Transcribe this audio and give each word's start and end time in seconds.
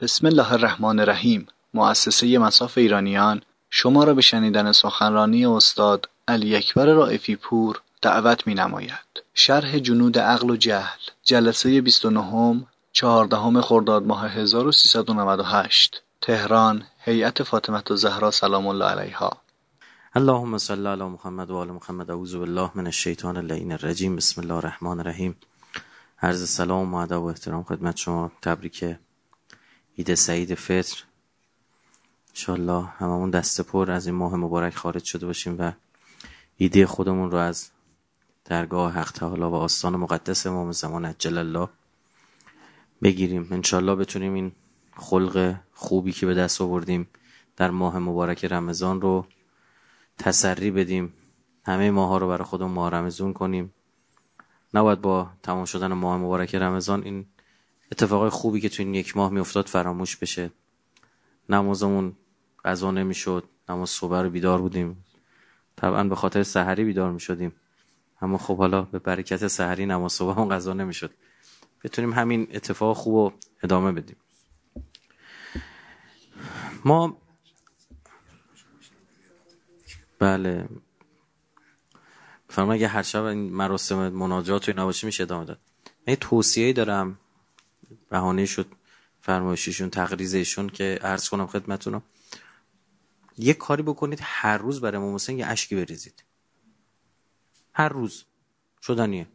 بسم 0.00 0.26
الله 0.26 0.52
الرحمن 0.52 1.00
الرحیم 1.00 1.46
مؤسسه 1.74 2.38
مساف 2.38 2.78
ایرانیان 2.78 3.42
شما 3.70 4.04
را 4.04 4.14
به 4.14 4.22
شنیدن 4.22 4.72
سخنرانی 4.72 5.46
استاد 5.46 6.08
علی 6.28 6.56
اکبر 6.56 6.86
رائفی 6.86 7.36
پور 7.36 7.80
دعوت 8.02 8.46
می 8.46 8.54
نماید. 8.54 9.22
شرح 9.34 9.78
جنود 9.78 10.18
عقل 10.18 10.50
و 10.50 10.56
جهل. 10.56 10.98
جلسه 11.22 11.80
29 11.80 12.66
چهاردهم 12.92 13.60
خرداد 13.60 14.06
ماه 14.06 14.28
1398 14.28 16.02
تهران 16.20 16.82
هیئت 16.98 17.42
فاطمه 17.42 17.82
الزهرا 17.90 18.30
سلام 18.30 18.66
الله 18.66 18.84
علیها. 18.84 19.30
اللهم 20.16 20.58
صل 20.58 20.86
علی 20.86 21.04
محمد 21.04 21.50
و 21.50 21.56
آل 21.56 21.70
محمد. 21.70 22.10
اعوذ 22.10 22.36
بالله 22.36 22.70
من 22.74 22.86
الشیطان 22.86 23.36
اللعین 23.36 23.72
الرجیم. 23.72 24.16
بسم 24.16 24.40
الله 24.40 24.54
الرحمن 24.54 25.00
الرحیم. 25.00 25.36
عرض 26.22 26.48
سلام 26.48 26.94
و 26.94 26.96
ادب 26.96 27.22
و 27.22 27.26
احترام 27.26 27.62
خدمت 27.62 27.96
شما. 27.96 28.32
تبریک 28.42 28.96
عید 29.98 30.14
سعید 30.14 30.54
فطر. 30.54 31.04
انشالله 32.28 32.84
هممون 32.86 33.30
دست 33.30 33.60
پر 33.60 33.90
از 33.90 34.06
این 34.06 34.16
ماه 34.16 34.36
مبارک 34.36 34.74
خارج 34.74 35.04
شده 35.04 35.26
باشیم 35.26 35.56
و 35.58 35.72
ایده 36.56 36.86
خودمون 36.86 37.30
رو 37.30 37.38
از 37.38 37.70
درگاه 38.44 38.92
حق 38.92 39.12
تعالی 39.12 39.42
و 39.42 39.54
آستان 39.54 39.96
مقدس 39.96 40.46
امام 40.46 40.72
زمان 40.72 41.04
عجل 41.04 41.38
الله 41.38 41.68
بگیریم. 43.02 43.48
انشالله 43.50 43.94
بتونیم 43.94 44.34
این 44.34 44.52
خلق 44.96 45.54
خوبی 45.74 46.12
که 46.12 46.26
به 46.26 46.34
دست 46.34 46.60
آوردیم 46.60 47.08
در 47.56 47.70
ماه 47.70 47.98
مبارک 47.98 48.44
رمضان 48.44 49.00
رو 49.00 49.26
تسری 50.18 50.70
بدیم. 50.70 51.12
همه 51.64 51.90
ماها 51.90 52.18
رو 52.18 52.28
برای 52.28 52.44
خودمون 52.44 52.72
ماه 52.72 52.90
رمضان 52.90 53.32
کنیم. 53.32 53.72
نباید 54.74 55.00
با 55.00 55.30
تمام 55.42 55.64
شدن 55.64 55.92
ماه 55.92 56.18
مبارک 56.18 56.54
رمضان 56.54 57.02
این 57.02 57.26
اتفاقای 57.92 58.30
خوبی 58.30 58.60
که 58.60 58.68
تو 58.68 58.82
این 58.82 58.94
یک 58.94 59.16
ماه 59.16 59.30
میافتاد 59.30 59.66
فراموش 59.66 60.16
بشه. 60.16 60.50
نمازمون 61.48 62.16
قضا 62.64 62.90
نمی‌شد 62.90 63.44
نماز 63.68 63.90
صبح 63.90 64.16
رو 64.16 64.30
بیدار 64.30 64.60
بودیم. 64.60 65.04
طبعا 65.76 66.04
به 66.04 66.14
خاطر 66.14 66.42
سحری 66.42 66.84
بیدار 66.84 67.12
می‌شدیم. 67.12 67.52
اما 68.20 68.38
خب 68.38 68.58
حالا 68.58 68.82
به 68.82 68.98
برکت 68.98 69.46
سحری 69.46 69.86
نماز 69.86 70.12
صبح 70.12 70.40
هم 70.40 70.48
قضا 70.48 70.72
نمی‌شد. 70.72 71.10
بتونیم 71.84 72.12
همین 72.12 72.48
اتفاق 72.52 72.96
خوب 72.96 73.14
رو 73.14 73.32
ادامه 73.62 73.92
بدیم. 73.92 74.16
ما 76.84 77.16
بله. 80.18 80.68
فرما 82.48 82.72
اگه 82.72 82.88
هر 82.88 83.02
شب 83.02 83.22
این 83.22 83.52
مراسم 83.52 84.08
مناجات 84.08 84.68
و 84.68 84.70
اینا 84.70 84.84
باشه 84.84 85.06
میشه 85.06 85.22
ادامه 85.22 85.44
داد. 85.44 85.60
من 86.06 86.12
یه 86.12 86.16
توصیه 86.16 86.72
دارم. 86.72 87.18
بهانه 88.08 88.46
شد 88.46 88.66
فرمایشیشون 89.20 89.90
تقریزشون 89.90 90.68
که 90.68 90.98
عرض 91.02 91.28
کنم 91.28 91.46
خدمتونو. 91.46 92.00
یه 93.38 93.54
کاری 93.54 93.82
بکنید 93.82 94.18
هر 94.22 94.58
روز 94.58 94.80
برای 94.80 94.96
امام 94.96 95.14
حسین 95.14 95.38
یه 95.38 95.46
اشکی 95.46 95.76
بریزید. 95.76 96.24
هر 97.74 97.88
روز. 97.88 98.24
شدنیه. 98.82 99.26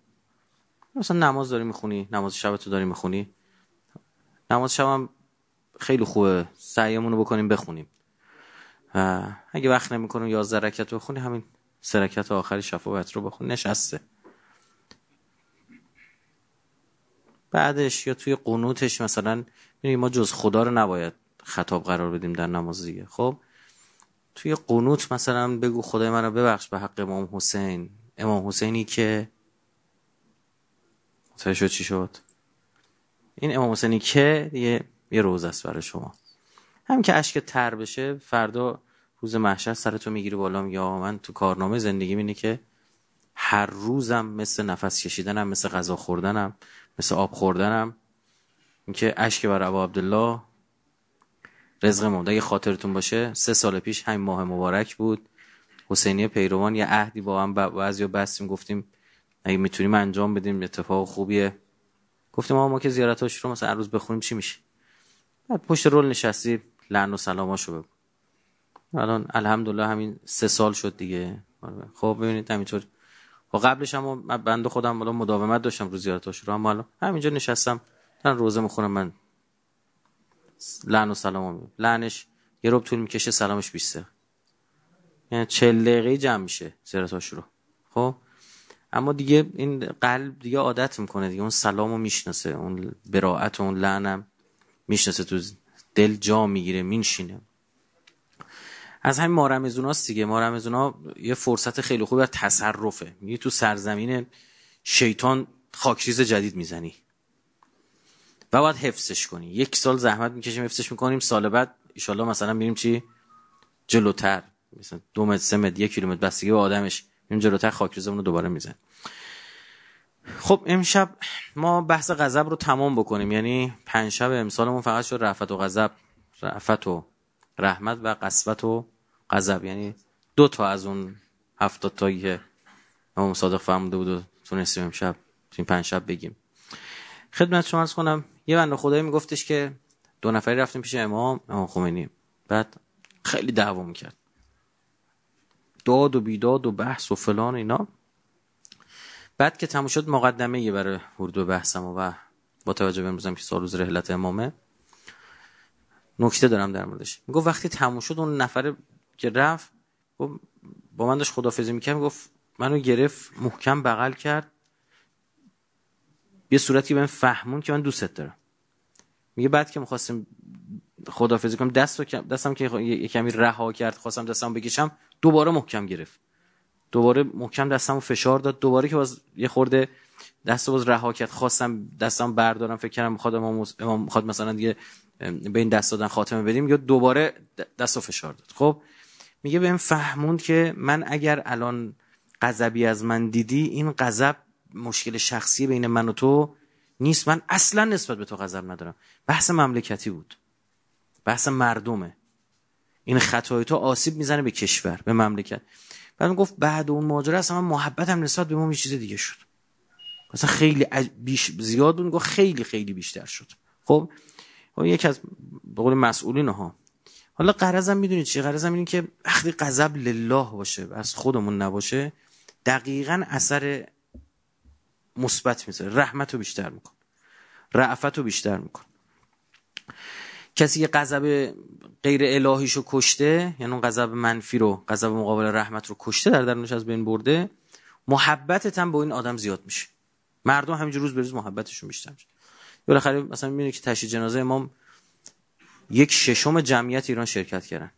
مثلا 0.95 1.17
نماز 1.17 1.49
داری 1.49 1.63
می‌خونی 1.63 2.09
نماز 2.11 2.35
شبتو 2.35 2.69
داری 2.69 2.85
می‌خونی. 2.85 3.33
نماز 4.51 4.75
شب 4.75 5.09
خیلی 5.79 6.03
خوبه. 6.03 6.47
سعیمون 6.57 7.11
رو 7.11 7.19
بکنیم 7.19 7.47
بخونیم. 7.47 7.87
و 8.95 9.23
اگه 9.51 9.69
وقت 9.69 9.91
نمی‌کنیم 9.91 10.27
11 10.27 10.59
رکعت 10.59 10.93
بخونی 10.93 11.19
همین 11.19 11.43
سه 11.81 11.99
رکعت 11.99 12.31
آخری 12.31 12.61
شفاعت 12.61 13.11
رو 13.11 13.21
بخون. 13.21 13.47
نشسته. 13.47 13.99
بعدش 17.51 18.07
یا 18.07 18.13
توی 18.13 18.35
قنوتش 18.35 19.01
مثلا 19.01 19.43
ما 19.83 20.09
جز 20.09 20.31
خدا 20.31 20.63
رو 20.63 20.71
نباید 20.71 21.13
خطاب 21.43 21.83
قرار 21.83 22.11
بدیم 22.11 22.33
در 22.33 22.47
نماز 22.47 22.83
دیگه. 22.85 23.05
خب؟ 23.05 23.37
توی 24.35 24.55
قنوت 24.67 25.11
مثلا 25.11 25.57
بگو 25.57 25.81
خدای 25.81 26.09
من 26.09 26.25
رو 26.25 26.31
ببخش 26.31 26.67
به 26.67 26.79
حق 26.79 26.99
امام 26.99 27.29
حسین. 27.31 27.89
امام 28.17 28.47
حسینی 28.47 28.83
که 28.83 29.29
متوجه 31.33 31.53
شد 31.53 31.67
چی 31.67 31.83
شد؟ 31.83 32.17
این 33.35 33.55
امام 33.55 33.71
حسینی 33.71 33.99
که 33.99 34.49
یه 34.53 34.83
یه 35.11 35.21
روز 35.21 35.43
است 35.43 35.63
برای 35.63 35.81
شما. 35.81 36.13
هم 36.85 37.01
که 37.01 37.13
اشک 37.13 37.37
تر 37.37 37.75
بشه 37.75 38.13
فردا 38.13 38.81
روز 39.19 39.35
محشر 39.35 39.73
سرتو 39.73 40.11
می‌گیری 40.11 40.35
بالا 40.35 40.67
یا 40.67 40.99
من 40.99 41.19
تو 41.19 41.33
کارنامه 41.33 41.79
زندگی 41.79 42.15
اینه 42.15 42.33
که 42.33 42.59
هر 43.35 43.65
روزم 43.65 44.25
مثل 44.25 44.65
نفس 44.65 45.01
کشیدنم 45.01 45.47
مثل 45.47 45.69
غذا 45.69 45.95
خوردنم. 45.95 46.55
مثل 46.99 47.15
آب 47.15 47.31
خوردنم. 47.31 47.95
اینکه 48.87 49.13
اشک 49.17 49.45
بر 49.45 49.63
ابا 49.63 49.83
عبدالله 49.83 50.41
رزق 51.83 52.05
مونده 52.05 52.31
اگه 52.31 52.41
خاطرتون 52.41 52.93
باشه 52.93 53.33
سه 53.33 53.53
سال 53.53 53.79
پیش 53.79 54.03
همین 54.03 54.21
ماه 54.21 54.43
مبارک 54.43 54.95
بود. 54.95 55.29
حسینی 55.89 56.27
پیروان 56.27 56.75
یه 56.75 56.93
عهدی 56.93 57.21
با 57.21 57.43
هم 57.43 57.53
بعضی 57.53 58.07
بستیم 58.07 58.47
گفتیم 58.47 58.87
اگه 59.43 59.57
می‌تونیم 59.57 59.93
انجام 59.93 60.33
بدیم 60.33 60.63
اتفاق 60.63 61.07
خوبیه. 61.07 61.57
گفتیم 62.33 62.57
ما 62.57 62.67
ما 62.67 62.79
که 62.79 62.89
زیارتاش 62.89 63.37
رو 63.37 63.51
مثلا 63.51 63.69
هر 63.69 63.75
روز 63.75 63.89
بخونیم 63.89 64.19
چی 64.19 64.35
میشه؟ 64.35 64.59
بعد 65.49 65.61
پشت 65.61 65.87
رول 65.87 66.05
نشستی 66.09 66.61
لعن 66.89 67.13
و 67.13 67.17
سلاماشو 67.17 67.77
بگو. 67.77 67.87
الان 68.93 69.25
الحمدلله 69.33 69.87
همین 69.87 70.19
سه 70.25 70.47
سال 70.47 70.73
شد 70.73 70.97
دیگه. 70.97 71.43
خب 71.95 72.17
ببینید 72.21 72.51
همینطور 72.51 72.83
و 73.53 73.57
قبلش 73.57 73.93
هم 73.93 74.27
بنده 74.37 74.69
خودم 74.69 74.99
بالا 74.99 75.11
مداومت 75.11 75.61
داشتم 75.61 75.89
رو 75.89 75.97
زیارتاش 75.97 76.39
رو 76.39 76.53
هم 76.53 76.65
الان 76.65 76.85
همینجا 77.01 77.29
نشستم. 77.29 77.81
من 78.25 78.37
روزه 78.37 78.61
می‌خونم 78.61 78.91
من 78.91 79.11
لعن 80.87 81.11
و 81.11 81.13
سلام 81.13 81.71
لعنش 81.79 82.27
یه 82.63 82.71
روب 82.71 82.83
طول 82.83 82.99
می‌کشه 82.99 83.31
سلامش 83.31 83.71
بیسته 83.71 84.05
یعنی 85.31 85.45
چل 85.45 85.81
دقیقه 85.81 86.17
جمع 86.17 86.43
میشه 86.43 86.73
زیارتاش 86.85 87.27
رو 87.27 87.43
خب؟ 87.89 88.15
اما 88.93 89.13
دیگه 89.13 89.49
این 89.55 89.79
قلب 89.79 90.39
دیگه 90.39 90.59
عادت 90.59 90.99
می‌کنه 90.99 91.29
دیگه. 91.29 91.41
اون 91.41 91.49
سلامو 91.49 91.97
می‌شناسه 91.97 92.49
اون 92.49 92.95
براعت 93.05 93.59
و 93.59 93.63
اون 93.63 93.77
لعنم 93.77 94.27
می‌شناسه. 94.87 95.23
تو 95.23 95.39
دل 95.95 96.15
جا 96.15 96.47
می‌گیره 96.47 96.83
مینشینه. 96.83 97.41
از 99.01 99.19
همین 99.19 99.35
مارمزوناست 99.35 100.07
دیگه. 100.07 100.25
مارمزونا 100.25 100.95
یه 101.15 101.33
فرصت 101.33 101.81
خیلی 101.81 102.05
خوبی 102.05 102.21
از 102.21 102.29
تصرفه. 102.31 103.15
میگه 103.21 103.37
تو 103.37 103.49
سرزمین 103.49 104.25
شیطان 104.83 105.47
خاکریز 105.73 106.21
جدید 106.21 106.55
می‌زنی. 106.55 106.95
و 108.53 108.59
باید 108.59 108.75
حفظش 108.75 109.27
کنی. 109.27 109.47
یک 109.47 109.75
سال 109.75 109.97
زحمت 109.97 110.31
می‌کشیم 110.31 110.63
حفظش 110.63 110.91
می‌کنیم. 110.91 111.19
سال 111.19 111.49
بعد 111.49 111.75
ایشالله 111.93 112.23
مثلا 112.23 112.53
میریم 112.53 112.73
چی؟ 112.73 113.03
جلوتر. 113.87 114.43
مثلا 114.79 114.99
دو 115.13 115.25
متر 115.25 115.37
سه 115.37 115.57
متر 115.57 115.79
یک 115.79 115.93
کیلومتر 115.93 116.27
بستگی 116.27 116.51
به 116.51 116.57
آدمش. 116.57 117.03
میریم 117.29 117.41
جلوتر 117.41 117.69
خاکریزمون 117.69 118.17
رو 118.17 118.23
دوباره 118.23 118.49
میزن 118.49 118.75
خب 120.39 120.63
امشب 120.65 121.09
ما 121.55 121.81
بحث 121.81 122.11
غضب 122.11 122.49
رو 122.49 122.55
تمام 122.55 122.95
بکنیم. 122.95 123.31
یعنی 123.31 123.73
پنج 123.85 124.11
شب 124.11 124.31
امسالمون 124.31 124.81
فقط 124.81 125.05
شد 125.05 125.17
رفت 125.21 125.51
و 125.51 125.57
غضب. 125.57 125.91
رفت 126.41 126.87
و 126.87 127.05
رحمت 127.57 127.99
و 128.03 128.15
قسوت 128.21 128.63
و 128.63 128.85
غضب. 129.31 129.65
یعنی 129.65 129.95
دو 130.35 130.47
تا 130.47 130.67
از 130.67 130.85
اون 130.85 131.15
هفتاد 131.59 131.95
تایی 131.95 132.21
که 132.21 132.41
امام 133.17 133.33
صادق 133.33 133.57
فهمده 133.57 133.97
بود 133.97 134.07
و 134.07 134.21
تونستیم 134.43 134.83
امشب 134.83 135.15
تو 135.51 135.55
این 135.57 135.65
پنج 135.65 135.85
شب 135.85 136.07
بگیم. 136.07 136.35
خدمت 137.33 137.67
شما 137.67 137.79
ارز 137.79 137.93
کنم 137.93 138.25
یه 138.47 138.55
بنده 138.55 138.75
خدایی 138.75 139.01
میگفتش 139.01 139.45
که 139.45 139.71
دو 140.21 140.31
نفری 140.31 140.55
رفتیم 140.55 140.81
پیش 140.81 140.95
امام 140.95 141.39
امام 141.49 141.67
خمینی. 141.67 142.09
بعد 142.47 142.77
خیلی 143.25 143.51
دعوا 143.51 143.83
می‌کرد. 143.83 144.15
داد 145.85 146.15
و 146.15 146.21
بیداد 146.21 146.65
و 146.65 146.71
بحث 146.71 147.11
و 147.11 147.15
فلان 147.15 147.55
اینا. 147.55 147.87
بعد 149.37 149.57
که 149.57 149.67
تموم 149.67 149.87
شد 149.87 150.09
مقدمه 150.09 150.61
یه 150.61 150.71
برای 150.71 150.99
ورود 151.19 151.37
و 151.37 151.45
بحثم 151.45 151.83
و 151.83 152.11
با 152.65 152.73
توجه 152.73 153.01
به 153.01 153.07
امروزم 153.07 153.35
که 153.35 153.43
سال 153.43 153.61
روز 153.61 153.75
رحلت 153.75 154.11
امامه 154.11 154.53
نکته 156.19 156.47
دارم 156.47 156.71
در 156.71 156.85
موردش. 156.85 157.21
می‌گفت 157.27 157.47
وقتی 157.47 157.69
تموم 157.69 157.99
شد 157.99 158.19
اون 158.19 158.37
نفر 158.41 158.73
که 159.21 159.29
رفت 159.29 159.71
با 160.97 161.07
من 161.07 161.17
داشت 161.17 161.33
خدافزی 161.33 161.73
می‌کرد 161.73 161.95
می‌گفت 161.95 162.29
منو 162.59 162.77
گرفت 162.77 163.31
محکم 163.41 163.83
بغل 163.83 164.13
کرد. 164.13 164.51
یه 166.51 166.57
صورتی 166.57 166.93
به 166.93 166.99
من 166.99 167.05
فهمون 167.05 167.61
که 167.61 167.71
من 167.71 167.81
دوستت 167.81 168.13
دارم. 168.13 168.35
میگه 169.35 169.49
بعد 169.49 169.71
که 169.71 169.79
می‌خواستیم 169.79 170.27
خدافزی 171.09 171.57
کنم 171.57 171.69
دست 171.69 172.01
دستم 172.01 172.53
که 172.53 172.79
یه 172.79 173.07
کمی 173.07 173.31
رها 173.31 173.71
کرد 173.73 173.95
خواستم 173.95 174.25
دستم 174.25 174.53
بکشم 174.53 174.91
دوباره 175.21 175.51
محکم 175.51 175.85
گرفت. 175.85 176.19
دوباره 176.91 177.23
محکم 177.23 177.69
دستمو 177.69 177.99
فشار 177.99 178.39
داد 178.39 178.59
دوباره 178.59 178.89
که 178.89 178.95
باز 178.95 179.21
یه 179.35 179.47
خورده 179.47 179.89
دست 180.45 180.69
باز 180.69 180.89
رها 180.89 181.13
کرد 181.13 181.29
خواستم 181.29 181.87
دستم 181.99 182.35
بردارم 182.35 182.77
فکر 182.77 182.91
کردم 182.91 183.11
می‌خواد 183.11 183.35
امام 183.35 184.01
می‌خواد 184.03 184.25
مثلا 184.25 184.53
دیگه 184.53 184.75
به 185.19 185.59
این 185.59 185.69
دست 185.69 185.91
دادن 185.91 186.07
خاتمه 186.07 186.43
بدیم 186.43 186.69
یا 186.69 186.77
دوباره 186.77 187.33
دست 187.79 187.97
و 187.97 188.01
فشار 188.01 188.33
داد. 188.33 188.51
خب 188.55 188.81
میگه 189.43 189.59
بهم 189.59 189.77
فهموند 189.77 190.41
که 190.41 190.73
من 190.77 191.03
اگر 191.07 191.41
الان 191.45 191.95
غضبی 192.41 192.85
از 192.85 193.03
من 193.03 193.29
دیدی 193.29 193.63
این 193.63 193.91
غضب 193.91 194.35
مشکل 194.73 195.17
شخصی 195.17 195.67
بین 195.67 195.87
من 195.87 196.09
و 196.09 196.11
تو 196.11 196.55
نیست. 196.99 197.27
من 197.27 197.41
اصلا 197.49 197.85
نسبت 197.85 198.17
به 198.17 198.25
تو 198.25 198.35
غضب 198.35 198.71
ندارم. 198.71 198.95
بحث 199.27 199.49
مملکتی 199.49 200.09
بود. 200.09 200.37
بحث 201.25 201.47
مردمه. 201.47 202.17
این 203.03 203.19
خطای 203.19 203.65
تو 203.65 203.75
آسیب 203.75 204.15
می‌زنه 204.15 204.41
به 204.41 204.51
کشور 204.51 205.01
به 205.05 205.13
مملکت. 205.13 205.61
بعد 206.17 206.31
گفت 206.31 206.55
بعد 206.57 206.91
اون 206.91 207.05
ماجرا 207.05 207.39
اصلا 207.39 207.61
من 207.61 207.67
محبتم 207.67 208.23
نسبت 208.23 208.47
به 208.47 208.55
ما 208.55 208.69
یه 208.69 208.77
چیز 208.77 208.93
دیگه 208.93 209.17
شد. 209.17 209.37
مثلا 210.33 210.49
خیلی 210.49 210.85
بیش 211.17 211.51
زیاد 211.59 211.99
اون 211.99 212.09
گفت 212.09 212.25
خیلی 212.25 212.63
خیلی 212.63 212.93
بیشتر 212.93 213.25
شد. 213.25 213.51
خب؟ 213.85 214.09
خب 214.75 214.85
یکی 214.85 215.07
از 215.07 215.19
به 215.63 215.81
قول 215.81 215.93
مسئولین 215.93 216.49
ها 216.49 216.75
حالا 217.41 217.53
قرضم 217.53 217.97
می‌دونید 217.97 218.25
چی؟ 218.25 218.41
قرضم 218.41 218.73
اینه 218.73 218.85
که 218.85 219.07
وقتی 219.25 219.51
غضب 219.51 219.97
لله 219.97 220.51
باشه 220.51 220.87
از 220.91 221.15
خودمون 221.15 221.61
نباشه 221.61 222.13
دقیقا 222.65 223.23
اثر 223.29 223.87
مثبت 225.17 225.67
می‌ذاره. 225.67 225.95
رحمت 225.95 226.33
رو 226.33 226.39
بیشتر 226.39 226.69
میکن. 226.69 226.91
رعفت 227.73 228.17
رو 228.17 228.23
بیشتر 228.23 228.57
میکن. 228.57 228.83
کسی 230.55 230.79
که 230.79 230.87
غضب 230.87 231.53
غیر 232.03 232.21
الهیشو 232.23 232.83
کشته 232.87 233.55
یعنی 233.59 233.71
اون 233.71 233.81
غضب 233.81 234.09
منفی 234.09 234.57
رو 234.57 234.83
غضب 234.87 235.07
مقابل 235.07 235.45
رحمت 235.45 235.87
رو 235.87 235.95
کشته 235.99 236.29
در 236.29 236.41
درونش 236.41 236.71
از 236.71 236.85
بین 236.85 237.05
برده 237.05 237.49
محبتت 238.07 238.79
هم 238.79 238.91
با 238.91 239.03
این 239.03 239.11
آدم 239.11 239.37
زیاد 239.37 239.61
میشه. 239.65 239.87
مردم 240.45 240.73
همینجور 240.73 241.01
روز 241.01 241.13
به 241.13 241.21
روز 241.21 241.33
محبتشون 241.33 241.87
بیشتر 241.87 242.11
میشه. 242.11 242.27
بالاخره 242.87 243.21
مثلا 243.21 243.49
می‌بینید 243.49 243.73
که 243.73 243.81
تشییع 243.81 244.11
جنازه 244.11 244.39
امام 244.39 244.69
یک 245.91 246.11
ششم 246.11 246.61
جمعیت 246.61 247.09
ایران 247.09 247.25
شرکت 247.25 247.65
کردن. 247.65 247.91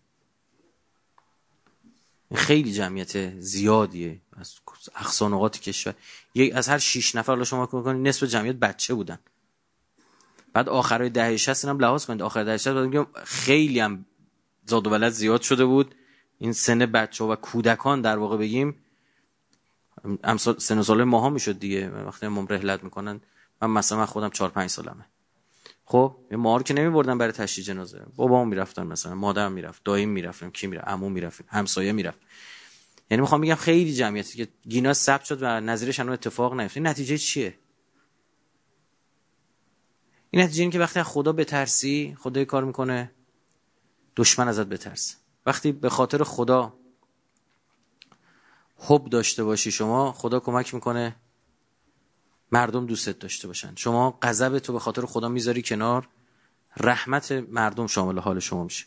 خیلی 2.35 2.73
جمعیت 2.73 3.39
زیادیه. 3.39 4.21
از 4.37 4.55
اقصانقات 4.95 5.59
کشور. 5.59 5.93
یک 6.35 6.55
از 6.55 6.69
هر 6.69 6.77
شش 6.77 7.15
نفر 7.15 7.35
رو 7.35 7.45
شما 7.45 7.65
کنید 7.65 8.07
نصف 8.07 8.23
جمعیت 8.23 8.55
بچه 8.55 8.93
بودن. 8.93 9.19
بعد 10.53 10.69
آخرای 10.69 11.09
دهه 11.09 11.37
60 11.37 11.65
اینم 11.65 11.79
لحاظ 11.79 12.05
کنید. 12.05 12.21
آخر 12.21 12.43
دهه 12.43 12.57
60 12.57 13.23
خیلی 13.23 13.79
هم 13.79 14.05
زاد 14.65 14.87
و 14.87 14.89
ولد 14.89 15.11
زیاد 15.11 15.41
شده 15.41 15.65
بود. 15.65 15.95
این 16.39 16.53
سن 16.53 16.79
بچه 16.79 17.23
و 17.23 17.35
کودکان 17.35 18.01
در 18.01 18.17
واقع 18.17 18.37
بگیم 18.37 18.75
امسال 20.23 20.57
سن 20.57 20.81
سال 20.81 21.03
ماها 21.03 21.29
می‌شد 21.29 21.59
دیگه. 21.59 21.89
وقتی 21.89 22.27
ما 22.27 22.47
رحلت 22.49 22.83
می‌کنن. 22.83 23.21
من 23.61 23.69
مثلا 23.69 24.05
خودم 24.05 24.29
4 24.29 24.49
5 24.49 24.69
سالمه. 24.69 25.05
خب 25.85 26.15
ما 26.31 26.57
رو 26.57 26.63
که 26.63 26.73
برای 26.73 27.31
تشییع 27.31 27.67
جنازه. 27.67 28.05
بابام 28.15 28.47
می‌رفتن 28.47 28.87
مثلا 28.87 29.15
مادرم 29.15 29.51
می‌رفت 29.51 29.83
دایم 29.83 30.09
می‌رفتم 30.09 30.49
کی 30.49 30.67
می‌رفت؟ 30.67 30.87
عمو 30.87 31.09
می‌رفت 31.09 31.43
همسایه 31.47 31.91
می‌رفت. 31.91 32.19
یعنی 33.11 33.21
می‌خوام 33.21 33.41
بگم 33.41 33.55
خیلی 33.55 33.93
جمعیتی 33.93 34.37
که 34.37 34.47
گینا 34.69 34.93
ثبت 34.93 35.23
شد 35.23 35.43
و 35.43 35.45
نظیرش 35.45 35.99
هنوز 35.99 36.13
اتفاق 36.13 36.53
نیفتاد 36.53 36.83
نتیجه 36.83 37.17
چیه؟ 37.17 37.59
این 40.31 40.41
نتیجه 40.41 40.61
این 40.61 40.71
که 40.71 40.79
وقتی 40.79 40.99
از 40.99 41.05
خدا 41.05 41.31
بترسی 41.31 42.17
خدا 42.19 42.45
کار 42.45 42.63
می‌کنه 42.63 43.11
دشمن 44.15 44.47
ازت 44.47 44.65
بترس 44.65 45.17
وقتی 45.45 45.71
به 45.71 45.89
خاطر 45.89 46.23
خدا 46.23 46.73
حب 48.77 49.05
داشته 49.05 49.43
باشی 49.43 49.71
شما 49.71 50.11
خدا 50.11 50.39
کمک 50.39 50.73
می‌کنه 50.73 51.15
مردم 52.53 52.85
دوستت 52.85 53.19
داشته 53.19 53.47
باشن. 53.47 53.73
شما 53.75 54.19
غضب 54.21 54.59
تو 54.59 54.73
به 54.73 54.79
خاطر 54.79 55.05
خدا 55.05 55.29
می‌ذاری 55.29 55.61
کنار 55.61 56.07
رحمت 56.77 57.31
مردم 57.31 57.87
شامل 57.87 58.19
حال 58.19 58.39
شما 58.39 58.63
میشه. 58.63 58.85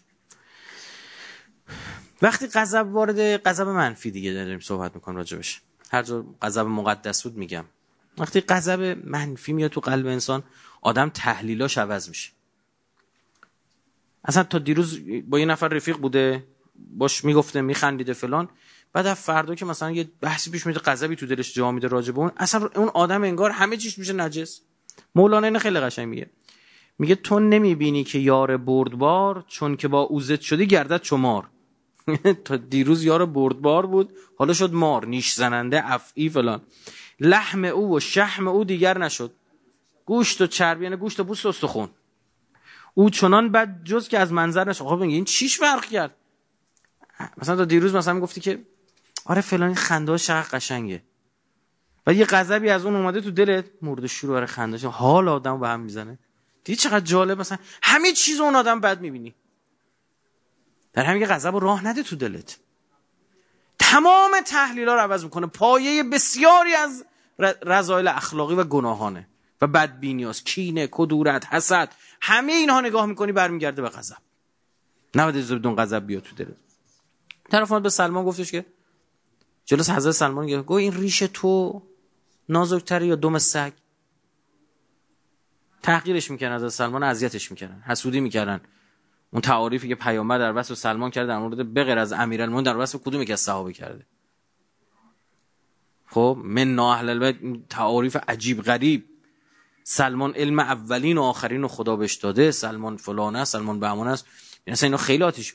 وقتی 2.23 2.47
غضب 2.47 2.87
وارد 2.93 3.37
غضب 3.37 3.69
منفی 3.69 4.11
دیگه 4.11 4.33
داریم 4.33 4.61
صحبت 4.61 4.95
می‌کنم 4.95 5.17
راجبش 5.17 5.61
هر 5.91 6.03
جا 6.03 6.25
غضب 6.43 6.67
مقدس 6.67 7.23
بود 7.23 7.37
میگم. 7.37 7.65
وقتی 8.19 8.41
غضب 8.41 8.81
منفی 9.05 9.53
میاد 9.53 9.71
تو 9.71 9.81
قلب 9.81 10.07
انسان 10.07 10.43
آدم 10.81 11.09
تحلیلاش 11.09 11.79
عوض 11.79 12.09
میشه. 12.09 12.31
اصلا 14.25 14.43
تا 14.43 14.59
دیروز 14.59 15.01
با 15.29 15.39
یه 15.39 15.47
نفر 15.47 15.69
رفیق 15.69 15.97
بوده 15.97 16.45
باش 16.97 17.25
می‌گفته 17.25 17.61
میخندیده 17.61 18.13
فلان. 18.13 18.49
بعد 18.97 19.07
از 19.07 19.21
فردا 19.21 19.55
که 19.55 19.65
مثلا 19.65 19.91
یه 19.91 20.09
بحثی 20.21 20.51
پیش 20.51 20.67
میاد 20.67 20.79
غضبی 20.79 21.17
تو 21.17 21.27
دلش 21.27 21.55
جا 21.55 21.71
میده 21.71 21.89
راجع 21.89 22.13
به 22.13 22.19
اون 22.19 22.31
اصلا 22.37 22.69
اون 22.75 22.89
آدم 22.89 23.23
انگار 23.23 23.51
همه 23.51 23.77
چیش 23.77 23.99
میشه 23.99 24.13
نجس. 24.13 24.61
مولانا 25.15 25.47
این 25.47 25.59
خیلی 25.59 25.81
قشنگ 25.81 26.09
میگه. 26.09 26.31
میگه 26.99 27.15
تو 27.15 27.41
نمی‌بینی 27.41 28.05
که 28.05 28.19
یار 28.19 28.57
بردبار 28.57 29.45
چون 29.49 29.77
که 29.77 29.89
با 29.89 30.01
اوزت 30.01 30.41
شدی 30.41 30.67
گردد 30.67 31.01
چمار 31.01 31.49
تا 32.45 32.57
دیروز 32.57 33.05
یار 33.05 33.27
بردبار 33.27 33.87
بود 33.87 34.11
حالا 34.39 34.53
شد 34.53 34.73
مار 34.73 35.07
نیش 35.07 35.33
زننده 35.33 35.93
افعی 35.93 36.29
فلان. 36.29 36.61
لحم 37.21 37.65
او 37.65 37.97
و 37.97 38.01
شحم 38.01 38.49
او 38.49 38.65
دیگر 38.65 38.99
نشد. 38.99 39.33
گوشت 40.07 40.41
و 40.41 40.47
چربی 40.47 40.85
یعنی 40.85 40.97
گوشت 40.97 41.21
و 41.21 41.25
پوست 41.25 41.47
و 41.47 41.49
استخون. 41.49 41.89
او 42.95 43.11
چنان 43.11 43.53
بد 43.53 43.85
جز 43.85 44.09
که 44.09 44.19
از 44.19 44.33
منظر 44.33 44.69
نشد. 44.69 44.85
خب 44.85 45.01
این 45.01 45.25
چیش 45.25 45.59
فرق 45.59 45.85
کرد؟ 45.85 46.15
مثلا 47.39 47.57
تا 47.57 47.65
دیروز 47.65 47.95
مثلا 47.95 48.15
می‌گفتی 48.15 48.41
که 48.41 48.59
آره 49.27 49.41
فلانی 49.41 49.75
خنده 49.75 50.17
شق 50.17 50.49
قشنگه. 50.49 51.03
و 52.07 52.13
یه 52.13 52.25
غضبی 52.25 52.71
از 52.71 52.85
اون 52.85 52.97
اومده 52.97 53.21
تو 53.21 53.31
دلت 53.31 53.65
مرد 53.83 54.07
شروع 54.07 54.37
آره 54.37 54.47
خنده 54.47 54.89
حال 54.89 55.29
آدم 55.29 55.61
به 55.61 55.69
هم 55.69 55.81
می‌زنه. 55.81 56.19
دیدی 56.65 56.77
چقدر 56.77 57.01
جالب 57.01 57.41
مثلا 57.41 57.59
همه 57.83 58.13
چیز 58.13 58.41
اون 58.41 58.57
آدم 58.57 58.81
بد 58.81 59.01
می‌بینی. 59.01 59.35
در 60.93 61.05
همین 61.05 61.27
غضب 61.27 61.53
رو 61.53 61.61
راه 61.61 61.87
نده 61.87 62.03
تو 62.03 62.17
دلت. 62.17 62.59
تمام 63.79 64.31
تحلیل 64.47 64.89
ها 64.89 64.95
رو 64.95 65.01
عوض 65.01 65.25
می‌کنه. 65.25 65.47
پایه 65.47 66.03
بسیاری 66.03 66.75
از 66.75 67.05
رضایل 67.67 68.09
اخلاقی 68.09 68.55
و 68.55 68.65
گناهانه. 68.65 69.29
و 69.61 69.67
بدبینیاست 69.67 70.47
کینه 70.47 70.89
کدورت 70.91 71.47
حسد. 71.55 71.93
همه 72.21 72.53
اینها 72.53 72.81
نگاه 72.81 73.07
می‌کنی 73.07 73.33
برمیگرده 73.33 73.83
به 73.83 73.89
غضب. 73.89 74.17
نباید 75.15 75.49
بدون 75.49 75.77
غضب 75.77 76.07
بیاد 76.07 76.23
تو 76.23 76.37
دلت. 76.37 76.57
طرف 77.51 77.73
به 77.73 77.89
سلمان 77.89 78.25
گفتش 78.25 78.53
که 78.53 78.67
جلوس 79.67 79.91
حضرت 79.91 80.13
سلمان 80.13 80.47
گفت 80.47 80.67
گو 80.67 80.75
این 80.75 80.93
ریش 80.93 81.19
تو 81.19 81.83
نازکتره 82.49 83.07
یا 83.07 83.15
دم 83.15 83.39
سگ؟ 83.39 83.73
تحقیرش 85.83 86.31
می‌کنن 86.31 86.53
از 86.53 86.75
سلمان 86.75 87.03
اذیتش 87.03 87.51
می‌کنن 87.51 87.83
حسودی 87.87 88.21
می‌کردن. 88.21 88.61
اون 89.31 89.43
تعاریفی 89.43 89.89
که 89.89 89.95
پیامبر 89.95 90.39
در 90.39 90.53
وصف 90.57 90.75
سلمان 90.75 91.11
کرده 91.11 91.29
در 91.29 91.39
مورد 91.39 91.75
بغیر 91.75 91.99
از 91.99 92.13
امیرالمومنین 92.13 92.65
در 92.65 92.77
وصف 92.77 93.03
کدومی 93.03 93.27
که 93.27 93.33
از 93.33 93.41
صحابه 93.41 93.73
کرده؟ 93.73 94.07
خب 96.07 96.39
من 96.45 96.79
اهل 96.79 97.09
البیت 97.09 97.69
تعاریف 97.69 98.17
عجیب 98.29 98.63
غریب. 98.63 99.05
سلمان 99.85 100.35
علم 100.35 100.59
اولین 100.59 101.19
و 101.19 101.23
آخرین 101.23 101.65
و 101.65 101.69
خدا 101.69 101.97
بهش 101.97 102.15
داده 102.15 102.51
سلمان 102.51 102.97
فلانه 102.97 103.45
سلمان 103.45 103.81
بهمان 103.81 104.09
است. 104.09 104.27
یعنی 104.67 104.79
اینا 104.83 104.97
خیلی 104.97 105.23
آتیش. 105.23 105.55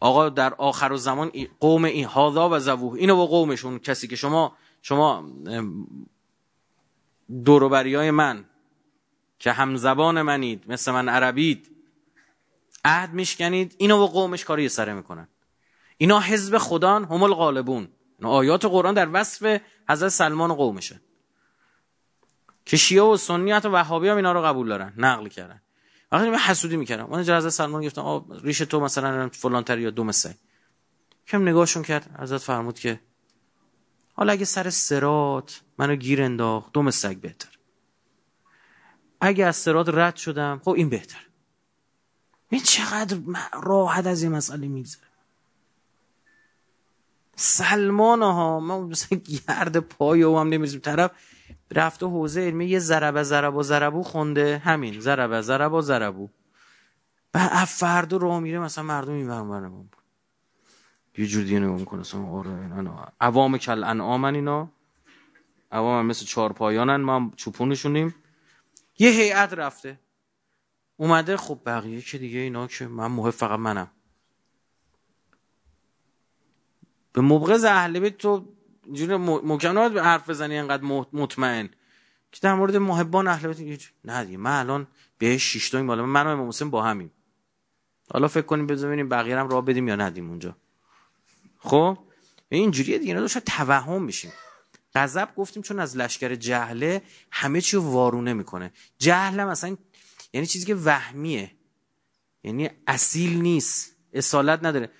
آقا 0.00 0.28
در 0.28 0.54
آخر 0.54 0.92
و 0.92 0.96
زمان 0.96 1.32
قوم 1.60 1.84
این 1.84 2.04
هادا 2.04 2.50
و 2.50 2.58
زبوه 2.58 2.98
اینو 2.98 3.16
با 3.16 3.26
قومشون. 3.26 3.78
کسی 3.78 4.08
که 4.08 4.16
شما 4.16 4.56
شما 4.82 5.30
دوروبری 7.44 8.10
من 8.10 8.44
که 9.38 9.52
همزبان 9.52 10.22
منید 10.22 10.64
مثل 10.68 10.92
من 10.92 11.08
عربید 11.08 11.70
عهد 12.84 13.12
میشکنید 13.12 13.74
اینو 13.78 13.98
با 13.98 14.06
قومش 14.06 14.44
کاری 14.44 14.68
سره 14.68 14.92
می‌کنن. 14.92 15.28
اینا 15.98 16.20
حزب 16.20 16.58
خدان 16.58 17.04
هم 17.04 17.22
الغالبون. 17.22 17.88
آیات 18.22 18.64
قرآن 18.64 18.94
در 18.94 19.08
وصف 19.12 19.60
حضرت 19.88 20.08
سلمان 20.08 20.50
و 20.50 20.54
قومشه. 20.54 21.00
که 22.66 22.76
شیعه 22.76 23.02
و 23.02 23.16
سنیت 23.16 23.64
و 23.64 23.68
وهابی 23.68 24.08
هم 24.08 24.16
اینا 24.16 24.32
رو 24.32 24.42
قبول 24.42 24.68
دارن. 24.68 24.92
نقل 24.96 25.28
کردن. 25.28 25.62
وقتی 26.12 26.30
من 26.30 26.38
حسودی 26.38 26.76
می‌کردم. 26.76 27.04
اون 27.04 27.22
جزا 27.22 27.50
سلمان 27.50 27.86
گفتم 27.86 28.00
آ 28.00 28.20
ریش 28.42 28.58
تو 28.58 28.80
مثلا 28.80 29.28
فلان 29.28 29.64
تر 29.64 29.78
یا 29.78 29.90
دو 29.90 30.12
سگ 30.12 30.34
کم 31.26 31.42
نگاهشون 31.42 31.82
کرد. 31.82 32.20
حضرت 32.20 32.40
فرمود 32.40 32.78
که 32.78 33.00
حالا 34.12 34.32
اگه 34.32 34.44
سر 34.44 34.70
سرات 34.70 35.60
منو 35.78 35.96
گیر 35.96 36.22
انداخت 36.22 36.72
دو 36.72 36.90
سگ 36.90 37.16
بهتر. 37.16 37.48
اگه 39.20 39.46
از 39.46 39.56
سرات 39.56 39.88
رد 39.88 40.16
شدم 40.16 40.60
خب 40.64 40.70
این 40.70 40.88
بهتر. 40.88 41.26
این 42.48 42.60
چقدر 42.60 43.18
راحت 43.62 44.06
از 44.06 44.22
این 44.22 44.32
مسئله 44.32 44.68
میگذره. 44.68 45.06
سلمان 47.36 48.22
ها 48.22 48.60
ما 48.60 48.80
مثلا 48.80 49.18
گرد 49.18 49.76
پای 49.78 50.22
او 50.22 50.38
هم 50.38 50.48
نمی‌رسیم 50.48 50.80
طرف 50.80 51.10
رفته 51.70 52.06
حوزه 52.06 52.40
علمی 52.40 52.66
یه 52.66 52.78
ضربه 52.78 53.22
ضرب 53.22 53.54
و 53.54 53.62
ضربو 53.62 54.02
خونده. 54.02 54.58
همین 54.58 55.00
ضربه 55.00 55.40
ضرب 55.40 55.72
و 55.72 55.80
ضربو 55.80 56.28
و 57.34 57.64
فرد 57.64 58.12
رو 58.12 58.40
میره 58.40 58.58
مثلا 58.58 58.84
مردم 58.84 59.12
این 59.12 59.28
برم 59.28 59.90
یه 61.18 61.26
جور 61.26 61.44
دیگه 61.44 61.60
نگاه 61.60 61.76
می‌کنه 61.78 62.00
مثلا 62.00 62.26
آره 62.26 62.50
اینا 62.50 63.12
عوام 63.20 63.58
کل 63.58 63.84
انعامن 63.84 64.34
اینا. 64.34 64.68
عوام 65.72 66.06
مثل 66.06 66.24
چهار 66.24 66.52
پایانن 66.52 66.96
ما 66.96 67.30
چوپونشونیم. 67.36 68.14
یه 68.98 69.10
هیئت 69.10 69.52
رفته. 69.52 70.00
اومده 70.96 71.36
خب 71.36 71.60
بقیه 71.66 72.00
که 72.00 72.18
دیگه 72.18 72.38
اینا 72.38 72.66
که 72.66 72.86
من 72.86 73.06
محب 73.06 73.30
فقط 73.30 73.58
منم. 73.58 73.90
به 77.12 77.20
مبغض 77.20 77.64
اهل 77.64 78.00
بیت 78.00 78.18
تو 78.18 78.55
اینجوری 78.86 79.16
محکم 79.16 79.88
به 79.88 80.02
حرف 80.02 80.30
بزنی 80.30 80.58
انقدر 80.58 80.82
مطمئن. 81.12 81.68
که 82.32 82.40
در 82.42 82.54
مورد 82.54 82.76
محبان 82.76 83.28
اهل 83.28 83.52
بیت 83.52 83.82
نه 84.04 84.24
دیگه 84.24 84.38
من 84.38 84.60
الان 84.60 84.86
به 85.18 85.38
شش 85.38 85.70
تا 85.70 85.82
بالا 85.82 86.06
من 86.06 86.26
و 86.26 86.28
امام 86.28 86.70
با 86.70 86.82
همیم. 86.82 87.10
حالا 88.10 88.28
فکر 88.28 88.42
کنیم 88.42 88.66
ببینیم 88.66 89.08
بقیه 89.08 89.38
هم 89.38 89.48
راه 89.48 89.64
بدیم 89.64 89.88
یا 89.88 89.96
ندیم 89.96 90.28
اونجا. 90.30 90.56
خب؟ 91.58 91.98
اینجوریه 92.48 92.98
دیگه 92.98 93.14
اینا 93.14 93.28
توهم 93.28 94.02
میشیم. 94.02 94.32
غضب 94.94 95.34
گفتیم 95.36 95.62
چون 95.62 95.80
از 95.80 95.96
لشکر 95.96 96.34
جهله 96.34 97.02
همه 97.30 97.60
چی 97.60 97.76
رو 97.76 97.82
وارونه 97.82 98.32
می‌کنه. 98.32 98.72
جهل 98.98 99.44
مثلا 99.44 99.76
یعنی 100.32 100.46
چیزی 100.46 100.66
که 100.66 100.74
وهمیه. 100.74 101.50
یعنی 102.44 102.70
اصیل 102.86 103.40
نیست. 103.40 103.96
اصالت 104.12 104.64
نداره. 104.64 104.90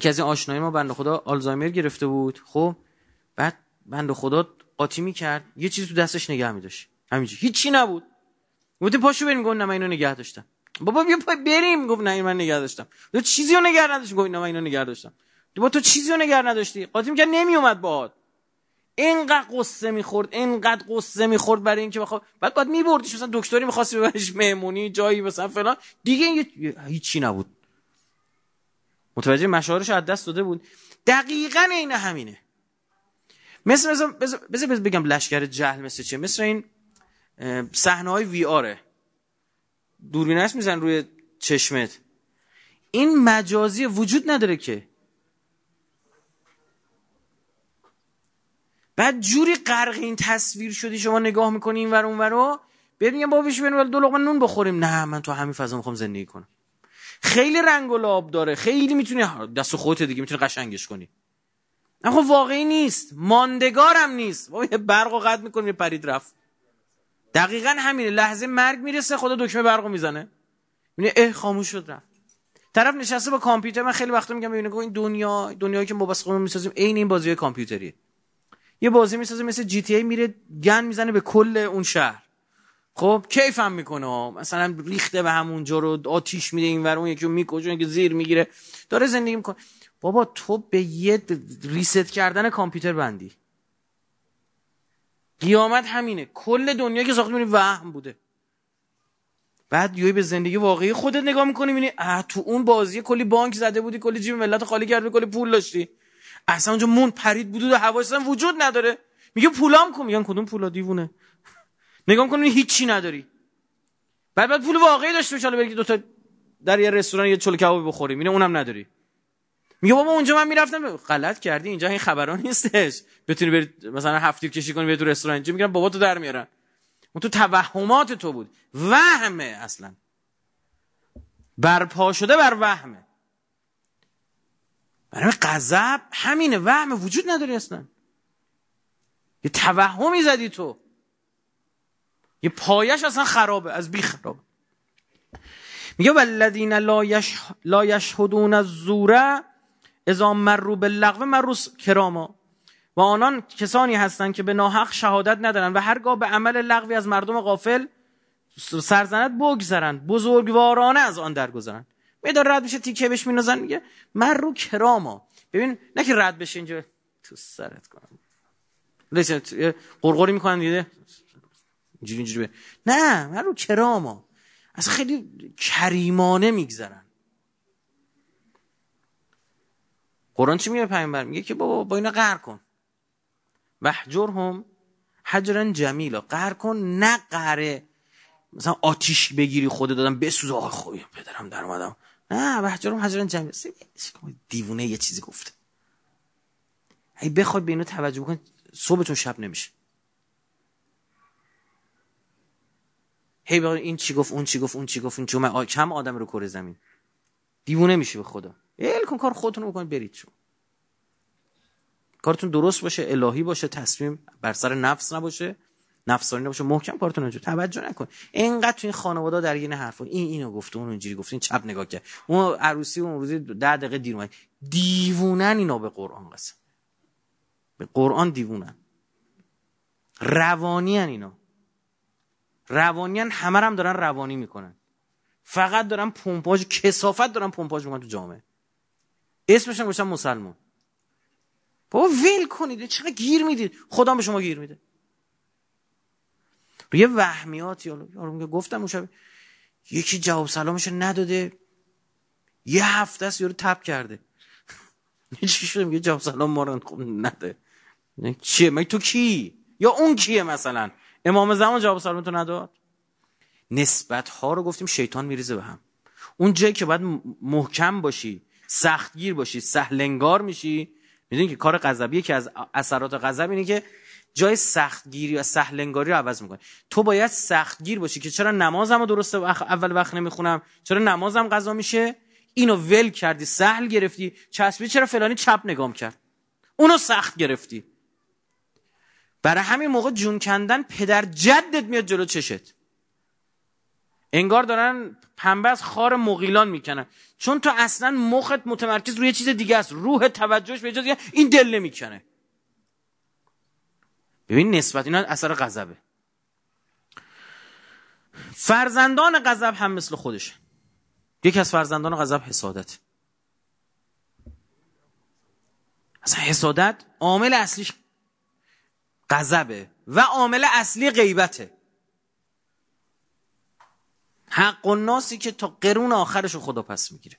که 0.00 0.08
از 0.08 0.18
این 0.18 0.28
آشنایی 0.28 0.60
ما 0.60 0.70
بنده 0.70 0.94
خدا 0.94 1.22
آلزایمر 1.24 1.68
گرفته 1.68 2.06
بود. 2.06 2.40
خب 2.44 2.76
بعد 3.36 3.58
بنده 3.86 4.14
خدا 4.14 4.48
قاطی 4.76 5.02
می‌کرد. 5.02 5.44
یه 5.56 5.68
چیزی 5.68 5.88
تو 5.88 5.94
دستش 5.94 6.30
نگه 6.30 6.52
میداشت. 6.52 6.88
همینجوری 7.12 7.40
هیچی 7.40 7.70
نبود. 7.70 8.02
گفتیم 8.80 9.00
پاشو 9.00 9.26
بریم. 9.26 9.42
گفت 9.42 9.56
نه 9.56 9.64
من 9.64 9.72
اینو 9.72 9.86
نگه 9.86 10.14
داشتم. 10.14 10.44
بابا 10.80 11.04
بیا 11.04 11.16
بریم. 11.46 11.86
گفت 11.86 12.02
نه 12.02 12.22
من 12.22 12.34
نگه 12.36 12.58
داشتم. 12.58 12.86
تو 13.12 13.20
چیزی 13.20 13.54
رو 13.54 13.60
نگه 13.60 13.86
نداشتی؟ 13.90 14.14
گفت 14.14 14.30
نه 14.30 14.38
من 14.38 14.44
اینو 14.44 14.60
نگه 14.60 14.84
داشتم. 14.84 15.12
با 15.56 15.68
تو 15.68 15.80
چیزی 15.80 16.10
رو 16.10 16.16
نگه 16.16 16.42
نداشتی؟ 16.42 16.86
قاطی 16.86 17.10
می‌کرد 17.10 17.28
نمیومد 17.30 17.80
باهات. 17.80 18.12
اینقدر 18.94 19.46
قصه 19.52 19.90
می‌خورد 19.90 20.34
اینقدر 20.34 20.84
قصه 20.90 21.26
می‌خورد 21.26 21.62
برای 21.62 21.80
اینکه 21.82 22.00
بخواد 22.00 22.22
بعد 22.40 22.54
بعد 22.54 22.68
میبردیش 22.68 23.14
مثلا 23.14 23.30
دکتری 23.32 23.64
می‌خواستی 23.64 23.96
ببریش 23.96 24.36
مهمونی 24.36 24.90
جایی 24.90 25.20
مثلا 25.20 25.48
فلان. 25.48 25.76
دیگه 26.04 26.46
هیچی 26.86 27.20
نبود. 27.20 27.46
متوجه 29.16 29.46
مشاورش 29.46 29.90
از 29.90 30.04
دست 30.04 30.26
داده 30.26 30.42
بود. 30.42 30.62
دقیقا 31.06 31.60
این 31.60 31.92
همینه. 31.92 32.38
مثل 33.66 33.90
مثل 33.90 34.36
بذار 34.52 34.78
بگم 34.78 35.04
لشکر 35.04 35.46
جهل 35.46 35.80
مثل 35.80 36.02
چه 36.02 36.16
مثل 36.16 36.42
این 36.42 36.64
صحنه 37.72 38.10
های 38.10 38.24
وی 38.24 38.44
آره 38.44 38.80
دوربین 40.12 40.38
هست 40.38 40.56
میزن 40.56 40.80
روی 40.80 41.04
چشمت. 41.38 42.00
این 42.90 43.24
مجازی 43.24 43.86
وجود 43.86 44.30
نداره 44.30 44.56
که. 44.56 44.88
بعد 48.96 49.20
جوری 49.20 49.54
غرق 49.54 49.94
این 49.94 50.16
تصویر 50.16 50.72
شدی 50.72 50.98
شما 50.98 51.18
نگاه 51.18 51.50
می‌کنی 51.50 51.80
این 51.80 51.90
ور 51.90 52.06
اون 52.06 52.18
ورو 52.18 52.60
ببینیم 53.00 53.30
با 53.30 53.42
بش 53.42 53.60
بریم 53.60 53.84
دو 53.84 54.00
لقمه 54.00 54.18
نون 54.18 54.38
بخوریم. 54.38 54.84
نه 54.84 55.04
من 55.04 55.22
تو 55.22 55.32
همین 55.32 55.52
فضا 55.52 55.76
می‌خوام 55.76 55.94
زندگی 55.94 56.26
کنم. 56.26 56.48
خیلی 57.24 57.62
رنگ 57.62 57.90
و 57.90 57.98
لاب 57.98 58.30
داره. 58.30 58.54
خیلی 58.54 58.94
می‌تونی 58.94 59.24
دست 59.56 59.76
خودت 59.76 60.02
دیگه 60.02 60.20
می‌تونی 60.20 60.40
قشنگش 60.40 60.86
کنی. 60.86 61.08
اما 62.04 62.22
خب 62.22 62.30
واقعی 62.30 62.64
نیست. 62.64 63.12
ماندگارم 63.16 64.10
نیست. 64.10 64.50
برق 64.76 65.12
و 65.12 65.18
قد 65.18 65.42
می‌کنی 65.42 65.72
پرید 65.72 66.10
رفت. 66.10 66.34
دقیقا 67.34 67.74
همینه. 67.78 68.10
لحظه 68.10 68.46
مرگ 68.46 68.78
می‌رسه 68.78 69.16
خدا 69.16 69.36
دکمه 69.36 69.62
برقو 69.62 69.88
می‌زنه. 69.88 70.28
می‌بینه 70.96 71.14
اه 71.16 71.32
خاموش 71.32 71.68
شد 71.68 71.84
رفت. 71.88 72.06
طرف 72.74 72.94
نشسته 72.94 73.30
با 73.30 73.38
کامپیوتر. 73.38 73.82
من 73.82 73.92
خیلی 73.92 74.10
وقتا 74.10 74.34
میگم 74.34 74.52
ببینید 74.52 74.74
این 74.74 74.92
دنیا 74.92 75.52
دنیایی 75.60 75.86
که 75.86 75.94
ما 75.94 76.06
بس 76.06 76.22
خودمون 76.22 76.42
می‌سازیم 76.42 76.72
عین 76.76 76.96
این 76.96 77.08
بازی 77.08 77.34
کامپیوتریه. 77.34 77.94
یه 78.80 78.90
بازی 78.90 79.16
می‌سازه 79.16 79.42
مثل 79.42 79.62
جی 79.62 79.82
تی 79.82 79.94
ای 79.94 80.02
میره 80.02 80.34
گن 80.64 80.84
می‌زنه 80.84 81.12
به 81.12 81.20
کل 81.20 81.56
اون 81.56 81.82
شهر. 81.82 82.23
خب 82.96 83.26
کیفم 83.30 83.72
می‌کنه؟ 83.72 84.30
مثلا 84.30 84.74
ریخته 84.86 85.22
به 85.22 85.30
همونجا 85.30 85.78
رو 85.78 86.08
آتیش 86.08 86.54
میده 86.54 86.66
اینور 86.66 86.98
اون 86.98 87.08
یکی 87.08 87.26
می‌کشه 87.26 87.76
که 87.76 87.86
زیر 87.86 88.14
می‌گیره. 88.14 88.46
داره 88.90 89.06
زندگی 89.06 89.36
می‌کنه. 89.36 89.56
بابا 90.00 90.24
تو 90.24 90.58
به 90.58 90.80
یه 90.80 91.22
ریست 91.62 92.10
کردن 92.10 92.50
کامپیوتر 92.50 92.92
بندی. 92.92 93.32
قیامت 95.40 95.86
همینه. 95.86 96.28
کل 96.34 96.74
دنیا 96.74 97.02
که 97.02 97.14
ساخته 97.14 97.32
می‌بینی 97.32 97.50
وهم 97.50 97.92
بوده. 97.92 98.16
بعد 99.70 99.98
یوی 99.98 100.12
به 100.12 100.22
زندگی 100.22 100.56
واقعی 100.56 100.92
خودت 100.92 101.22
نگاه 101.22 101.44
می‌کنی 101.44 101.72
می‌بینی 101.72 101.92
تو 102.28 102.42
اون 102.46 102.64
بازی 102.64 103.02
کلی 103.02 103.24
بانک 103.24 103.54
زده 103.54 103.80
بودی 103.80 103.98
کلی 103.98 104.20
جیب 104.20 104.34
ملت 104.34 104.64
خالی 104.64 104.86
کردی 104.86 105.10
کلی 105.10 105.26
پول 105.26 105.50
داشتی. 105.50 105.88
اصلا 106.48 106.72
اونجا 106.72 106.86
مون 106.86 107.10
پرید 107.10 107.52
بود 107.52 107.62
و 107.62 107.76
حواسم 107.76 108.28
وجود 108.28 108.54
نداره. 108.58 108.98
میگه 109.34 109.48
پولام 109.48 109.92
کن 109.92 110.06
میگن 110.06 110.22
کدوم 110.22 110.44
پولا؟ 110.44 110.68
دیوونه. 110.68 111.10
نگاه 112.08 112.28
کنی 112.28 112.50
هیچی 112.50 112.86
نداری. 112.86 113.26
بعد 114.34 114.50
بعد 114.50 114.64
پول 114.64 114.76
واقعی 114.76 115.12
داشته 115.12 115.36
باشه 115.36 115.50
بگی 115.50 115.74
دو 115.74 115.84
تا 115.84 115.98
در 116.64 116.80
یه 116.80 116.90
رستوران 116.90 117.26
یه 117.26 117.36
چلو 117.36 117.56
کباب 117.56 117.88
بخوری. 117.88 118.14
میگه 118.14 118.30
اونم 118.30 118.56
نداری. 118.56 118.86
میگه 119.82 119.94
بابا 119.94 120.10
اونجا 120.10 120.36
من 120.36 120.48
می‌رفتم 120.48 120.96
غلط 120.96 121.38
کردی 121.38 121.68
اینجا 121.68 121.88
این 121.88 121.98
خبران 121.98 122.40
نیستش. 122.40 123.02
بتونی 123.28 123.50
بری 123.50 123.90
مثلا 123.90 124.18
هفتیر 124.18 124.50
کشی 124.50 124.72
کنی 124.72 124.86
به 124.86 124.96
تو 124.96 125.04
رستوران 125.04 125.34
اینجا. 125.34 125.52
میگن 125.52 125.66
بابا 125.66 125.88
تو 125.88 125.98
در 125.98 126.18
میارن. 126.18 126.46
اون 127.12 127.20
تو 127.20 127.28
توهمات 127.28 128.12
تو 128.12 128.32
بود. 128.32 128.56
وهمه 128.74 129.44
اصلا. 129.44 129.94
برپا 131.58 132.12
شده 132.12 132.36
بر 132.36 132.56
وهمه. 132.60 133.06
برای 135.10 135.32
غضب 135.42 136.00
همینه. 136.12 136.58
وهم 136.58 137.04
وجود 137.04 137.24
نداری 137.28 137.56
اصلا. 137.56 137.84
یه 139.44 139.50
توهمی 139.50 140.22
زدی 140.22 140.48
تو. 140.48 140.83
یه 142.44 142.50
پایش 142.50 143.04
اصلا 143.04 143.24
خرابه 143.24 143.72
از 143.72 143.90
بی 143.90 144.02
خرابه. 144.02 144.38
میگه 145.98 146.12
والذین 146.12 146.72
لا, 146.72 147.04
یش... 147.04 147.38
لا 147.64 147.84
یشهدون 147.84 148.54
الزوره 148.54 149.44
اذا 150.06 150.34
مرو 150.34 150.76
باللغو 150.76 151.24
مرو 151.24 151.54
کراما. 151.78 152.34
و 152.96 153.00
آنان 153.00 153.40
کسانی 153.40 153.94
هستند 153.94 154.34
که 154.34 154.42
به 154.42 154.54
ناحق 154.54 154.92
شهادت 154.92 155.38
ندارن 155.40 155.72
و 155.72 155.80
هرگاه 155.80 156.18
به 156.18 156.26
عمل 156.26 156.56
لغوی 156.56 156.94
از 156.94 157.08
مردم 157.08 157.40
غافل 157.40 157.86
سرزنت 158.80 159.32
بگذرند 159.40 160.06
بزرگوارانه 160.06 161.00
از 161.00 161.18
آن 161.18 161.32
درگذرند. 161.32 161.86
میدار 162.22 162.48
رد 162.48 162.62
میشه 162.62 162.78
تیکه 162.78 163.08
بهش 163.08 163.26
مینازن 163.26 163.58
میگه 163.58 163.82
من 164.14 164.34
رو 164.34 164.54
کراما. 164.54 165.28
ببین 165.52 165.78
نه 165.96 166.04
که 166.04 166.14
رد 166.14 166.38
بشه 166.38 166.58
اینجا 166.58 166.84
تو 167.22 167.36
سرت 167.36 167.86
کنم. 167.86 168.18
قرقری 170.02 170.32
می‌کنن 170.32 170.58
دیده 170.58 170.86
اینجوری 172.04 172.22
اینجوری 172.22 172.48
نه 172.86 173.26
من 173.26 173.44
رو 173.44 173.54
کراما 173.54 174.28
اصلا 174.74 174.94
خیلی 174.94 175.54
کریمانه 175.56 176.50
میگذرن. 176.50 177.04
قرآن 180.34 180.58
چی 180.58 180.70
میگه 180.70 180.86
پیامبر؟ 180.86 181.24
میگه 181.24 181.42
که 181.42 181.54
بابا 181.54 181.84
با 181.84 181.96
اینا 181.96 182.10
قهر 182.10 182.38
کن. 182.38 182.60
وحجرهم 183.82 184.64
حجرا 185.24 185.72
جمیلا. 185.72 186.20
قهر 186.20 186.54
کن 186.54 186.76
نه 186.76 187.16
قهره. 187.30 187.82
مثلا 188.52 188.74
آتیش 188.82 189.32
بگیری 189.32 189.68
خود 189.68 189.96
دادم 189.96 190.18
بسوز 190.18 190.50
آخ 190.50 190.72
خوبی 190.72 191.04
پدرم 191.12 191.48
در 191.48 191.64
اومدم. 191.64 191.96
نه 192.30 192.58
وحجرهم 192.58 192.98
حجرا 192.98 193.24
جمیلا. 193.24 193.52
دیوونه 194.48 194.86
یه 194.86 194.96
چیزی 194.96 195.20
گفته. 195.20 195.50
ای 197.20 197.28
بخوای 197.28 197.62
به 197.62 197.72
اینو 197.72 197.84
توجه 197.84 198.20
بکن 198.20 198.40
صبحتون 198.72 199.16
شب 199.16 199.40
نمیشه. 199.40 199.70
هی 203.44 203.60
hey, 203.60 203.64
این 203.64 203.96
چی 203.96 204.14
گفت 204.14 204.32
اون 204.32 204.44
چی 204.44 204.58
گفت 204.58 204.76
اون 204.76 204.86
چی 204.86 205.00
گفت 205.00 205.18
این 205.18 205.26
چی 205.26 205.38
کم 205.66 205.92
آدم 205.92 206.16
رو 206.16 206.26
کره 206.26 206.46
زمین. 206.46 206.76
دیوونه 207.64 207.96
میشه 207.96 208.18
به 208.18 208.24
خدا. 208.24 208.54
ال 208.78 209.04
کن 209.08 209.16
کار 209.16 209.32
خودتون 209.32 209.64
رو 209.64 209.70
بکنید 209.70 209.88
برید 209.88 210.12
چون 210.12 210.32
کارتون 212.22 212.50
درست 212.50 212.82
باشه 212.82 213.06
الهی 213.08 213.42
باشه 213.42 213.68
تصمیم 213.68 214.18
بر 214.40 214.52
سر 214.52 214.74
نفس 214.74 215.12
نباشه 215.12 215.56
نفسانی 216.06 216.44
نباشه. 216.44 216.64
محکم 216.64 216.98
کارتون 216.98 217.24
انجام. 217.24 217.42
توجه 217.42 217.88
نکن. 217.88 218.06
اینقدر 218.32 218.72
تو 218.72 218.86
این 218.86 218.92
خانواده 218.92 219.40
در 219.40 219.54
این 219.54 219.72
حرفا 219.72 220.04
این 220.04 220.28
اینو 220.28 220.50
گفته 220.50 220.78
اون 220.78 220.88
اینجوری 220.88 221.14
گفته 221.14 221.32
این 221.32 221.40
چپ 221.40 221.62
نگاه 221.64 221.86
کرد. 221.86 222.02
اون 222.26 222.54
عروسی 222.54 223.00
اون 223.00 223.12
روزی 223.12 223.38
ده 223.38 223.76
دقیقه 223.76 223.98
دیر 223.98 224.14
اومد. 224.16 224.30
دیوونن 224.70 225.58
اینا 225.58 225.78
به 225.78 225.88
قرآن 225.88 226.30
قسم. 226.30 226.54
به 227.78 227.88
قرآن 227.94 228.30
دیوونن. 228.30 228.74
روانی 230.20 230.98
اینا. 230.98 231.32
روانی 232.68 233.18
همه 233.20 233.58
هم 233.58 233.76
دارن 233.76 233.92
روانی 233.92 234.36
می‌کنن. 234.36 234.74
فقط 235.42 235.88
دارن 235.88 236.10
پمپاژ 236.10 236.64
کسافت 236.64 237.32
دارن 237.32 237.50
پمپاژ 237.50 237.84
می‌کنن 237.84 238.00
تو 238.00 238.06
جامعه. 238.06 238.42
اسمش 239.48 239.80
هم 239.80 239.86
گوشن 239.86 240.02
مسلمان. 240.02 240.56
بابا 241.90 242.08
ویل 242.08 242.48
کنید 242.48 242.86
چقدر 242.86 243.10
گیر 243.10 243.44
می‌دید. 243.44 243.74
خدا 243.90 244.14
به 244.14 244.22
شما 244.22 244.40
گیر 244.40 244.58
میده 244.58 244.78
یه 246.92 247.06
وهمیات 247.06 247.86
یا 247.86 247.96
گفتم 248.46 248.82
اون 248.82 249.08
یکی 249.90 250.18
جواب 250.18 250.48
سلامش 250.48 250.88
نداده. 250.88 251.52
یه 252.64 252.98
هفته 252.98 253.26
است 253.26 253.40
یارو 253.40 253.52
تپ 253.52 253.82
کرده. 253.82 254.18
چی 255.40 255.66
شده؟ 255.66 255.84
میگه 255.84 256.00
جواب 256.00 256.20
سلام 256.20 256.50
ما 256.50 256.62
رو 256.62 256.80
خب 256.84 257.00
نده. 257.00 257.56
چیه؟ 258.40 258.70
مگه 258.70 258.84
تو 258.84 258.98
کی؟ 258.98 259.58
یا 259.80 259.90
اون 259.90 260.16
کیه 260.16 260.42
مثلا؟ 260.42 260.90
امام 261.24 261.54
زمان 261.54 261.80
جواب 261.80 261.98
سلام 261.98 262.20
تو 262.20 262.30
نداد؟ 262.30 262.70
نسبت 263.70 264.28
ها 264.28 264.52
رو 264.52 264.62
گفتیم 264.62 264.86
شیطان 264.86 265.24
میریزه 265.24 265.56
به 265.56 265.62
هم. 265.62 265.80
اون 266.36 266.52
جایی 266.52 266.72
که 266.72 266.84
باید 266.84 267.00
محکم 267.42 268.00
باشی 268.00 268.42
سختگیر 268.66 269.34
باشی 269.34 269.60
سهلنگار 269.60 270.42
میشی 270.42 270.94
می‌دونی 271.30 271.48
که 271.48 271.56
کار 271.56 271.78
غضبیه 271.78 272.22
که 272.22 272.34
از 272.34 272.50
اثرات 272.74 273.14
غضب 273.14 273.50
اینه 273.50 273.64
که 273.64 273.82
جای 274.34 274.56
سختگیری 274.56 275.36
و 275.36 275.42
سهلنگاری 275.42 276.10
رو 276.10 276.16
عوض 276.16 276.42
می‌کنه 276.42 276.58
تو 276.90 277.02
باید 277.02 277.30
سختگیر 277.30 277.98
باشی 277.98 278.20
که 278.20 278.30
چرا 278.30 278.50
نمازم 278.50 278.98
رو 278.98 279.06
درست 279.06 279.34
اول 279.34 279.92
وقت 279.92 280.14
نمی‌خونم؟ 280.14 280.62
چرا 280.84 280.98
نمازم 280.98 281.48
قضا 281.48 281.72
میشه؟ 281.72 282.16
اینو 282.54 282.76
ول 282.76 283.08
کردی 283.08 283.44
سهل 283.44 283.86
گرفتی 283.86 284.34
چسبی 284.50 284.88
چرا 284.88 285.06
فلانی 285.06 285.34
چپ 285.34 285.60
نگام 285.64 285.92
کرد؟ 285.92 286.18
اونو 286.76 286.98
سخت 286.98 287.36
گرفتی. 287.36 287.84
برای 289.44 289.64
همین 289.64 289.88
موقع 289.88 290.10
جون 290.10 290.38
کندن 290.38 290.82
پدر 290.82 291.24
جدت 291.24 291.84
میاد 291.84 292.06
جلو 292.06 292.24
چشت. 292.24 292.74
انگار 294.32 294.62
دارن 294.62 295.16
پنبه 295.36 295.68
از 295.68 295.82
خار 295.82 296.16
مغیلان 296.16 296.68
می‌کنن. 296.68 297.06
چون 297.38 297.60
تو 297.60 297.70
اصلا 297.76 298.10
مخت 298.10 298.66
متمرکز 298.66 299.14
روی 299.14 299.32
چیز 299.32 299.48
دیگه 299.48 299.76
است. 299.76 299.92
روح 299.92 300.28
توجهش 300.28 300.80
به 300.80 300.92
جای 300.92 301.16
این 301.32 301.48
دل 301.48 301.74
نمی‌کنه. 301.74 302.24
ببین 304.48 304.74
نسبت 304.74 305.06
اینا 305.06 305.18
اثر 305.18 305.54
غضبه. 305.54 305.96
فرزندان 308.52 309.42
غضب 309.44 309.74
هم 309.74 309.92
مثل 309.92 310.16
خودش 310.16 310.54
یکی 311.44 311.60
از 311.60 311.70
فرزندان 311.70 312.16
غضب 312.16 312.42
حسادت. 312.42 312.98
اصلا 316.22 316.40
حسادت 316.40 317.04
عامل 317.20 317.54
اصلیش 317.54 317.92
غضبه 319.34 319.90
و 320.06 320.20
عامل 320.20 320.64
اصلی 320.72 321.10
غیبته. 321.10 321.70
حق 324.46 324.86
و 324.86 324.94
ناسی 324.94 325.38
که 325.38 325.52
تا 325.52 325.76
قرون 325.80 326.12
آخرش 326.12 326.56
خدا 326.56 326.82
پس 326.82 327.12
می‌گیره. 327.12 327.38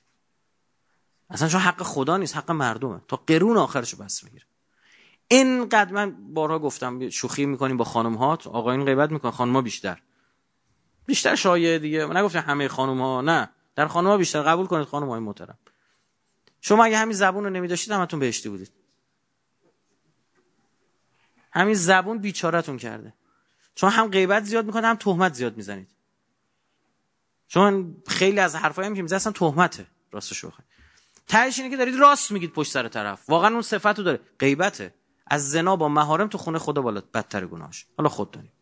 اصلا 1.30 1.48
چون 1.48 1.60
حق 1.60 1.82
خدا 1.82 2.16
نیست 2.16 2.36
حق 2.36 2.50
مردمه. 2.50 3.00
تا 3.08 3.16
قرون 3.16 3.56
آخرش 3.56 3.94
پس 3.94 4.24
می‌گیره. 4.24 4.44
اینقدر 5.28 5.92
من 5.92 6.34
بارها 6.34 6.58
گفتم 6.58 7.10
شوخی 7.10 7.46
می‌کنیم 7.46 7.76
با 7.76 7.84
خانم 7.84 8.14
هات 8.14 8.46
آقایون 8.46 8.84
غیبت 8.84 9.10
می‌کنن 9.10 9.30
خانم 9.30 9.60
بیشتر. 9.60 10.02
بیشتر 11.06 11.34
شایع 11.34 11.78
دیگه. 11.78 12.06
من 12.06 12.16
نگفتم 12.16 12.38
همه 12.38 12.68
خانم 12.68 13.00
ها 13.00 13.20
نه. 13.20 13.50
در 13.74 13.86
خانم 13.86 14.08
ها 14.08 14.16
بیشتر. 14.16 14.42
قبول 14.42 14.66
کنید 14.66 14.86
خانم 14.86 15.08
های 15.08 15.20
محترم. 15.20 15.58
شما 16.60 16.84
اگه 16.84 16.96
همین 16.96 17.16
زبون 17.16 17.44
رو 17.44 17.50
نمیداشتید 17.50 17.92
همتون 17.92 18.20
بهشتی 18.20 18.48
بودید. 18.48 18.72
همین 21.56 21.74
زبون 21.74 22.18
بیچارتون 22.18 22.76
کرده. 22.76 23.14
چون 23.74 23.90
هم 23.90 24.08
غیبت 24.08 24.44
زیاد 24.44 24.66
می‌کنه 24.66 24.86
هم 24.86 24.96
تهمت 24.96 25.34
زیاد 25.34 25.56
می‌زنید. 25.56 25.90
چون 27.48 27.96
خیلی 28.06 28.40
از 28.40 28.56
حرفایی 28.56 29.08
که 29.08 29.14
اصلا 29.14 29.32
تهمته 29.32 29.86
راستش 30.12 30.44
بخواید 30.44 30.68
تهش 31.26 31.58
اینه 31.58 31.70
که 31.70 31.76
دارید 31.76 31.94
راست 31.94 32.32
میگید 32.32 32.52
پشت 32.52 32.72
سر 32.72 32.88
طرف. 32.88 33.30
واقعا 33.30 33.50
اون 33.50 33.62
صفتو 33.62 34.02
داره. 34.02 34.20
غیبته. 34.38 34.94
از 35.26 35.50
زنا 35.50 35.76
با 35.76 35.88
مهارم 35.88 36.28
تو 36.28 36.38
خونه 36.38 36.58
خدا 36.58 36.82
بالا 36.82 37.02
بدتر 37.14 37.46
گناهش 37.46 37.86
حالا 37.96 38.08
خود 38.08 38.30
داریم. 38.30 38.52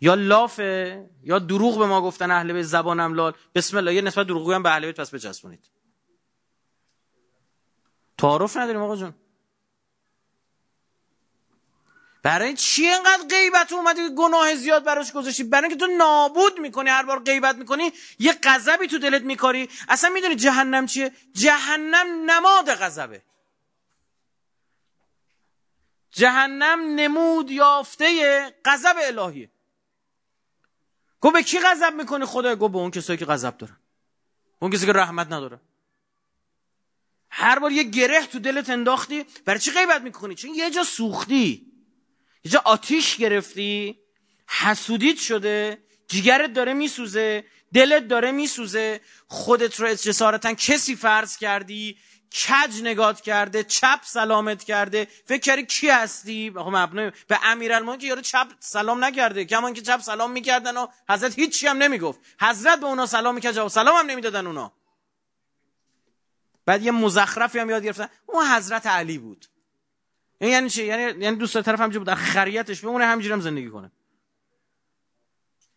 یا 0.00 0.14
لافه 0.14 1.10
یا 1.22 1.38
دروغ 1.38 1.78
به 1.78 1.86
ما 1.86 2.02
گفتن 2.02 2.30
اهل 2.30 2.52
بیت 2.52 2.62
زبانم 2.64 3.14
لال. 3.14 3.32
بسم 3.54 3.76
الله 3.76 3.94
یه 3.94 4.02
نسبت 4.02 4.26
دروغگویی 4.26 4.54
هم 4.54 4.62
به 4.62 4.70
اهل 4.70 4.86
بیت 4.86 5.00
پس 5.00 5.14
بچسبونید. 5.14 5.70
تعارف 8.18 8.56
نداریم 8.56 8.82
آقا 8.82 8.96
جون. 8.96 9.14
برای 12.22 12.54
چی 12.54 12.88
انقدر 12.88 13.22
غیبت 13.30 13.72
اومدی 13.72 14.14
گناه 14.16 14.54
زیاد 14.54 14.84
براش 14.84 15.12
گذاشتی؟ 15.12 15.44
برای 15.44 15.68
اینکه 15.68 15.86
تو 15.86 15.92
نابود 15.92 16.58
می‌کنی 16.58 16.90
هر 16.90 17.02
بار 17.02 17.18
غیبت 17.18 17.56
می‌کنی 17.56 17.92
یه 18.18 18.38
غضبی 18.42 18.86
تو 18.86 18.98
دلت 18.98 19.22
میکاری. 19.22 19.68
اصلا 19.88 20.10
می‌دونی 20.10 20.34
جهنم 20.34 20.86
چیه؟ 20.86 21.12
جهنم 21.32 22.30
نماد 22.30 22.74
غضبه. 22.74 23.22
جهنم 26.10 26.80
نمود 26.80 27.50
یافته 27.50 28.54
غضب 28.64 28.96
الهیه. 28.98 29.50
گو 31.20 31.30
به 31.30 31.42
کی 31.42 31.58
غضب 31.58 31.94
می‌کنی 31.94 32.24
خدا 32.24 32.56
گو 32.56 32.68
به 32.68 32.78
اون 32.78 32.90
کسایی 32.90 33.18
که 33.18 33.24
غضب 33.24 33.56
دارن. 33.56 33.76
اون 34.58 34.70
کسی 34.70 34.86
که 34.86 34.92
رحمت 34.92 35.26
نداره. 35.26 35.60
هر 37.30 37.58
بار 37.58 37.72
یه 37.72 37.82
گره 37.82 38.26
تو 38.26 38.38
دلت 38.38 38.70
انداختی 38.70 39.26
برای 39.44 39.60
چی 39.60 39.70
غیبت 39.70 40.02
می‌کنی؟ 40.02 40.34
چون 40.34 40.54
یه 40.54 40.70
جا 40.70 40.84
سوختی. 40.84 41.67
یه 42.48 42.52
جا 42.52 42.62
آتیش 42.64 43.16
گرفتی 43.16 43.98
حسودیت 44.48 45.18
شده 45.18 45.78
جیگرت 46.08 46.52
داره 46.52 46.72
میسوزه 46.72 47.44
دلت 47.74 48.08
داره 48.08 48.32
میسوزه 48.32 49.00
خودت 49.26 49.80
رو 49.80 49.94
جسارتا 49.94 50.54
کسی 50.54 50.96
فرض 50.96 51.36
کردی 51.36 51.98
کج 52.32 52.82
نگات 52.82 53.20
کرده 53.20 53.64
چپ 53.64 54.00
سلامت 54.04 54.64
کرده 54.64 55.08
فکر 55.24 55.40
کردی 55.40 55.66
کی 55.66 55.90
هستی؟ 55.90 56.52
خب 56.54 56.68
مبنای 56.72 57.12
به 57.28 57.38
امیرالمومنین 57.42 58.00
که 58.00 58.06
یارو 58.06 58.20
چپ 58.20 58.46
سلام 58.60 59.04
نکرده 59.04 59.44
کمان 59.44 59.74
که 59.74 59.82
چپ 59.82 60.00
سلام 60.00 60.30
می‌کردن 60.30 60.76
و 60.76 60.86
حضرت 61.08 61.38
هیچی 61.38 61.66
هم 61.66 61.78
نمی‌گفت. 61.78 62.20
حضرت 62.40 62.80
به 62.80 62.86
اونا 62.86 63.06
سلام 63.06 63.34
می‌کرد 63.34 63.54
جواب 63.54 63.68
سلام 63.68 63.96
هم 63.96 64.06
نمی‌دادن 64.06 64.46
اونا. 64.46 64.72
بعد 66.66 66.82
یه 66.82 66.90
مزخرفی 66.90 67.58
هم 67.58 67.70
یاد 67.70 67.84
گرفتن. 67.84 68.08
اون 68.26 68.46
حضرت 68.46 68.86
علی 68.86 69.18
بود. 69.18 69.46
این 70.38 70.50
یعنی 70.50 70.70
چی؟ 70.70 70.84
یعنی 70.84 71.24
یعنی 71.24 71.36
دوست 71.36 71.62
طرف 71.62 71.80
همینجوری 71.80 72.04
بود. 72.04 72.14
خریتش 72.14 72.80
بمونه 72.80 73.04
همینجوری 73.04 73.32
هم 73.32 73.40
زندگی 73.40 73.70
کنه. 73.70 73.92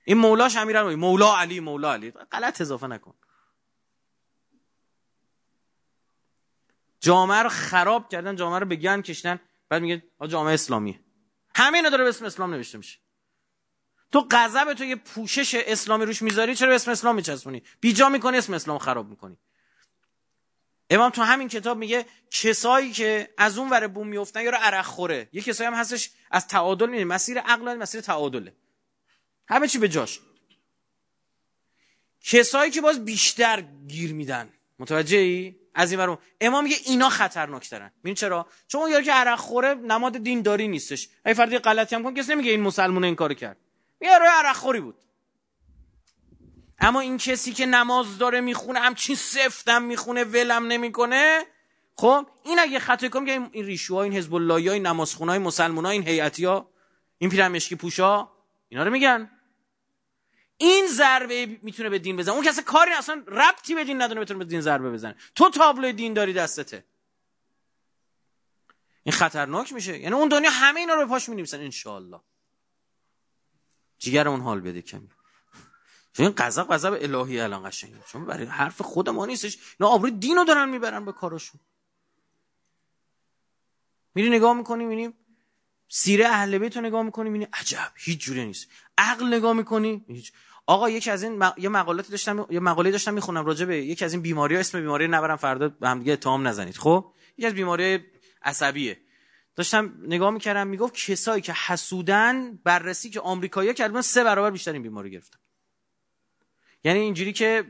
این 0.06 0.18
مولاش 0.18 0.58
امیرالمومنین 0.58 1.00
مولا 1.00 1.38
علی 1.38 1.60
مولا 1.60 1.94
علی. 1.94 2.12
غلط 2.12 2.62
اضافه 2.62 2.88
نکن. 2.88 3.14
جامعه 7.00 7.44
رو 7.44 7.50
خراب 7.50 8.10
کردن 8.10 8.36
جامعه 8.36 8.60
رو 8.60 8.66
به 8.66 8.76
گن 8.76 9.02
کشتن. 9.02 9.40
بعد 9.70 9.82
میگه 9.82 10.04
جامعه 10.28 10.54
اسلامیه. 10.54 11.00
همه 11.56 11.90
داره 11.90 12.04
به 12.04 12.10
اسم 12.10 12.26
اسلام 12.26 12.54
نوشته 12.54 12.78
میشه. 12.78 13.00
تو 14.12 14.28
غضب 14.32 14.74
تو 14.74 14.84
یه 14.84 14.96
پوشش 14.96 15.56
اسلامی 15.56 16.06
روش 16.06 16.22
می‌ذاری 16.22 16.56
چرا 16.56 16.70
به 16.70 16.76
اسم 16.76 16.92
اسلام 16.92 17.16
میچسبونی؟ 17.16 17.64
بیجا 17.80 18.10
می‌کنی 18.10 18.38
اسم 18.38 18.54
اسلام 18.54 18.78
خراب 18.78 19.10
می‌کنی. 19.10 19.38
امام 20.92 21.10
تو 21.10 21.22
همین 21.22 21.48
کتاب 21.48 21.78
میگه 21.78 22.06
کسایی 22.32 22.92
که 22.92 23.30
از 23.38 23.58
اون 23.58 23.70
ور 23.70 23.88
بوم 23.88 24.08
میفتن 24.08 24.44
یا 24.44 24.50
رو 24.50 24.58
عرق 24.62 24.86
خوره. 24.86 25.30
یه 25.34 25.42
کسایی 25.42 25.68
هم 25.68 25.74
هستش 25.74 26.10
از 26.32 26.48
تعادل 26.48 26.86
می‌بینی 26.86 27.04
مسیر 27.04 27.40
عقل 27.40 27.76
مسیر 27.76 28.02
تعادله. 28.02 28.54
همه 29.48 29.68
چی 29.68 29.78
به 29.78 29.90
جاش. 29.90 30.20
کسایی 32.24 32.72
که 32.72 32.82
باز 32.82 33.06
بیشتر 33.06 33.64
گیر 33.88 34.14
میدن. 34.14 34.50
متوجه 34.80 35.18
ای 35.18 35.56
از 35.76 35.92
این 35.92 36.18
امام 36.42 36.64
میگه 36.64 36.76
اینا 36.86 37.10
خطرناکترن 37.10 37.92
ببین 38.04 38.16
چرا؟ 38.16 38.48
چون 38.68 38.92
یاری 38.92 39.06
که 39.06 39.14
عرق 39.14 39.40
خوره 39.40 39.74
نماد 39.74 40.24
دینداری 40.24 40.68
نیستش. 40.68 41.10
اگه 41.26 41.34
فردی 41.34 41.58
غلطی 41.58 41.96
هم 41.96 42.04
کن 42.04 42.14
کسی 42.14 42.32
نمیگه 42.32 42.52
این 42.52 42.62
مسلمون 42.62 43.04
این 43.04 43.16
کارو 43.16 43.34
کرد. 43.34 43.58
روی 44.02 44.10
عرق 44.10 44.56
خوری 44.56 44.80
بود. 44.80 44.96
اما 46.82 47.00
این 47.00 47.18
کسی 47.18 47.54
که 47.54 47.66
نماز 47.66 48.18
داره 48.18 48.42
می‌خونه 48.42 48.80
همچین 48.80 49.16
سفتم 49.16 49.82
می‌خونه 49.82 50.24
ولم 50.24 50.68
نمی‌کنه 50.68 51.46
خب 51.96 52.28
این 52.44 52.60
اگه 52.60 52.80
خطا 52.80 53.10
کنه 53.10 53.50
این 53.52 53.66
ریشوها 53.66 54.04
این 54.04 54.14
حزب 54.14 54.34
الله 54.34 54.72
این 54.72 54.88
نمازخونای 54.88 55.40
مسلمونا 55.40 55.90
این 55.90 56.08
هیئتیا 56.08 56.70
این 57.18 57.30
پیرمشکی 57.30 57.76
پوشا 57.76 58.28
اینا 58.70 58.84
رو 58.84 58.92
میگن. 58.92 59.32
این 60.58 60.88
ضربه 60.88 61.60
می‌تونه 61.62 61.90
به 61.90 62.00
دین 62.00 62.18
بزنه. 62.18 62.36
اون 62.36 62.44
کسی 62.44 62.62
کاری 62.62 62.92
اصلا 62.92 63.24
ربطی 63.28 63.76
به 63.76 63.84
دین 63.84 64.02
نداره 64.02 64.22
بتونه 64.22 64.40
به 64.40 64.46
دین 64.46 64.62
ضربه 64.62 64.92
بزنه. 64.92 65.16
تو 65.36 65.50
تابلو 65.50 65.92
دین 65.92 66.14
داری 66.14 66.34
دستته. 66.34 66.84
این 69.04 69.14
خطرناک 69.14 69.74
میشه. 69.74 70.00
یعنی 70.00 70.16
اون 70.16 70.28
دنیا 70.28 70.50
همه 70.50 70.80
اینا 70.80 70.94
رو 70.94 71.00
به 71.02 71.08
پاش 71.08 71.30
می‌نویسن 71.30 71.60
انشالله 71.60 72.20
جیگر 74.00 74.28
اون 74.28 74.42
حال 74.42 74.62
بده 74.62 74.82
کمی. 74.82 75.10
چون 76.14 76.26
این 76.26 76.36
قذب 76.36 76.64
قذب 76.64 76.98
الهی 77.02 77.40
الان 77.40 77.70
قشنگه. 77.70 77.96
چون 78.08 78.26
برای 78.26 78.46
حرف 78.46 78.82
خود 78.82 79.10
ما 79.10 79.26
نیستش. 79.26 79.58
اینا 79.80 79.92
آبروی 79.92 80.12
دین 80.12 80.36
رو 80.36 80.44
دارن 80.44 80.70
می‌برن 80.70 81.06
به 81.06 81.12
کارشون. 81.12 81.60
میری 84.16 84.30
نگاه 84.30 84.54
می‌کنی 84.54 84.84
می‌بینیم 84.84 85.14
سیره 85.88 86.28
اهل 86.28 86.58
بیت 86.58 86.78
رو 86.78 86.84
نگاه 86.84 87.04
می‌کنی 87.04 87.30
می‌بینی 87.30 87.52
عجب 87.54 87.92
هیچ 87.96 88.20
جوری 88.20 88.46
نیست. 88.46 88.68
عقل 88.98 89.28
نگاه 89.28 89.54
می‌کنی 89.54 90.06
هیچ. 90.08 90.34
آقا 90.66 90.90
یکی 90.90 91.12
از 91.12 91.24
این 91.24 91.44
یه 91.58 91.70
مقالاتی 91.70 92.12
داشتم 92.12 92.48
یه 92.50 92.60
مقاله 92.60 92.92
داشتم 92.92 93.14
می‌خونم 93.14 93.46
راجع 93.46 93.66
به 93.66 93.78
یکی 93.78 94.06
از 94.06 94.14
این 94.14 94.22
بیماری 94.22 94.56
ها 94.56 94.60
اسم 94.60 94.82
بیماری 94.82 95.08
نبرم 95.08 95.36
فردا 95.36 95.70
به 95.70 95.90
هم 95.90 96.00
دیگه 96.00 96.14
اتهام 96.14 96.48
نزنید. 96.48 96.78
خب؟ 96.78 97.14
یکی 97.38 97.48
از 97.48 97.54
بیماری 97.54 98.06
عصبیه. 98.42 99.02
داشتم 99.56 99.94
نگاه 100.02 100.32
می‌کردم 100.32 100.68
می‌گفت 100.68 100.96
کسایی 100.96 101.42
که 101.42 101.54
حسودن 101.54 102.56
بررسی 102.56 103.10
که 103.10 103.20
آمریکایی‌ها 103.20 103.74
کردن 103.74 104.02
سه 104.02 104.24
برابر 104.24 104.52
بیشتر 104.52 104.74
این 104.74 104.84
بیماری 104.84 105.12
گرفتن. 105.12 105.40
یعنی 106.84 107.00
اینجوری 107.00 107.34
که 107.34 107.62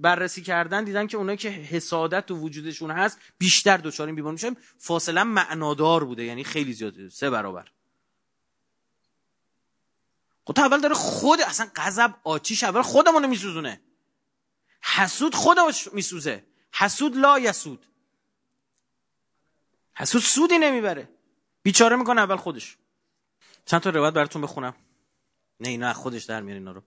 بررسی 0.00 0.42
کردن 0.42 0.84
دیدن 0.84 1.06
که 1.06 1.16
اونایی 1.16 1.38
که 1.38 1.48
حسادت 1.48 2.26
تو 2.26 2.36
وجودشون 2.36 2.90
هست 2.90 3.18
بیشتر 3.38 3.76
دچار 3.76 4.06
این 4.06 4.16
بیماری 4.16 4.32
میشن. 4.32 4.56
فاصله 4.78 5.22
معنادار 5.22 6.04
بوده 6.04 6.24
یعنی 6.24 6.44
خیلی 6.44 6.72
زیاده. 6.72 7.08
سه 7.08 7.30
برابر. 7.30 7.68
خب 10.44 10.58
اول 10.58 10.80
داره 10.80 10.94
خود 10.94 11.40
اصلا 11.40 11.70
غضب 11.76 12.14
آتیش 12.24 12.64
اول 12.64 12.82
خودمون 12.82 13.26
میسوزونه. 13.26 13.80
حسود 14.82 15.34
خودش 15.34 15.88
میسوزه. 15.92 16.44
حسود 16.72 17.16
لا 17.16 17.38
یسود. 17.38 17.86
حسود 19.94 20.22
سودی 20.22 20.58
نمی‌بره. 20.58 21.08
بیچاره 21.62 21.96
می‌کنه 21.96 22.20
اول 22.20 22.36
خودش. 22.36 22.76
چند 23.66 23.80
تا 23.80 23.90
روایت 23.90 24.14
براتون 24.14 24.42
بخونم. 24.42 24.74
نه 25.60 25.68
اینا 25.68 25.92
خودش 25.92 26.24
در 26.24 26.40
میاره 26.40 26.58
اینا 26.58 26.72
رو. 26.72 26.82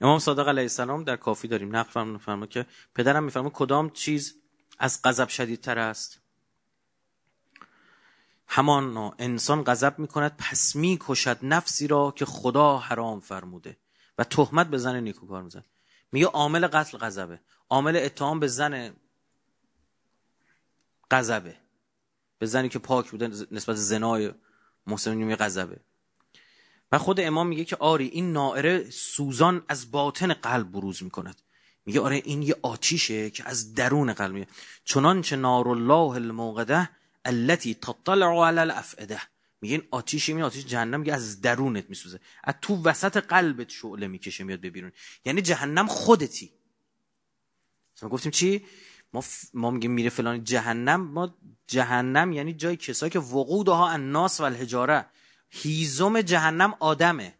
امام 0.00 0.18
صادق 0.18 0.48
علیه 0.48 0.62
السلام 0.62 1.04
در 1.04 1.16
کافی 1.16 1.48
داریم. 1.48 1.76
نقل 1.76 2.18
فرما 2.18 2.46
که 2.46 2.66
پدرم 2.94 3.24
میفرما 3.24 3.50
کدام 3.50 3.90
چیز 3.90 4.34
از 4.78 5.00
غضب 5.04 5.28
شدیدتر 5.28 5.78
است. 5.78 6.20
همان 8.46 9.14
انسان 9.18 9.64
غضب 9.64 9.98
می‌کند 9.98 10.36
پس 10.36 10.76
می‌کشد 10.76 11.38
نفسی 11.42 11.86
را 11.86 12.10
که 12.16 12.24
خدا 12.24 12.78
حرام 12.78 13.20
فرموده 13.20 13.76
و 14.18 14.24
تهمت 14.24 14.66
به 14.66 14.78
زن 14.78 14.96
نیکوکار 14.96 15.42
میزن 15.42 15.64
میگه 16.12 16.26
عامل 16.26 16.66
قتل 16.66 16.98
غضبه. 16.98 17.40
عامل 17.70 17.96
اتهام 17.96 18.40
به 18.40 18.46
زن 18.46 18.96
غضبه. 21.10 21.56
به 22.38 22.46
زنی 22.46 22.68
که 22.68 22.78
پاک 22.78 23.10
بوده 23.10 23.28
نسبت 23.50 23.76
زنای 23.76 24.32
محسن 24.86 25.34
غضبه. 25.34 25.80
و 26.92 26.98
خود 26.98 27.20
امام 27.20 27.46
میگه 27.46 27.64
که 27.64 27.76
آری 27.76 28.06
این 28.06 28.32
نائره 28.32 28.90
سوزان 28.90 29.64
از 29.68 29.90
باطن 29.90 30.32
قلب 30.32 30.72
بروز 30.72 31.02
می‌کند. 31.02 31.42
میگه 31.86 32.00
آره 32.00 32.22
این 32.24 32.42
یه 32.42 32.56
آتیشه 32.62 33.30
که 33.30 33.48
از 33.48 33.74
درون 33.74 34.12
قلب 34.12 34.32
میگه 34.34 34.46
چنانچه 34.84 35.36
نار 35.36 35.68
الله 35.68 36.14
الموقده 36.14 36.90
التي 37.24 37.74
تطلع 37.74 38.46
على 38.46 38.58
الافئده. 38.58 39.20
میگه 39.60 39.74
این 39.74 39.82
آتیش 39.90 40.28
این 40.28 40.42
آتیش 40.42 40.66
جهنم 40.66 41.00
میگه 41.00 41.14
از 41.14 41.40
درونت 41.40 41.88
میسوزه. 41.88 42.20
از 42.44 42.54
تو 42.62 42.82
وسط 42.82 43.16
قلبت 43.16 43.70
شعله 43.70 44.08
می‌کشه 44.08 44.44
میاد 44.44 44.60
به 44.60 44.70
بیرون 44.70 44.92
یعنی 45.24 45.42
جهنم 45.42 45.86
خودتی. 45.86 46.52
ما 48.02 48.08
گفتیم 48.08 48.32
چی؟ 48.32 48.64
ما, 49.12 49.20
ف... 49.20 49.44
ما 49.54 49.70
میگیم 49.70 49.90
میره 49.90 50.10
فلان 50.10 50.44
جهنم. 50.44 51.00
ما 51.00 51.34
جهنم 51.66 52.32
یعنی 52.32 52.54
جای 52.54 52.76
کسایی 52.76 53.10
که 53.10 53.18
وقودها 53.18 53.88
الناس 53.88 54.40
و 54.40 54.44
الحجاره. 54.44 55.06
هیزم 55.50 56.22
جهنم 56.22 56.76
آدمه. 56.80 57.34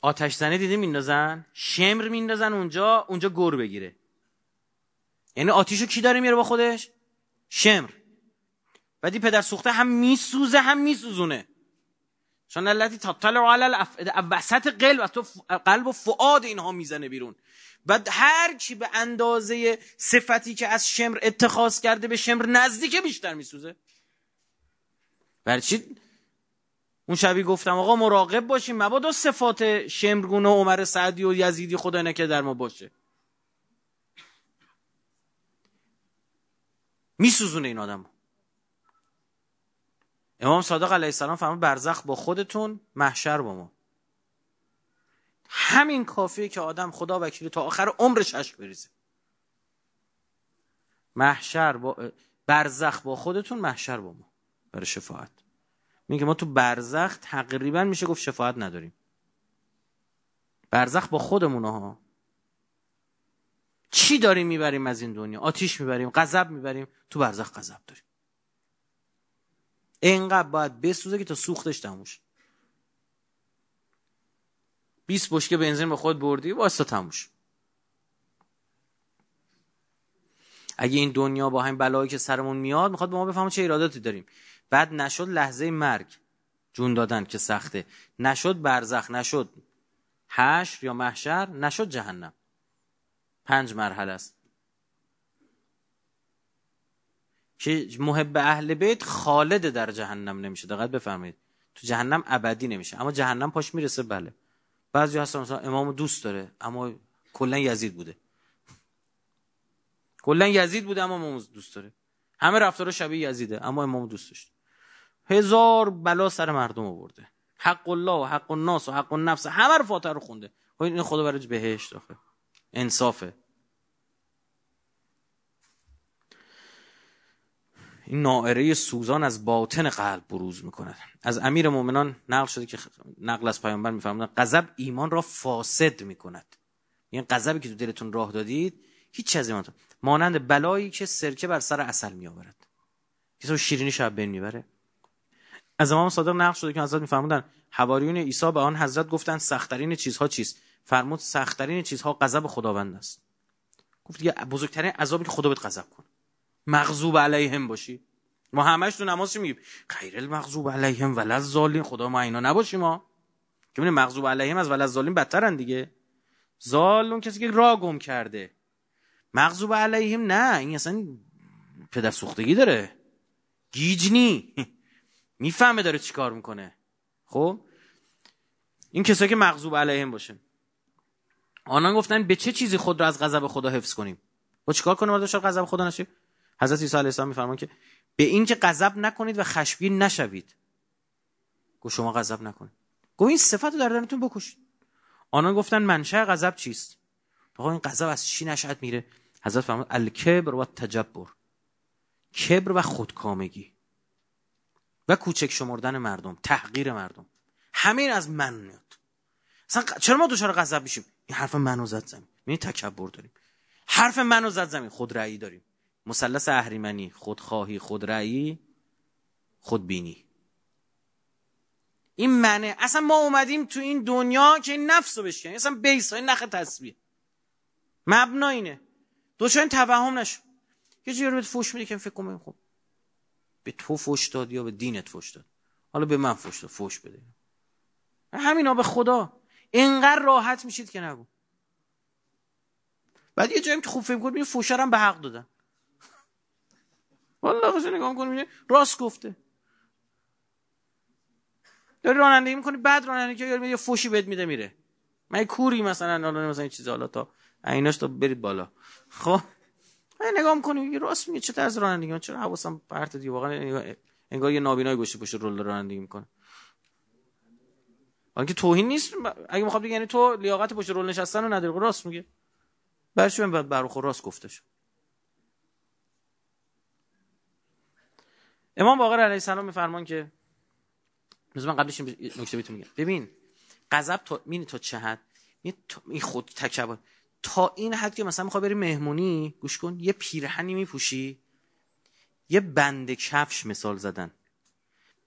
آتش 0.00 0.34
زنه 0.34 0.58
دیده 0.58 0.76
میندازن؟ 0.76 1.46
شمر 1.52 2.08
میندازن 2.08 2.52
اونجا 2.52 3.06
اونجا 3.08 3.28
گور 3.28 3.56
بگیره. 3.56 3.96
یعنی 5.36 5.50
آتیشو 5.50 5.86
کی 5.86 6.00
داره 6.00 6.20
میاره 6.20 6.36
با 6.36 6.44
خودش؟ 6.44 6.90
شمر. 7.48 7.90
بعدی 9.00 9.18
پدر 9.18 9.42
سوخته 9.42 9.72
هم 9.72 9.86
میسوزه 9.86 10.60
هم 10.60 10.78
میسوزونه. 10.78 11.46
چون 12.48 12.66
التي 12.66 12.98
تطلع 12.98 13.40
علی 13.40 13.76
وسط 14.30 14.66
قلب 14.66 15.06
تو 15.06 15.24
قلب 15.66 15.86
و 15.86 15.92
فعاد 15.92 16.44
اینها 16.44 16.72
می‌زنه 16.72 17.08
بیرون. 17.08 17.34
بعد 17.86 18.08
هر 18.10 18.54
کی 18.54 18.74
به 18.74 18.88
اندازه 18.94 19.78
صفتی 19.96 20.54
که 20.54 20.68
از 20.68 20.88
شمر 20.88 21.18
اتخاذ 21.22 21.80
کرده 21.80 22.08
به 22.08 22.16
شمر 22.16 22.46
نزدیک 22.46 23.02
بیشتر 23.02 23.34
میسوزه. 23.34 23.76
برای 25.44 25.60
چی؟ 25.60 25.96
اون 27.06 27.16
شبی 27.16 27.42
گفتم 27.42 27.78
آقا 27.78 27.96
مراقب 27.96 28.46
باشیم 28.46 28.82
مبادا 28.82 29.12
صفات 29.12 29.86
شمرگونه 29.86 30.48
عمر 30.48 30.84
سعدی 30.84 31.24
و 31.24 31.34
یزیدی 31.34 31.76
خدا 31.76 32.02
نکه 32.02 32.26
در 32.26 32.42
ما 32.42 32.54
باشه. 32.54 32.90
میسوزونه 37.18 37.68
این 37.68 37.78
آدم 37.78 38.06
امام 40.40 40.62
صادق 40.62 40.92
علیه 40.92 41.06
السلام 41.06 41.36
فرمان 41.36 41.60
برزخ 41.60 42.02
با 42.02 42.14
خودتون 42.14 42.80
محشر 42.96 43.42
با 43.42 43.54
ما. 43.54 43.72
همین 45.48 46.04
کافیه 46.04 46.48
که 46.48 46.60
آدم 46.60 46.90
خدا 46.90 47.20
وکیل 47.20 47.48
تا 47.48 47.62
آخر 47.62 47.92
عمرش 47.98 48.34
اشک 48.34 48.56
بریزه. 48.56 48.88
محشر 51.16 51.76
با 51.76 52.12
برزخ 52.46 53.00
با 53.00 53.16
خودتون 53.16 53.58
محشر 53.58 54.00
با 54.00 54.12
ما. 54.12 54.29
برای 54.72 54.86
شفاعت. 54.86 55.30
میگه 56.08 56.24
ما 56.24 56.34
تو 56.34 56.46
برزخ 56.46 57.16
تقریبا 57.16 57.84
میشه 57.84 58.06
گفت 58.06 58.22
شفاعت 58.22 58.54
نداریم. 58.58 58.92
برزخ 60.70 61.08
با 61.08 61.18
خودمون 61.18 61.64
ها 61.64 61.98
چی 63.90 64.18
داریم 64.18 64.46
می‌بریم 64.46 64.86
از 64.86 65.00
این 65.00 65.12
دنیا؟ 65.12 65.40
آتیش 65.40 65.80
می‌بریم 65.80 66.10
غضب 66.10 66.50
می‌بریم 66.50 66.86
تو 67.10 67.18
برزخ 67.18 67.52
غضب 67.52 67.80
داریم. 67.86 68.04
اینقدر 70.00 70.48
باید 70.48 70.80
بسوزه 70.80 71.18
که 71.18 71.24
تا 71.24 71.34
سوختش 71.34 71.80
تموش 71.80 72.20
20 75.06 75.28
بشکه 75.30 75.56
بنزین 75.56 75.88
به 75.88 75.96
خود 75.96 76.18
بردی 76.18 76.52
واسه 76.52 76.84
تموش 76.84 77.30
اگه 80.78 80.98
این 80.98 81.12
دنیا 81.12 81.50
با 81.50 81.62
همین 81.62 81.78
بلایی 81.78 82.08
که 82.08 82.18
سرمون 82.18 82.56
میاد 82.56 82.90
می‌خواد 82.90 83.10
به 83.10 83.16
ما 83.16 83.24
بفهمه 83.24 83.50
چه 83.50 83.62
ایراداتی 83.62 84.00
داریم. 84.00 84.26
بعد 84.70 84.92
نشد 84.92 85.28
لحظه 85.28 85.70
مرگ. 85.70 86.06
جون 86.72 86.94
دادن 86.94 87.24
که 87.24 87.38
سخته. 87.38 87.86
نشد 88.18 88.62
برزخ 88.62 89.10
نشد 89.10 89.48
حشر 90.28 90.84
یا 90.84 90.92
محشر 90.92 91.50
نشد 91.50 91.88
جهنم. 91.88 92.32
پنج 93.44 93.74
مرحله 93.74 94.12
است. 94.12 94.36
که 97.58 97.88
محب 97.98 98.36
اهل 98.36 98.74
بیت 98.74 99.02
خالد 99.02 99.70
در 99.70 99.90
جهنم 99.90 100.40
نمیشه. 100.40 100.66
دقت 100.66 100.90
بفرمایید. 100.90 101.36
تو 101.74 101.86
جهنم 101.86 102.22
ابدی 102.26 102.68
نمیشه. 102.68 103.00
اما 103.00 103.12
جهنم 103.12 103.50
پاش 103.50 103.74
می‌رسه 103.74 104.02
بله. 104.02 104.34
بعضی 104.92 105.18
هستن 105.18 105.38
مثلا 105.38 105.58
امامو 105.58 105.92
دوست 105.92 106.24
داره 106.24 106.50
اما 106.60 106.92
کلا 107.32 107.58
یزید 107.58 107.94
بوده. 107.94 108.16
کلا 110.22 110.48
یزید 110.48 110.84
بوده 110.84 111.02
اما 111.02 111.14
امامو 111.14 111.40
دوست 111.40 111.74
داره. 111.74 111.92
همه 112.40 112.58
رفتار 112.58 112.90
شبیه 112.90 113.30
یزیده 113.30 113.66
اما 113.66 113.82
امامو 113.82 114.06
دوست 114.06 114.30
داشت 114.30 114.52
هزار 115.30 115.90
بلا 115.90 116.28
سر 116.28 116.50
مردم 116.50 116.84
آورده. 116.84 117.28
حق 117.56 117.88
الله 117.88 118.12
و 118.12 118.24
حق 118.24 118.50
الناس 118.50 118.88
و 118.88 118.92
حق 118.92 119.12
النفس 119.12 119.46
همه 119.46 119.78
رو 119.78 119.84
فاتحه 119.84 120.12
رو 120.12 120.20
خونده. 120.20 120.52
خب 120.78 120.82
این 120.82 121.02
خدا 121.02 121.24
برای 121.24 121.46
بهشت 121.46 121.92
آخه؟ 121.92 122.16
انصافه. 122.72 123.34
این 128.06 128.22
نائره 128.22 128.74
سوزان 128.74 129.24
از 129.24 129.44
باطن 129.44 129.88
قلب 129.88 130.28
بروز 130.28 130.64
می‌کند. 130.64 130.96
از 131.22 131.38
امیر 131.38 131.68
مؤمنان 131.68 132.16
نقل 132.28 132.46
شده 132.46 132.66
که 132.66 132.78
نقل 133.18 133.48
از 133.48 133.62
پیامبر 133.62 133.90
میفرمایند 133.90 134.32
غضب 134.36 134.68
ایمان 134.76 135.10
را 135.10 135.20
فاسد 135.20 136.02
می‌کند. 136.02 136.56
این 137.10 137.26
غضبی 137.30 137.60
که 137.60 137.68
تو 137.68 137.74
دلتون 137.74 138.12
راه 138.12 138.32
دادید 138.32 138.86
هیچ 139.12 139.26
چیزی 139.26 139.52
ایمان 139.52 139.64
مانند 140.02 140.48
بلایی 140.48 140.90
که 140.90 141.06
سرکه 141.06 141.46
بر 141.46 141.60
سر 141.60 141.80
اصل 141.80 142.12
میآورد. 142.12 142.66
کسی 143.40 143.58
شیرینی 143.58 143.90
شب 143.90 144.14
بین 144.14 144.30
می‌بره؟ 144.30 144.64
از 145.80 145.92
امام 145.92 146.08
صادق 146.08 146.28
نقل 146.28 146.52
شده 146.52 146.72
که 146.72 146.82
حضرت 146.82 147.00
میفرمودن 147.00 147.44
حواریون 147.70 148.16
عیسی 148.16 148.52
به 148.52 148.60
آن 148.60 148.76
حضرت 148.76 149.08
گفتند 149.08 149.40
سختترین 149.40 149.94
چیزها 149.94 150.28
چیست؟ 150.28 150.58
فرمود 150.84 151.18
سختترین 151.18 151.82
چیزها 151.82 152.12
غضب 152.12 152.46
خداوند 152.46 152.94
است. 152.94 153.22
گفت 154.04 154.18
دیگه 154.18 154.32
بزرگترین 154.32 154.90
عذابی 154.90 155.24
که 155.24 155.30
خدا 155.30 155.48
بهت 155.48 155.66
غضب 155.66 155.90
کنه 155.90 156.06
مغضوب 156.66 157.18
علیهم 157.18 157.68
باشی. 157.68 158.00
ما 158.52 158.64
همش 158.64 158.96
تو 158.96 159.04
نماز 159.04 159.36
میگیم؟ 159.36 159.56
غیر 160.00 160.16
المغضوب 160.16 160.70
علیهم 160.70 161.16
ولا 161.16 161.34
الضالین. 161.34 161.82
خدا 161.82 162.08
ما 162.08 162.20
اینا 162.20 162.40
نباشیم 162.40 162.80
ما. 162.80 163.04
که 163.74 163.82
مغضوب 163.82 164.26
علیهم 164.26 164.56
از 164.56 164.70
ولا 164.70 164.84
الضالین 164.84 165.14
بدترن 165.14 165.56
دیگه. 165.56 165.90
زال 166.58 167.20
کسی 167.20 167.40
که 167.40 167.50
را 167.50 167.76
گم 167.76 167.98
کرده. 167.98 168.50
مغضوب 169.34 169.74
علیهم 169.74 170.22
نه 170.22 170.58
این 170.58 170.74
اصلا 170.74 171.06
پدر 171.92 172.10
سوختگی 172.10 172.54
داره. 172.54 172.96
گیجنی 173.72 174.54
می‌فهمه 175.40 175.82
داره 175.82 175.98
چیکار 175.98 176.32
می‌کنه. 176.32 176.74
خب؟ 177.26 177.60
این 178.90 179.02
کسایی 179.02 179.28
که 179.28 179.36
مغضوب 179.36 179.76
علیهم 179.76 180.10
باشه 180.10 180.36
آنان 181.64 181.94
گفتن 181.94 182.22
به 182.22 182.36
چه 182.36 182.52
چیزی 182.52 182.76
خود 182.76 183.00
را 183.00 183.06
از 183.06 183.18
غضب 183.18 183.46
خدا 183.46 183.68
حفظ 183.68 183.94
کنیم؟ 183.94 184.18
با 184.64 184.72
چیکار 184.72 184.94
کنیم 184.94 185.18
بعد 185.18 185.26
غضب 185.26 185.64
خدا 185.64 185.88
نشیم 185.88 186.06
حضرت 186.60 186.80
عیسی 186.80 186.96
علیه 186.96 187.06
السلام 187.06 187.28
میفرمان 187.28 187.56
که 187.56 187.68
به 188.16 188.24
این 188.24 188.46
که 188.46 188.54
غضب 188.54 188.98
نکنید 188.98 189.38
و 189.38 189.44
خشمگین 189.44 190.02
نشوید. 190.02 190.54
گفت 191.80 191.94
شما 191.94 192.12
غضب 192.12 192.42
نکنید. 192.42 192.72
گفت 193.16 193.28
این 193.28 193.38
صفت 193.38 193.64
رو 193.64 193.78
در 193.78 193.88
درونتون 193.88 194.20
بکشید. 194.20 194.58
آنان 195.30 195.54
گفتن 195.54 195.82
منشأ 195.82 196.24
غضب 196.24 196.56
چیست؟ 196.56 196.96
آقا 197.56 197.70
این 197.70 197.80
غضب 197.84 198.06
از 198.06 198.26
چی 198.26 198.44
نشأت 198.44 198.78
میره؟ 198.82 199.04
حضرت 199.42 199.64
فرمود 199.64 199.86
الکبر 199.90 200.54
و 200.54 200.64
تجبر 200.64 201.26
کبر 202.48 202.72
و 202.72 202.82
خودکامگی. 202.82 203.72
و 205.10 205.16
کوچک 205.16 205.50
شمردن 205.50 205.98
مردم 205.98 206.38
تحقیر 206.42 206.92
مردم. 206.92 207.26
همین 207.74 208.10
از 208.10 208.30
من 208.30 208.54
میاد. 208.54 208.98
اصلا 209.70 209.82
چرا 210.00 210.16
ما 210.16 210.26
دچار 210.26 210.52
غضب 210.52 210.82
میشیم؟ 210.82 211.04
این 211.26 211.38
حرف 211.38 211.54
منو 211.54 211.86
زد 211.86 212.06
زمین. 212.06 212.28
یعنی 212.46 212.58
تکبر 212.58 213.08
داریم. 213.08 213.32
حرف 213.86 214.18
منو 214.18 214.50
زد 214.50 214.68
زمین. 214.68 214.88
خود 214.88 215.18
رأی 215.18 215.38
داریم. 215.38 215.62
مثلث 216.06 216.48
اهریمنی. 216.48 217.10
خودخواهی 217.10 217.78
خودرأیی 217.78 218.58
خودبینی 219.60 220.24
این 222.16 222.30
منه. 222.30 222.76
اصلا 222.78 223.00
ما 223.00 223.18
اومدیم 223.18 223.64
تو 223.64 223.80
این 223.80 224.04
دنیا 224.04 224.58
که 224.58 224.72
این 224.72 224.90
نفس 224.90 225.18
رو 225.18 225.24
بشکنیم. 225.24 225.54
اصلا 225.54 225.74
بیس 225.74 226.12
های 226.12 226.22
نخ 226.22 226.40
تصویه 226.40 226.96
مبنا 228.06 228.48
اینه. 228.48 228.80
دوچار 229.38 229.60
این 229.60 229.68
توهم 229.68 230.18
نشو. 230.18 230.40
یه 231.06 231.14
جوری 231.14 231.30
بهت 231.30 231.44
فوش 231.44 231.74
میده 231.74 231.86
که 231.86 231.96
فکر 231.96 232.10
کنم 232.10 232.38
خب 232.38 232.54
به 233.62 233.72
تو 233.72 233.96
فوش 233.96 234.28
داد 234.28 234.52
یا 234.52 234.62
به 234.62 234.70
دینت 234.70 235.08
فوش 235.08 235.30
داد؟ 235.30 235.44
حالا 235.92 236.06
به 236.06 236.16
من 236.16 236.34
فوش 236.34 236.60
داد 236.60 236.70
فوش 236.70 237.00
بده. 237.00 237.22
همینا 238.32 238.74
به 238.74 238.82
خدا. 238.82 239.40
اینقدر 239.70 240.22
راحت 240.22 240.64
میشید 240.64 240.90
که 240.90 241.00
نگو. 241.00 241.26
بعد 243.34 243.50
یه 243.52 243.60
جایی 243.60 243.80
که 243.80 243.88
خوب 243.88 244.02
فکر 244.02 244.18
کنید 244.18 244.44
فوشرم 244.44 244.90
به 244.90 244.98
حق 244.98 245.20
دادن. 245.20 245.46
والله 247.42 247.70
قصه 247.70 247.90
نگاه 247.90 248.14
کنید 248.14 248.48
راست 248.68 248.98
گفته. 248.98 249.36
داری 252.02 252.18
رانندگی 252.18 252.54
می‌کنی 252.54 252.76
بعد 252.76 253.04
رانندگی 253.04 253.38
که 253.38 253.66
یه 253.66 253.76
فوشی 253.76 254.08
بهت 254.08 254.26
میده 254.26 254.46
میره. 254.46 254.74
من 255.30 255.44
کوری 255.44 255.82
مثلا 255.82 256.24
حالا 256.24 256.48
مثلا 256.48 256.62
این 256.62 256.70
چیز 256.70 256.88
حالا 256.88 257.06
تا 257.06 257.32
عیناش 257.64 257.96
تا 257.96 258.06
برید 258.08 258.40
بالا. 258.40 258.72
خب؟ 259.08 259.40
نگاه 260.36 260.54
می‌کنی 260.54 260.98
راست 260.98 261.28
میگه 261.28 261.40
چه 261.40 261.52
طرز 261.52 261.78
رانندگی 261.78 262.18
چرا 262.18 262.38
حواسم 262.38 262.80
پرت 262.88 263.16
دی 263.16 263.28
واقعا 263.28 263.94
انگار 264.30 264.52
یه 264.52 264.60
نابینای 264.60 264.96
گوشه 264.96 265.18
پشت 265.18 265.34
رول 265.34 265.62
رانندگی 265.62 265.98
می‌کنه. 265.98 266.26
که 268.46 268.54
توهین 268.54 268.88
نیست؟ 268.88 269.14
اگه 269.48 269.64
می‌خواد 269.64 269.82
بگه 269.82 269.92
یعنی 269.92 270.06
تو 270.06 270.36
لیاقت 270.36 270.72
پشت 270.72 270.90
رول 270.90 271.08
نشستن 271.08 271.42
رو 271.42 271.54
نداری 271.54 271.72
خب 271.72 271.78
راست 271.78 272.06
میگه. 272.06 272.24
برش 273.14 273.40
من 273.40 273.62
برخ 273.62 273.96
راست 273.96 274.22
گفتش؟ 274.22 274.62
امام 278.76 278.98
باقر 278.98 279.20
علیه 279.20 279.32
السلام 279.32 279.64
میفرمان 279.64 280.04
که 280.04 280.32
من 281.54 281.76
قبلش 281.76 282.00
نکته 282.00 282.56
بهتون 282.56 282.76
میگم. 282.76 282.88
ببین 282.96 283.28
غضب 283.92 284.16
تا 284.16 284.40
مینی 284.46 284.64
تا 284.64 284.78
چه 284.78 284.98
حد؟ 284.98 285.20
این 286.08 286.20
خود 286.20 286.44
تکبر 286.56 286.96
تا 287.42 287.74
این 287.76 287.94
حد 287.94 288.14
که 288.14 288.24
مثلا 288.24 288.44
می‌خوای 288.44 288.62
بری 288.62 288.74
مهمونی 288.74 289.54
گوش 289.60 289.78
کن 289.78 290.00
یه 290.00 290.12
پیرهنی 290.12 290.74
میپوشی 290.74 291.40
یه 292.48 292.60
بند 292.60 293.10
کفش 293.10 293.66
مثال 293.66 293.96
زدن. 293.96 294.30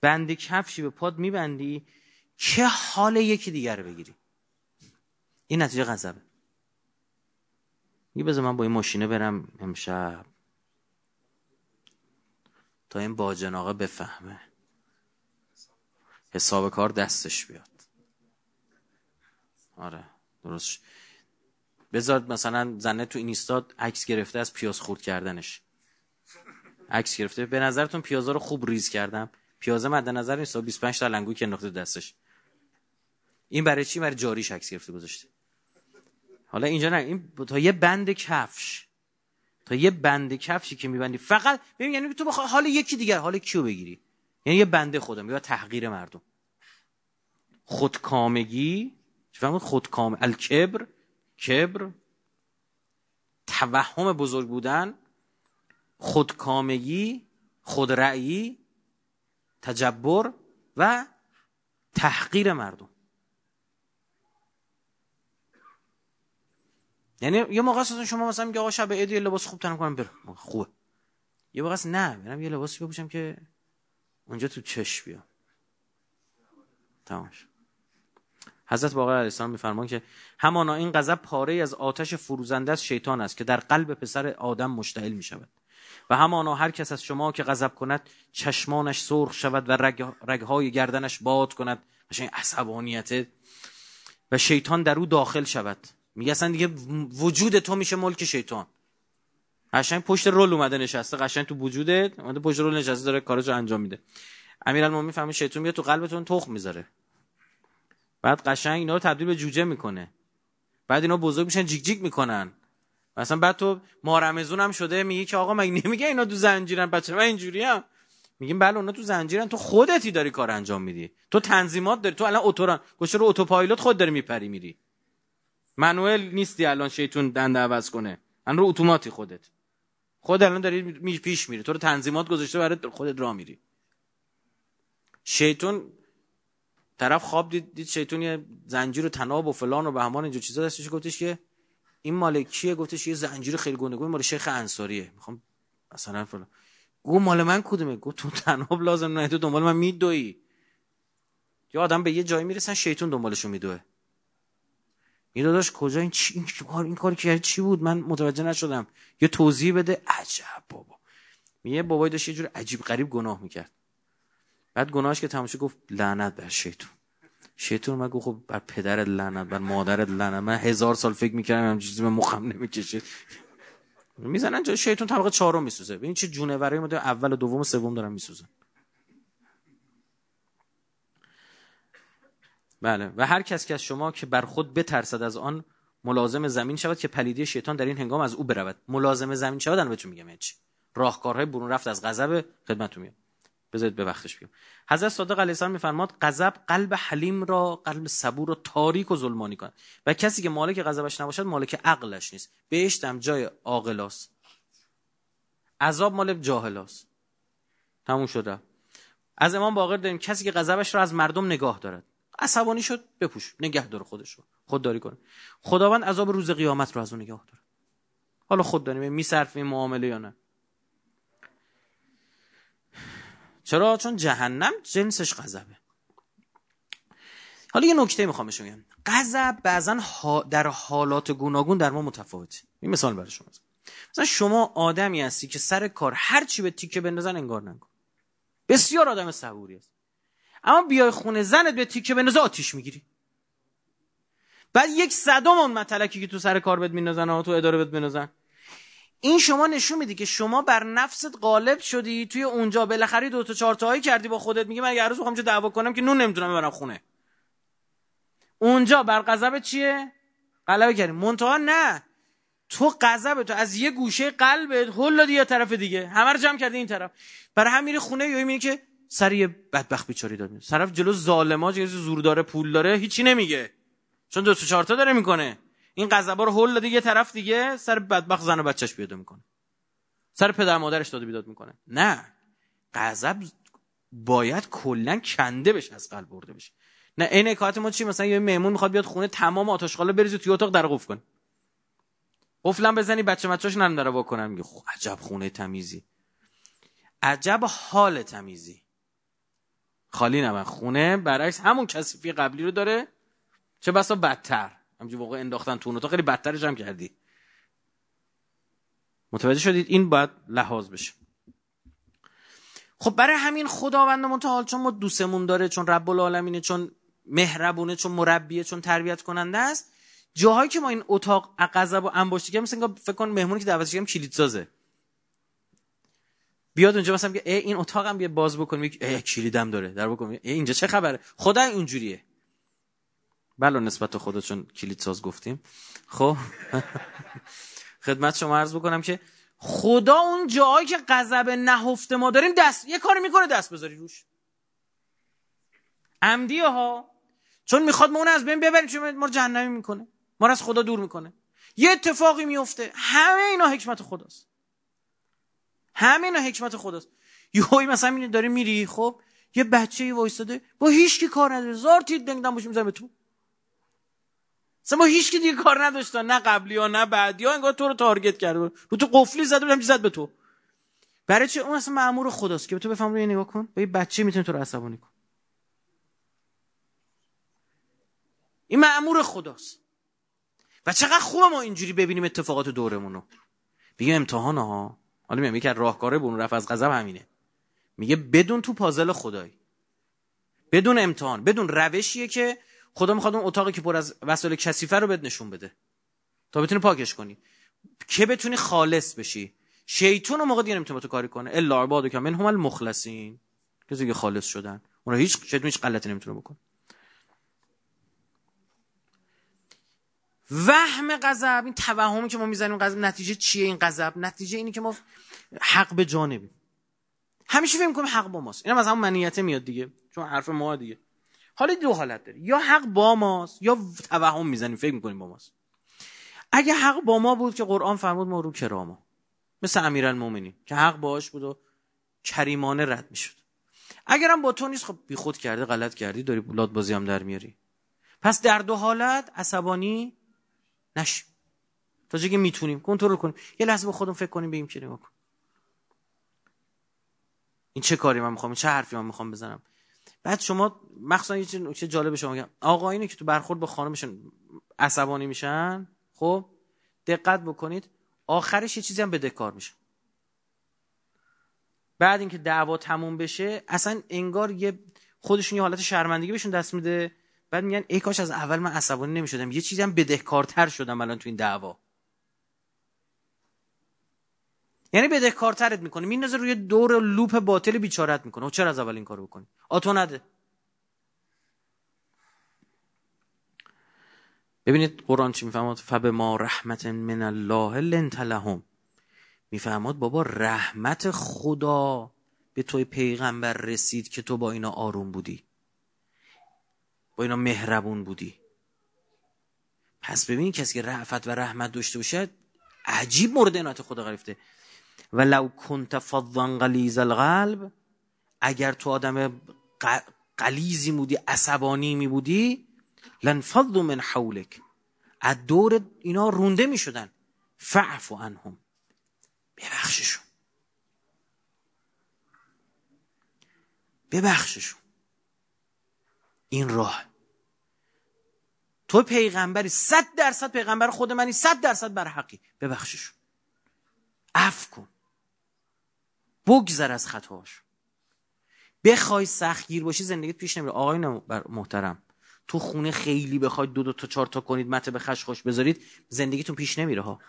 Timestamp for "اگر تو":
508.41-508.89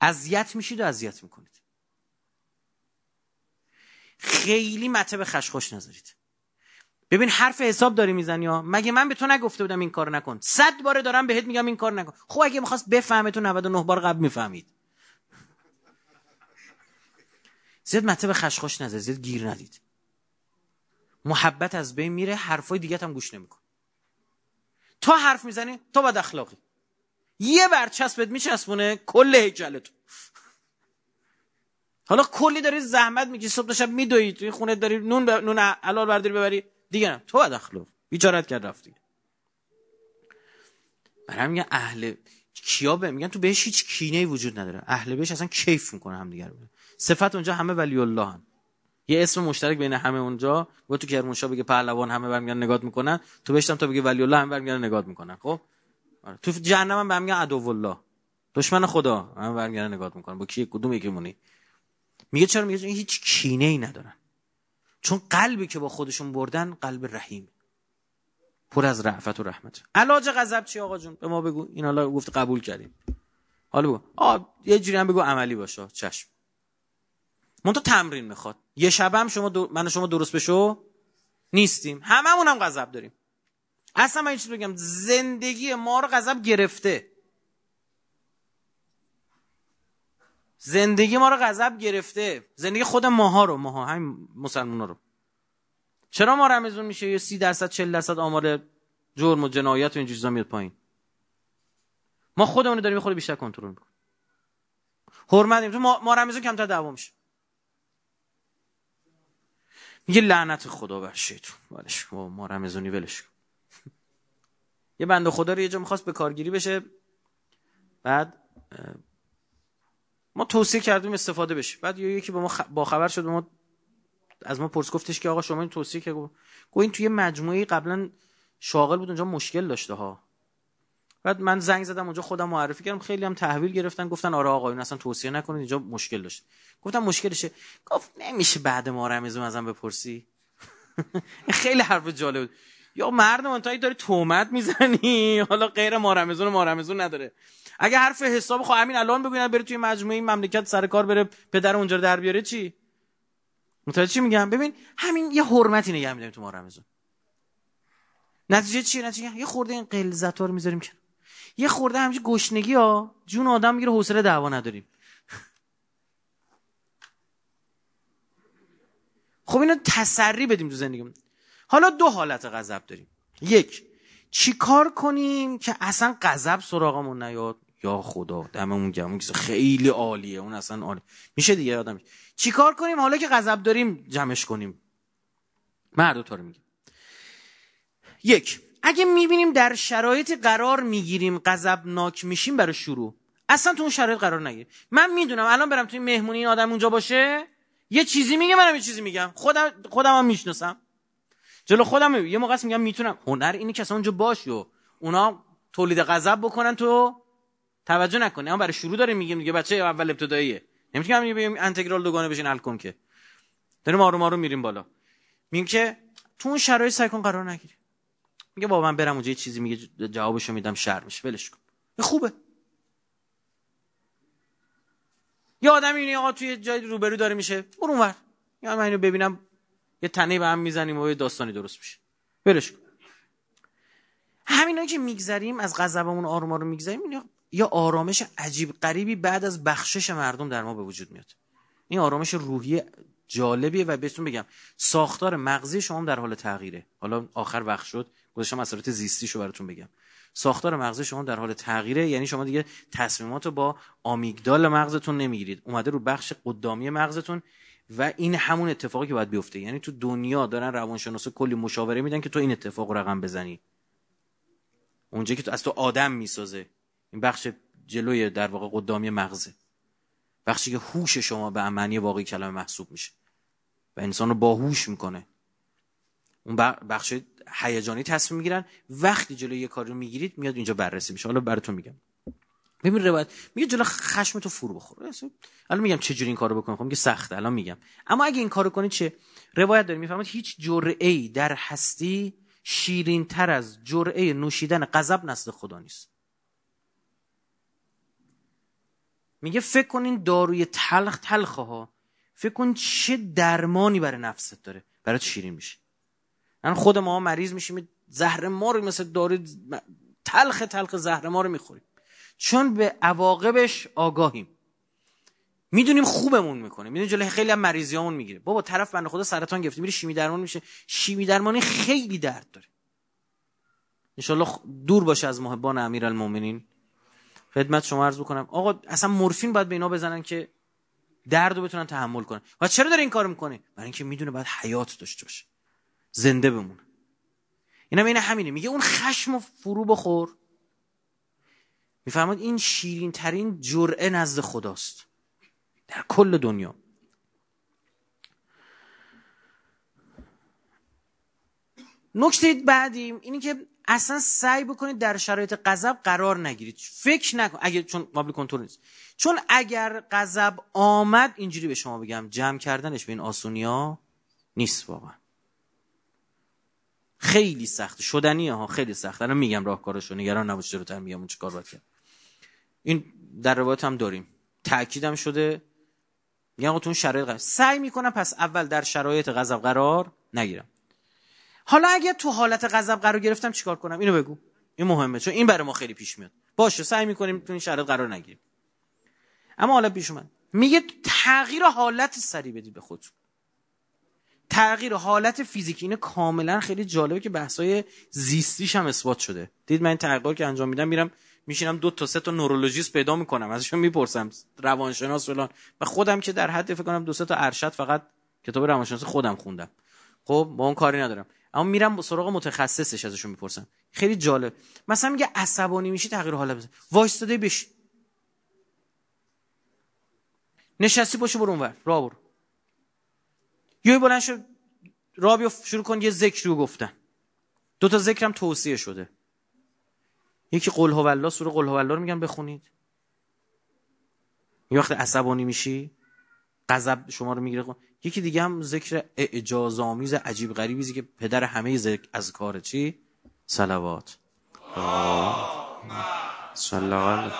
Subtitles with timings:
[0.00, 1.60] اذیت میشید و اذیت می‌کنید.
[4.18, 6.16] خیلی مته به خش خوش نذارید.
[7.10, 8.62] ببین حرف حساب داری می‌زنی ها.
[8.62, 11.76] مگه من به تو نگفته بودم این کار نکن؟ صد باره دارم بهت میگم این
[11.76, 12.12] کار نکن.
[12.28, 14.73] خب اگه می‌خواست بفهمه تو 99 بار قبل می‌فهمید.
[17.84, 19.80] زیاد مته به خشخاش نزد زیاد گیر ندید.
[21.24, 23.58] محبت از بین میره حرفای دیگه هم گوش نمیکن
[25.00, 26.56] تا حرف می‌زنی تو بد اخلاقی.
[27.38, 29.92] یه برچسبت میچسبونه کل هیکل تو
[32.08, 35.30] حالا کلی داری زحمت میگی صبح شب میدوی توی خونه داری نون ب...
[35.30, 36.64] نون حلال برداری ببری.
[36.90, 38.94] دیگه نه تو بد اخلاق بیچارت کرد رفتی.
[41.28, 42.14] برای میگن اهل
[42.54, 44.82] کیا به میگن تو بهش هیچ کینه وجود نداره.
[44.86, 46.50] اهل بهش اصلا کیف می‌کنه هم دیگر
[46.96, 48.42] صفت اونجا همه ولی الله هم.
[49.08, 50.68] یه اسم مشترک بین همه اونجا.
[50.90, 53.20] و تو کرمانشاه بگه پهلوان همه برمیگردن نگات می‌کنن.
[53.44, 55.36] تو بهشتم تا بگه ولی الله همه برمیگردن نگات می‌کنن.
[55.36, 55.60] خب؟
[56.22, 56.38] آره.
[56.42, 57.96] تو جهنم هم برمیگردن عدو الله
[58.54, 60.38] دشمن خدا همه برمیگردن نگات می‌کنن.
[60.38, 61.36] با کی؟ کدوم یکی مونی؟
[62.32, 64.14] میگه چرا؟ میگه هیچ کینه ای ندارن.
[65.00, 67.48] چون قلبی که با خودشون بردن قلب رحیم.
[68.70, 69.82] پر از رحمت و رحمت.
[69.94, 71.68] علاج غضب چی آقا جون؟ به ما بگو.
[71.74, 72.94] این حالا گفت قبول کردیم.
[73.68, 74.00] حالا بگو.
[74.16, 75.88] آ یه جوری هم بگو عملی باشه.
[75.92, 76.28] چشم.
[77.72, 78.56] تو تمرین می‌خواد.
[78.76, 79.68] یه شبم شما دو...
[79.72, 80.84] من شما درست بشو
[81.52, 82.00] نیستیم.
[82.02, 83.12] هممون هم غضب داریم.
[83.96, 84.72] اصلا من این چیز بگم.
[84.76, 87.10] زندگی ما رو غضب گرفته.
[90.58, 92.48] زندگی ما رو غضب گرفته.
[92.54, 94.96] زندگی خود ماها رو ماها همین مسلمان رو.
[96.10, 98.62] چرا ما رمزون میشه؟ یه سی درصد چل درصد آمار
[99.16, 100.72] جرم و جنایت و این چیزا میاد پایین.
[102.36, 103.94] ما خودمون داریم خود بیشتر کنترل می‌کنیم.
[105.28, 107.12] حرمت ما, ما رمزون کمتر دعوا میشه.
[110.06, 111.56] میگه لعنت خدا بر شیطون.
[111.70, 113.24] ولش ما رمزونی ولش
[115.00, 116.82] یه بنده خدا رو یه جا می‌خواست به کارگیری بشه.
[118.02, 118.40] بعد
[120.34, 121.78] ما توصیه کردیم استفاده بشه.
[121.80, 123.50] بعد یکی به ما با خبر شد ما
[124.42, 126.30] از ما پرس گفتش که آقا شما این توصیه که گو
[126.80, 128.10] این توی مجموعه قبلا
[128.60, 130.23] شاغل بود اونجا مشکل داشته ها.
[131.24, 132.98] بعد من زنگ زدم اونجا خودم معرفی کردم.
[132.98, 134.08] خیلی هم تحویل گرفتن.
[134.08, 135.58] گفتن آره آقا این اصلا توصیه نکنید.
[135.58, 136.44] اینجا مشکل داشت.
[136.82, 137.50] گفتم مشکلشه
[137.86, 140.26] گفت نمیشه بعد ما رمزون ازم بپرسی.
[141.50, 142.50] خیلی حرف جالب
[142.94, 147.32] یا مردم تا داری تومت می‌زنی؟ حالا غیر ما رمزون ما رمزون نداره.
[147.78, 151.24] اگه حرف حساب خب همین الان بگوین بره توی مجموعه این مملکت سر کار بره
[151.52, 152.74] پدر اونجا در بیاره چی؟
[153.86, 156.84] متوجه چی میگم؟ ببین همین یه حرمتی نگه میداریم تو ما رمزون.
[158.50, 161.03] نتیجه چیه؟ نتیجه یه خورده این قلزت رو می‌ذاریم کنار.
[161.56, 164.88] یه خورده همچین گشنگی ها جون آدم می‌گیره حوصله دعوا نداریم.
[169.46, 171.14] خب اینو تسری بدیم تو زندگیمون.
[171.68, 173.06] حالا دو حالت غضب داریم.
[173.42, 173.82] یک
[174.30, 179.18] چیکار کنیم که اصلا غضب سراغمون نیاد؟ یا خدا دممون گرم.
[179.18, 181.00] خیلی عالیه اون اصلا عالی.
[181.36, 182.00] میشه دیگه آدم
[182.36, 184.80] چیکار کنیم؟ حالا که غضب داریم جمعش کنیم.
[185.92, 186.60] من تا رو میگم
[188.22, 191.40] یک اگه می‌بینیم در شرایط قرار می‌گیریم
[191.84, 193.14] ناک میشیم برای شروع.
[193.48, 196.90] اصلا تو اون شرایط قرار نگیر من می‌دونم الان برم توی مهمونی این آدم اونجا
[196.90, 197.46] باشه
[197.90, 199.30] یه چیزی میگه منم یه چیزی میگم.
[199.34, 200.76] خودم خودم هم می‌شناسم.
[201.64, 203.18] جلو خودم یه موقع میگم می‌تونم.
[203.26, 204.66] هنر اینه که اصلا اونجا باش و
[204.98, 207.22] اونا تولید غضب بکنن تو.
[207.86, 209.52] توجه نکنی اما برای شروع داریم میگیم دیگه.
[209.52, 210.62] بچه اول ابتداییه.
[210.94, 212.94] نمی‌تونم بگم انتگرال دوگانه بشین حل کن که.
[213.84, 214.84] داریم آروم آروم میریم بالا.
[215.50, 215.96] میگیم که
[216.38, 217.74] تو اون شرایط سعی قرار نگیری.
[218.56, 221.28] میگه بابا من برم اونجا یه چیزی میگه جوابشو میدم شر میشه.
[221.28, 221.58] ولش کن.
[222.00, 222.32] خوبه.
[225.62, 227.62] یه آدمی اینه آقا توی جای روبرو داره میشه.
[227.62, 228.14] برو اونور
[228.62, 229.40] یا من اینو ببینم.
[230.02, 231.98] یه تنه به هم می‌زنیم و یه داستانی درست میشه.
[232.46, 232.78] ولش کن.
[234.46, 237.00] همینایی که میگذریم از غضبمون آروم آروم میگذریم
[237.52, 241.36] یا آرامش عجیب غریبی بعد از بخشش مردم در ما به وجود میاد.
[241.88, 242.82] این آرامش روحی
[243.28, 244.44] جالبیه و بهتون بگم
[244.76, 246.86] ساختار مغزی شما در حال تغییره.
[247.00, 249.88] حالا آخر وقت شد گذاشتم اثرات زیستیشو براتون بگم.
[250.32, 255.62] ساختار مغزی شما در حال تغییره یعنی شما دیگه تصمیمات رو با آمیگدال مغزتون نمی‌گیرید.
[255.64, 257.42] اومده رو بخش قدامی مغزتون
[257.98, 259.60] و این همون اتفاقی که باید بیفته.
[259.60, 263.60] یعنی تو دنیا دارن روانشناسا کلی مشاوره میدن که تو این اتفاق رقم بزنی.
[265.10, 266.66] اونجا که تو از تو آدم می‌سازه.
[267.12, 267.48] این بخش
[267.86, 269.54] جلوی در واقع قدامی مغزه.
[270.46, 273.12] بخشی که هوش شما به معنی واقعی کلمه محسوب میشه.
[273.96, 275.26] و انسان رو باهوش می‌کنه.
[276.46, 276.56] اون
[276.88, 277.14] بخش
[277.52, 278.64] هیجانی تصمیم می‌گیرن.
[278.90, 281.28] وقتی جلوی یه کاری رو می‌گیرید میاد اینجا بررسی میشه.
[281.28, 281.94] حالا براتون میگم.
[282.84, 285.12] ببین روایت میگه جلو خشم تو فرو بخور.
[285.70, 287.76] الان میگم چه جوری این کارو بکنم؟ خب میگه سخته الان میگم.
[288.06, 289.12] اما اگه این کارو کنی چه؟
[289.54, 295.50] روایت داریم می‌فهمید هیچ جرعه ای در هستی شیرین تر از جرعه نوشیدن غضب نسل
[295.50, 296.13] خدا نیست.
[299.44, 301.88] میگه فکر کنین داروی تلخ تلخه ها
[302.34, 304.84] فکر کن چه درمانی برای نفست داره.
[305.04, 305.76] برای شیرین میشه؟
[306.64, 309.44] من خود ما مریض میشیم زهر ما رو مثل داروی
[310.24, 311.82] تلخ تلخ زهر ما رو می‌خوریم.
[312.36, 314.48] چون به عواقبش آگاهیم.
[315.72, 316.90] می‌دونیم خوبمون می‌کنه.
[316.90, 318.38] می‌دونیم جلوی خیلی هم مریضیامون می‌گیره.
[318.38, 320.62] بابا طرف بنده خدا سرطان گرفته میره شیمی درمان میشه.
[320.86, 322.66] شیمی درمانی خیلی درد داره.
[324.18, 324.48] انشالله
[324.86, 326.64] دور باشه از محبان امیرالمومنین.
[327.54, 328.46] خدمت شما عرض بکنم.
[328.50, 330.48] آقا اصلا مورفین باید به اینا بزنن که
[331.28, 332.40] درد رو بتونن تحمل کنن.
[332.60, 335.44] و چرا داره این کار می‌کنه؟ برای اینکه می‌دونه باید حیات داشته باشه.
[336.12, 336.80] زنده بمونه.
[337.88, 338.50] اینم این همینه.
[338.50, 340.36] میگه اون خشم و فرو بخور.
[342.06, 345.06] می‌فهمد این شیرین ترین جرعه نزد خداست.
[345.88, 346.74] در کل دنیا.
[352.14, 356.76] نکته بعدیم اینی که اصلا سعی بکنید در شرایط غضب قرار نگیرید.
[356.78, 358.78] فکر نکن اگر چون قابل کنترل نیست.
[359.16, 363.98] چون اگر غضب آمد اینجوری به شما بگم جمع کردنش به این آسونیا
[364.56, 365.14] نیست واقعا.
[367.16, 368.00] خیلی سخت.
[368.00, 369.22] شدنیه ها خیلی سخت.
[369.22, 371.82] الان میگم راهکارشو نگران نباش جلوتر میگم اون چیکار باید کرد.
[372.82, 373.04] این
[373.42, 374.26] در روایت هم داریم.
[374.64, 375.62] تاکیدم شده.
[376.56, 380.68] میگن تو شرایط غضب سعی می‌کنم پس اول در شرایط غضب قرار نگیرم.
[381.64, 384.38] حالا اگه تو حالت غضب قرار گرفتم چیکار کنم؟ اینو بگو.
[384.76, 386.30] این مهمه چون این برای ما خیلی پیش میاد.
[386.56, 388.40] باشه سعی می‌کنیم تو این شرایط قرار نگیریم.
[389.58, 390.26] اما حالا پیش اومد.
[390.52, 393.12] میگه تغییر حالت سری بدید به خودتون.
[394.50, 395.86] تغییر حالت فیزیکی.
[395.86, 399.50] اینه کاملا خیلی جالبه که بحثای زیستیش هم اثبات شده.
[399.66, 401.10] دید من این تغییر که انجام میدم میرم
[401.46, 403.50] میشینم دو تا سه تا نورولوژیست پیدا می‌کنم.
[403.50, 405.48] ازشون می‌پرسم روانشناس فلان.
[405.80, 408.02] و خودم که در حد فکر کنم دو سه تا ارشد فقط
[408.44, 409.70] کتاب روانشناسی خودم خوندم.
[410.24, 411.26] خب با اون کاری ندارم.
[411.54, 413.66] اما میرم سراغ متخصصش ازشون می‌پرسم.
[413.90, 414.54] خیلی جالب.
[414.88, 416.68] مثلا میگه عصبانی میشی تغییر حالت بزن.
[416.92, 417.66] وایستاده بش.
[420.80, 421.76] نشستی باشه برو اونور.
[421.84, 422.16] راه برو.
[423.84, 424.44] یه بلند شد
[425.16, 426.92] بیا شروع کن یه ذکر رو گفتن.
[427.80, 429.08] دو تا ذکرم توصیه شده.
[430.52, 432.70] یکی قل هو الله سوره قل هو الله رو میگن بخونید.
[434.70, 435.90] یه وقت عصبانی میشی
[436.68, 437.64] غضب شما رو می‌گیره.
[438.04, 442.98] یکی دیگه هم ذکر اعجاز آمیز عجیب غریبی که پدر همه ذکر از کار چی؟
[443.46, 444.16] صلوات.
[446.54, 447.32] صلی الله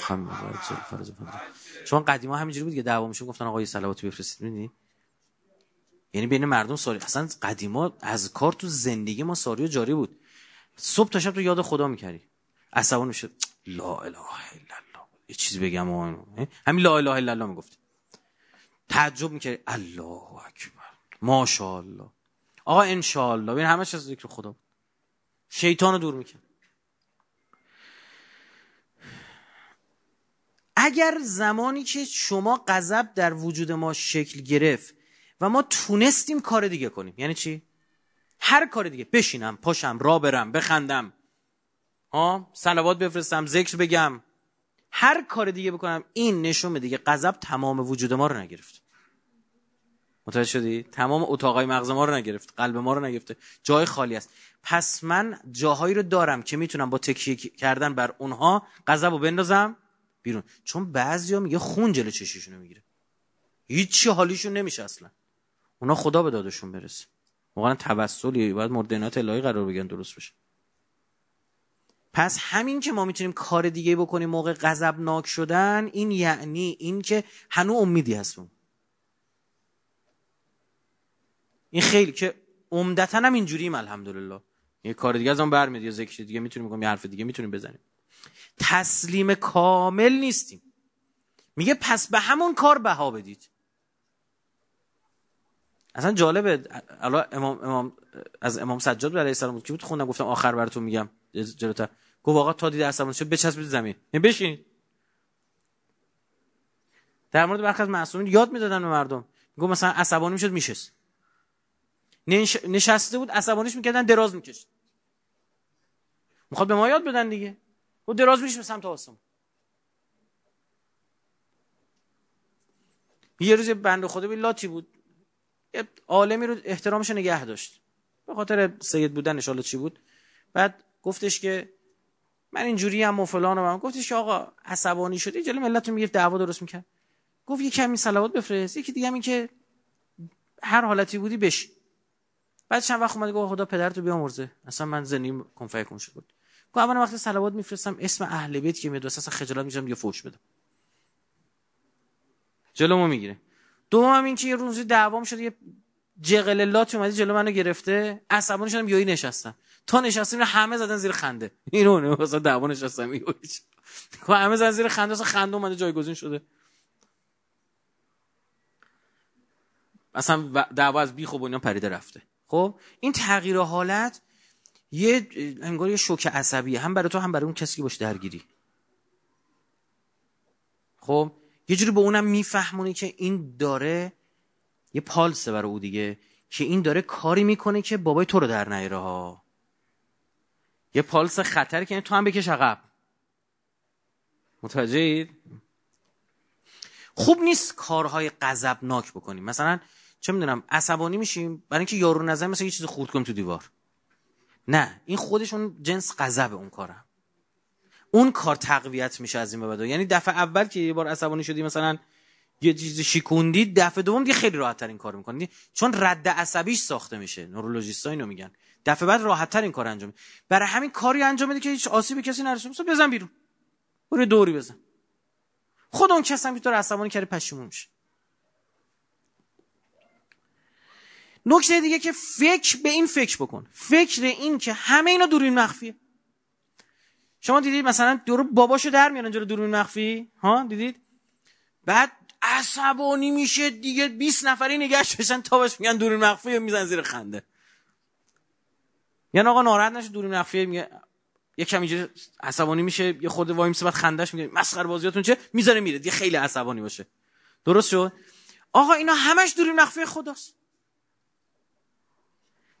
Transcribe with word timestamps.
محمد 0.00 0.58
چون 1.84 2.04
قدیما 2.04 2.36
همینجوری 2.36 2.64
بود 2.64 2.74
که 2.74 2.82
دعوا 2.82 3.08
میشه 3.08 3.24
گفتن 3.24 3.44
آقا 3.44 3.60
یه 3.60 3.66
صلوات 3.66 4.04
بفرستید 4.04 4.40
می‌دونی؟ 4.46 4.70
یعنی 6.12 6.26
بین 6.26 6.44
مردم 6.44 6.76
ساری. 6.76 6.98
اصلا 6.98 7.28
قدیما 7.42 7.96
از 8.00 8.32
کار 8.32 8.52
تو 8.52 8.68
زندگی 8.68 9.22
ما 9.22 9.34
ساری 9.34 9.68
جاری 9.68 9.94
بود. 9.94 10.20
صبح 10.76 11.08
تا 11.08 11.20
شب 11.20 11.30
تو 11.30 11.40
یاد 11.40 11.62
خدا 11.62 11.88
می‌کردی. 11.88 12.20
عصبان 12.72 13.08
میشه 13.08 13.28
لا 13.66 13.96
اله 13.96 14.18
الا 14.18 14.63
یه 15.28 15.36
چیزی 15.36 15.60
بگم 15.60 15.88
همین 16.66 16.82
لا 16.84 16.96
اله 16.96 17.10
الا 17.10 17.32
الله 17.32 17.46
می‌گفت. 17.46 17.78
تعجب 18.88 19.30
می‌کردی 19.30 19.62
الله 19.66 20.44
اکبر. 20.46 20.84
ماشاءالله. 21.22 22.10
آقا 22.64 22.82
انشاءالله. 22.82 23.52
ببین 23.52 23.66
همش 23.66 23.94
از 23.94 24.04
ذکر 24.04 24.28
خدا 24.28 24.52
بود. 24.52 24.62
شیطان 25.48 26.00
دور 26.00 26.14
می‌کرد. 26.14 26.42
اگر 30.76 31.18
زمانی 31.22 31.84
که 31.84 32.04
شما 32.04 32.64
غضب 32.68 33.14
در 33.14 33.34
وجود 33.34 33.72
ما 33.72 33.92
شکل 33.92 34.40
گرفت 34.40 34.94
و 35.40 35.48
ما 35.48 35.62
تونستیم 35.62 36.40
کار 36.40 36.68
دیگه 36.68 36.88
کنیم 36.88 37.14
یعنی 37.16 37.34
چی؟ 37.34 37.62
هر 38.40 38.66
کار 38.66 38.88
دیگه. 38.88 39.04
بشینم 39.04 39.56
پاشم 39.56 39.98
را 39.98 40.18
برم 40.18 40.52
بخندم. 40.52 41.12
ها؟ 42.12 42.50
صلوات 42.52 42.98
بفرستم 42.98 43.46
ذکر 43.46 43.76
بگم. 43.76 44.22
هر 44.96 45.22
کار 45.22 45.50
دیگه 45.50 45.70
بکنم 45.70 46.04
این 46.12 46.42
نشون 46.42 46.72
میده 46.72 46.88
که 46.88 46.98
غضب 46.98 47.30
تمام 47.30 47.80
وجود 47.80 48.12
ما 48.12 48.26
رو 48.26 48.36
نگرفت. 48.36 48.82
متوجه 50.26 50.48
شدی؟ 50.50 50.82
تمام 50.82 51.24
اتاقای 51.28 51.66
مغز 51.66 51.90
ما 51.90 52.04
رو 52.04 52.14
نگرفت 52.14 52.54
قلب 52.56 52.76
ما 52.76 52.94
رو 52.94 53.04
نگرفته. 53.04 53.36
جای 53.62 53.84
خالی 53.84 54.16
است. 54.16 54.30
پس 54.62 55.04
من 55.04 55.40
جاهایی 55.50 55.94
رو 55.94 56.02
دارم 56.02 56.42
که 56.42 56.56
می‌تونم 56.56 56.90
با 56.90 56.98
تکیه 56.98 57.36
کردن 57.36 57.94
بر 57.94 58.14
اونها 58.18 58.66
غضب 58.86 59.10
رو 59.10 59.18
بندازم 59.18 59.76
بیرون. 60.22 60.42
چون 60.64 60.92
بعضیا 60.92 61.40
میگه 61.40 61.58
خون 61.58 61.92
جلو 61.92 62.10
چشیشونو 62.10 62.58
می‌گیره. 62.58 62.82
هیچی 63.66 64.10
حالیشون 64.10 64.52
نمیشه 64.52 64.84
اصلا. 64.84 65.10
اونا 65.78 65.94
خدا 65.94 66.22
به 66.22 66.30
دادشون 66.30 66.72
برسه. 66.72 67.06
واقعا 67.56 67.74
توسلی 67.74 68.52
باید 68.52 68.70
مردنات 68.70 69.18
الهی 69.18 69.40
قرار 69.40 69.66
بگن 69.66 69.86
درست 69.86 70.16
بشه. 70.16 70.32
پس 72.14 72.38
همین 72.40 72.80
که 72.80 72.92
ما 72.92 73.04
می‌تونیم 73.04 73.32
کار 73.32 73.68
دیگه 73.68 73.96
بکنیم 73.96 74.30
موقع 74.30 74.52
غضبناک 74.52 75.26
شدن 75.26 75.90
این 75.92 76.10
یعنی 76.10 76.76
این 76.80 77.02
که 77.02 77.24
هنوز 77.50 77.76
امیدی 77.76 78.14
هستون 78.14 78.50
این 81.70 81.82
خیلی 81.82 82.12
که 82.12 82.34
عمدتا 82.70 83.18
هم 83.18 83.32
اینجوریم 83.32 83.74
الحمدلله. 83.74 84.40
یه 84.84 84.94
کار 84.94 85.18
دیگه 85.18 85.30
از 85.30 85.40
اون 85.40 85.50
برمیاد 85.50 85.84
یا 85.84 85.90
ذکر 85.90 86.24
دیگه 86.24 86.40
می‌تونیم 86.40 86.68
بکنیم 86.68 86.82
یه 86.82 86.88
حرف 86.88 87.06
دیگه 87.06 87.24
می‌تونیم 87.24 87.50
بزنیم. 87.50 87.80
تسلیم 88.58 89.34
کامل 89.34 90.12
نیستیم. 90.12 90.62
میگه 91.56 91.74
پس 91.74 92.08
به 92.08 92.18
همون 92.18 92.54
کار 92.54 92.78
بها 92.78 93.10
بدید. 93.10 93.50
اصلا 95.94 96.12
جالبه. 96.12 96.64
الان 97.00 97.24
امام, 97.32 97.58
امام 97.64 97.96
از 98.40 98.58
امام 98.58 98.78
سجاد 98.78 99.12
علیه 99.12 99.28
السلام 99.28 99.60
کی 99.60 99.72
بود؟ 99.72 99.82
خوندم 99.82 100.06
گفتم 100.06 100.26
آخر 100.26 100.54
براتون 100.54 100.82
میگم 100.82 101.10
جلوتر. 101.32 101.88
گفت 102.24 102.36
آقا 102.38 102.52
تا 102.52 102.70
دید 102.70 102.82
عصبانی 102.82 103.14
شد 103.14 103.28
بچسبید 103.28 103.66
زمین. 103.66 103.94
یعنی 104.12 104.28
بشینید 104.28 104.66
در 107.30 107.46
مورد 107.46 107.60
برخی 107.60 107.82
از 107.82 107.88
معصومین 107.88 108.26
یاد 108.26 108.52
می‌دادن 108.52 108.82
به 108.82 108.88
مردم. 108.88 109.24
گفت 109.58 109.70
مثلا 109.70 109.90
عصبانی 109.90 110.32
می‌شد 110.32 110.52
میشست. 110.52 110.92
نشسته 112.68 113.18
بود 113.18 113.30
عصبانیش 113.30 113.76
می‌کردن 113.76 114.02
دراز 114.02 114.34
می‌کشید. 114.34 114.66
می‌خواد 116.50 116.68
به 116.68 116.74
ما 116.74 116.88
یاد 116.88 117.04
بدن 117.04 117.28
دیگه. 117.28 117.56
و 118.08 118.12
دراز 118.12 118.42
میشه 118.42 118.56
به 118.56 118.62
سمت 118.62 118.84
آسمون. 118.84 119.18
یه 123.40 123.56
روز 123.56 123.70
بنده 123.70 124.08
خدا 124.08 124.28
به 124.28 124.36
لاتی 124.36 124.68
بود. 124.68 124.88
عالمی 126.08 126.46
رو 126.46 126.56
احترامش 126.64 127.10
نگه 127.10 127.44
داشت. 127.44 127.80
به 128.26 128.34
خاطر 128.34 128.72
سید 128.80 129.14
بودن 129.14 129.40
ان 129.48 129.62
چی 129.62 129.76
بود؟ 129.76 129.98
بعد 130.52 130.84
گفتش 131.02 131.40
که 131.40 131.73
من 132.54 132.62
اینجوری 132.62 133.02
هم 133.02 133.20
و 133.20 133.24
فلان 133.24 133.58
من. 133.58 133.78
گفتش 133.78 134.12
آقا 134.12 134.52
عصبانی 134.64 135.18
شده 135.18 135.42
جلوی 135.42 135.58
ملت 135.58 135.88
رو 135.88 136.06
دعوا 136.06 136.38
درست 136.38 136.62
می‌کرد. 136.62 136.84
گفت 137.46 137.62
یه 137.62 137.70
کمی 137.70 137.96
صلوات 137.96 138.32
بفرست. 138.32 138.76
یکی 138.76 138.92
دیگه 138.92 139.06
همین 139.06 139.22
که 139.22 139.48
هر 140.62 140.84
حالتی 140.84 141.18
بودی 141.18 141.36
بش 141.36 141.68
بعد 142.68 142.82
چند 142.82 143.00
وقت 143.00 143.16
اومد 143.16 143.32
گفت 143.32 143.52
خدا 143.52 143.64
پدرتو 143.64 144.02
بیامرزه. 144.02 144.50
اصلا 144.66 144.86
من 144.86 145.04
زنیم 145.04 145.44
کن 145.44 145.98
شد. 145.98 146.12
بود 146.12 146.32
گفت 146.72 146.84
اول 146.84 146.96
وقتی 146.96 147.16
صلوات 147.16 147.52
میفرستم 147.52 147.96
اسم 148.00 148.24
اهل 148.24 148.60
بیت 148.60 148.80
که 148.80 148.90
میاد 148.90 149.06
اصلا 149.06 149.34
خجالت 149.34 149.64
میشم 149.64 149.80
دیگه 149.80 149.94
فوش 149.94 150.22
بدم. 150.22 150.40
جلومو 152.74 153.06
می‌گیره. 153.06 153.36
دوم 153.90 154.14
هم 154.14 154.24
این 154.24 154.34
که 154.34 154.48
یه 154.48 154.56
روزی 154.56 154.84
دعوام 154.84 155.24
شد 155.24 155.38
یه 155.38 155.54
جقللاتی 156.20 156.96
اومدی 156.96 157.12
جلو 157.12 157.34
منو 157.34 157.50
گرفته. 157.50 158.22
عصبانی 158.30 158.70
شدم 158.70 158.88
یوی 158.88 159.04
نشستم. 159.04 159.54
تا 159.86 160.00
نشستیم 160.00 160.40
همه 160.42 160.76
زدن 160.76 160.96
زیر 160.96 161.12
خنده. 161.12 161.52
اینو 161.72 162.00
نه 162.00 162.16
مثلا 162.20 162.38
دعوا 162.38 162.66
نشستم. 162.66 163.14
یوی 163.14 163.34
خب 164.20 164.32
همه 164.32 164.56
زدن 164.56 164.70
زیر 164.70 164.88
خنده 164.88 165.12
اصلا 165.12 165.26
خنده 165.26 165.56
اومده 165.56 165.76
جایگزین 165.76 166.14
شده. 166.14 166.42
اصلا 170.14 170.64
دعوا 170.76 171.00
از 171.00 171.16
بیخ 171.16 171.32
و 171.32 171.58
پریده 171.58 171.88
رفته. 171.88 172.22
خب 172.46 172.80
این 173.00 173.12
تغییر 173.12 173.58
حالت 173.58 174.20
یه 174.92 175.28
انگار 175.62 175.90
یه 175.90 175.96
شوک 175.96 176.26
عصبیه. 176.26 176.80
هم 176.80 176.94
برای 176.94 177.08
تو 177.08 177.18
هم 177.18 177.32
برای 177.32 177.44
اون 177.44 177.54
کسی 177.54 177.76
که 177.76 177.82
باش 177.82 177.96
درگیری. 177.96 178.44
خب 180.96 181.32
یه 181.68 181.76
جوری 181.76 181.90
به 181.90 182.00
اونم 182.00 182.24
میفهمونی 182.24 182.92
که 182.92 183.14
این 183.16 183.56
داره 183.56 184.12
یه 184.92 185.00
پالسه 185.00 185.52
برای 185.52 185.70
او 185.70 185.78
دیگه 185.78 186.18
که 186.50 186.64
این 186.64 186.82
داره 186.82 187.02
کاری 187.02 187.44
می‌کنه 187.44 187.82
که 187.82 187.96
بابای 187.96 188.26
تو 188.26 188.40
رو 188.40 188.46
در 188.46 188.68
نیاره 188.68 188.96
ها. 188.96 189.43
یه 190.94 191.02
پالس 191.02 191.40
خطری 191.40 191.86
که 191.86 192.00
تو 192.00 192.14
هم 192.14 192.24
بکش 192.24 192.48
عقب. 192.48 192.80
متوجه 194.62 195.28
خوب 197.14 197.40
نیست 197.40 197.74
کارهای 197.74 198.30
غضبناک 198.30 199.12
بکنیم. 199.12 199.44
مثلا 199.44 199.80
چه 200.20 200.32
می‌دونم 200.32 200.62
عصبانی 200.68 201.16
میشیم 201.16 201.62
برای 201.68 201.80
اینکه 201.80 201.96
یارو 201.96 202.22
نظر 202.22 202.46
مثلا 202.46 202.64
یه 202.64 202.70
چیز 202.70 202.86
خورد 202.86 203.10
کنیم 203.10 203.24
تو 203.24 203.32
دیوار. 203.32 203.70
نه 204.68 205.00
این 205.04 205.16
خودشون 205.16 205.76
جنس 205.82 206.14
غضب 206.18 206.54
اون 206.54 206.70
کاره 206.70 206.96
اون 208.10 208.32
کار 208.32 208.56
تقویت 208.56 209.20
میشه 209.20 209.38
از 209.38 209.54
این 209.54 209.76
به 209.76 209.88
یعنی 209.88 210.04
دفعه 210.04 210.34
اول 210.34 210.64
که 210.64 210.80
یه 210.80 210.92
بار 210.92 211.08
عصبانی 211.08 211.44
شدی 211.44 211.62
مثلا 211.62 211.98
یه 212.60 212.74
چیزی 212.74 213.04
شیکوندی 213.04 213.72
دفعه 213.72 214.02
دوم 214.02 214.24
دیگه 214.24 214.34
خیلی 214.34 214.56
راحت 214.56 214.76
تر 214.76 214.88
این 214.88 214.98
کارو 214.98 215.18
می‌کنی. 215.18 215.48
چون 215.72 215.92
رد 215.94 216.28
عصبیش 216.28 216.80
ساخته 216.80 217.18
میشه. 217.18 217.46
نورولوژیستا 217.46 218.10
اینو 218.10 218.26
میگن. 218.26 218.50
دفعه 218.86 219.08
بعد 219.08 219.20
راحت 219.20 219.50
تر 219.50 219.62
این 219.62 219.72
کار 219.72 219.88
انجام 219.88 220.12
برای 220.48 220.68
همین 220.68 220.90
کاری 220.90 221.22
انجام 221.22 221.48
میده 221.48 221.60
که 221.60 221.70
هیچ 221.70 221.88
آسیبی 221.88 222.22
کسی 222.22 222.42
نرسه. 222.42 222.68
مثلا 222.68 222.86
بزن 222.86 223.10
بیرون. 223.10 223.30
برو 224.10 224.24
دوری 224.24 224.52
بزن. 224.52 224.76
خود 225.90 226.12
اون 226.12 226.22
کس 226.22 226.46
هم 226.46 226.54
که 226.54 226.60
تو 226.60 226.70
عصبانی 226.70 227.10
کرده 227.10 227.26
پشیمون 227.26 227.66
میشه. 227.66 227.88
نکته 231.46 231.80
دیگه 231.80 231.98
که 231.98 232.12
فکر 232.12 232.78
به 232.82 232.88
این 232.88 233.06
فکر 233.06 233.36
بکن. 233.36 233.66
فکر 233.72 234.22
این 234.22 234.58
که 234.58 234.72
همه 234.72 235.10
اینا 235.10 235.26
دورین 235.26 235.54
مخفیه. 235.54 235.94
شما 237.46 237.60
دیدید 237.60 237.84
مثلا 237.84 238.20
دور 238.26 238.42
باباشو 238.42 238.90
در 238.90 239.08
میارن 239.08 239.30
جلو 239.30 239.44
دوربین 239.44 239.76
مخفی؟ 239.76 240.30
ها؟ 240.42 240.66
دیدید؟ 240.68 241.00
بعد 241.84 242.12
عصبانی 242.42 243.30
میشه 243.30 243.70
دیگه 243.70 244.08
20 244.08 244.46
نفری 244.46 244.78
نگهش 244.78 245.16
بشن 245.16 245.42
تا 245.42 245.58
باش 245.58 245.80
میگن 245.80 245.96
دوربین 245.96 246.18
مخفی 246.18 246.58
میزن 246.58 246.84
زیر 246.84 247.02
خنده. 247.02 247.42
یعنی 249.34 249.48
آقا 249.48 249.62
ناراحت 249.62 249.92
نشه 249.92 250.08
دوربین 250.08 250.34
مخفی 250.34 250.66
میگه 250.66 250.90
یه 251.56 251.64
کمی 251.64 252.06
عصبانی 252.42 252.82
میشه 252.82 253.04
یه 253.22 253.28
وای 253.30 253.68
میسه 253.68 253.84
بعد 253.84 253.94
خندش 253.94 254.34
میگه 254.34 254.50
مسخره 254.52 254.84
بازیاتون 254.84 255.22
چه؟ 255.22 255.36
می‌ذاره 255.52 255.80
میره 255.80 255.98
دیگه 255.98 256.10
خیلی 256.10 256.36
عصبانی 256.36 256.80
باشه. 256.80 257.06
درست 257.64 257.88
شد؟ 257.88 258.12
آقا 258.72 258.92
اینا 258.92 259.14
همش 259.14 259.54
دوربین 259.56 259.80
مخفی 259.80 260.04
خداست. 260.04 260.54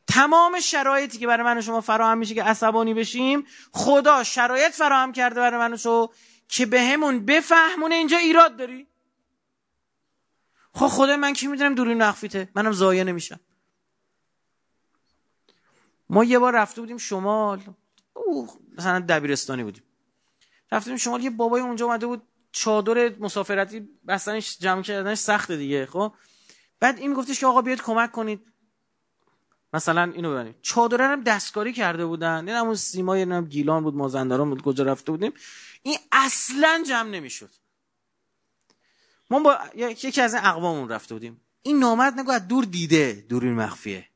تمام 0.06 0.60
شرایطی 0.60 1.18
که 1.18 1.26
برای 1.26 1.44
من 1.44 1.58
و 1.58 1.60
شما 1.60 1.80
فراهم 1.80 2.18
میشه 2.18 2.34
که 2.34 2.42
عصبانی 2.42 2.94
بشیم 2.94 3.46
خدا 3.72 4.24
شرایط 4.24 4.72
فراهم 4.72 5.12
کرده 5.12 5.40
برای 5.40 5.58
من 5.58 5.72
و 5.72 5.76
شما 5.76 6.10
که 6.48 6.66
به 6.66 6.82
همون 6.82 7.24
بفهمونه 7.24 7.94
اینجا 7.94 8.16
ایراد 8.16 8.56
داری. 8.56 8.86
خب 10.74 10.86
خدا 10.86 11.16
من 11.16 11.32
کی 11.32 11.46
می‌دونم 11.46 11.74
دورین 11.74 12.02
مخفیته؟ 12.02 12.48
منم 12.54 12.72
زایه 12.72 13.04
نمیشم. 13.04 13.40
ما 16.14 16.24
یه 16.24 16.38
بار 16.38 16.54
رفته 16.54 16.80
بودیم 16.80 16.96
شمال. 16.96 17.60
اوه 18.14 18.58
مثلا 18.78 19.00
دبیرستانی 19.08 19.64
بودیم. 19.64 19.82
رفته 20.72 20.90
بودیم 20.90 20.96
شمال 20.96 21.24
یه 21.24 21.30
بابای 21.30 21.60
اونجا 21.60 21.86
اومده 21.86 22.06
بود 22.06 22.22
چادر 22.52 23.18
مسافرتی 23.18 23.88
بستنش 24.08 24.58
جمع 24.58 24.82
کردنش 24.82 25.18
سخته 25.18 25.56
دیگه 25.56 25.86
خب؟ 25.86 26.12
بعد 26.80 26.98
این 26.98 27.10
میگفتش 27.10 27.40
که 27.40 27.46
آقا 27.46 27.62
بیاید 27.62 27.82
کمک 27.82 28.12
کنید. 28.12 28.40
مثلا 29.72 30.12
اینو 30.14 30.34
ببینید 30.34 30.56
چادره 30.62 31.04
هم 31.04 31.22
دستکاری 31.22 31.72
کرده 31.72 32.06
بودن. 32.06 32.48
این 32.48 32.56
همون 32.56 32.74
سیمای 32.74 33.22
هم 33.22 33.44
گیلان 33.44 33.82
بود 33.82 33.94
مازندران 33.94 34.50
بود 34.50 34.62
کجا 34.62 34.84
رفته 34.84 35.12
بودیم. 35.12 35.32
این 35.82 35.98
اصلا 36.12 36.84
جمع 36.88 37.10
نمی‌شد. 37.10 37.50
ما 39.30 39.40
با 39.40 39.58
یکی 39.76 40.20
از 40.20 40.34
این 40.34 40.44
اقوامون 40.44 40.88
رفته 40.88 41.14
بودیم. 41.14 41.40
این 41.62 41.78
نامرد 41.78 42.20
نگو 42.20 42.30
از 42.30 42.48
دور 42.48 42.64
دیده 42.64 43.26
دورین 43.28 43.54
مخفیه. 43.54 44.08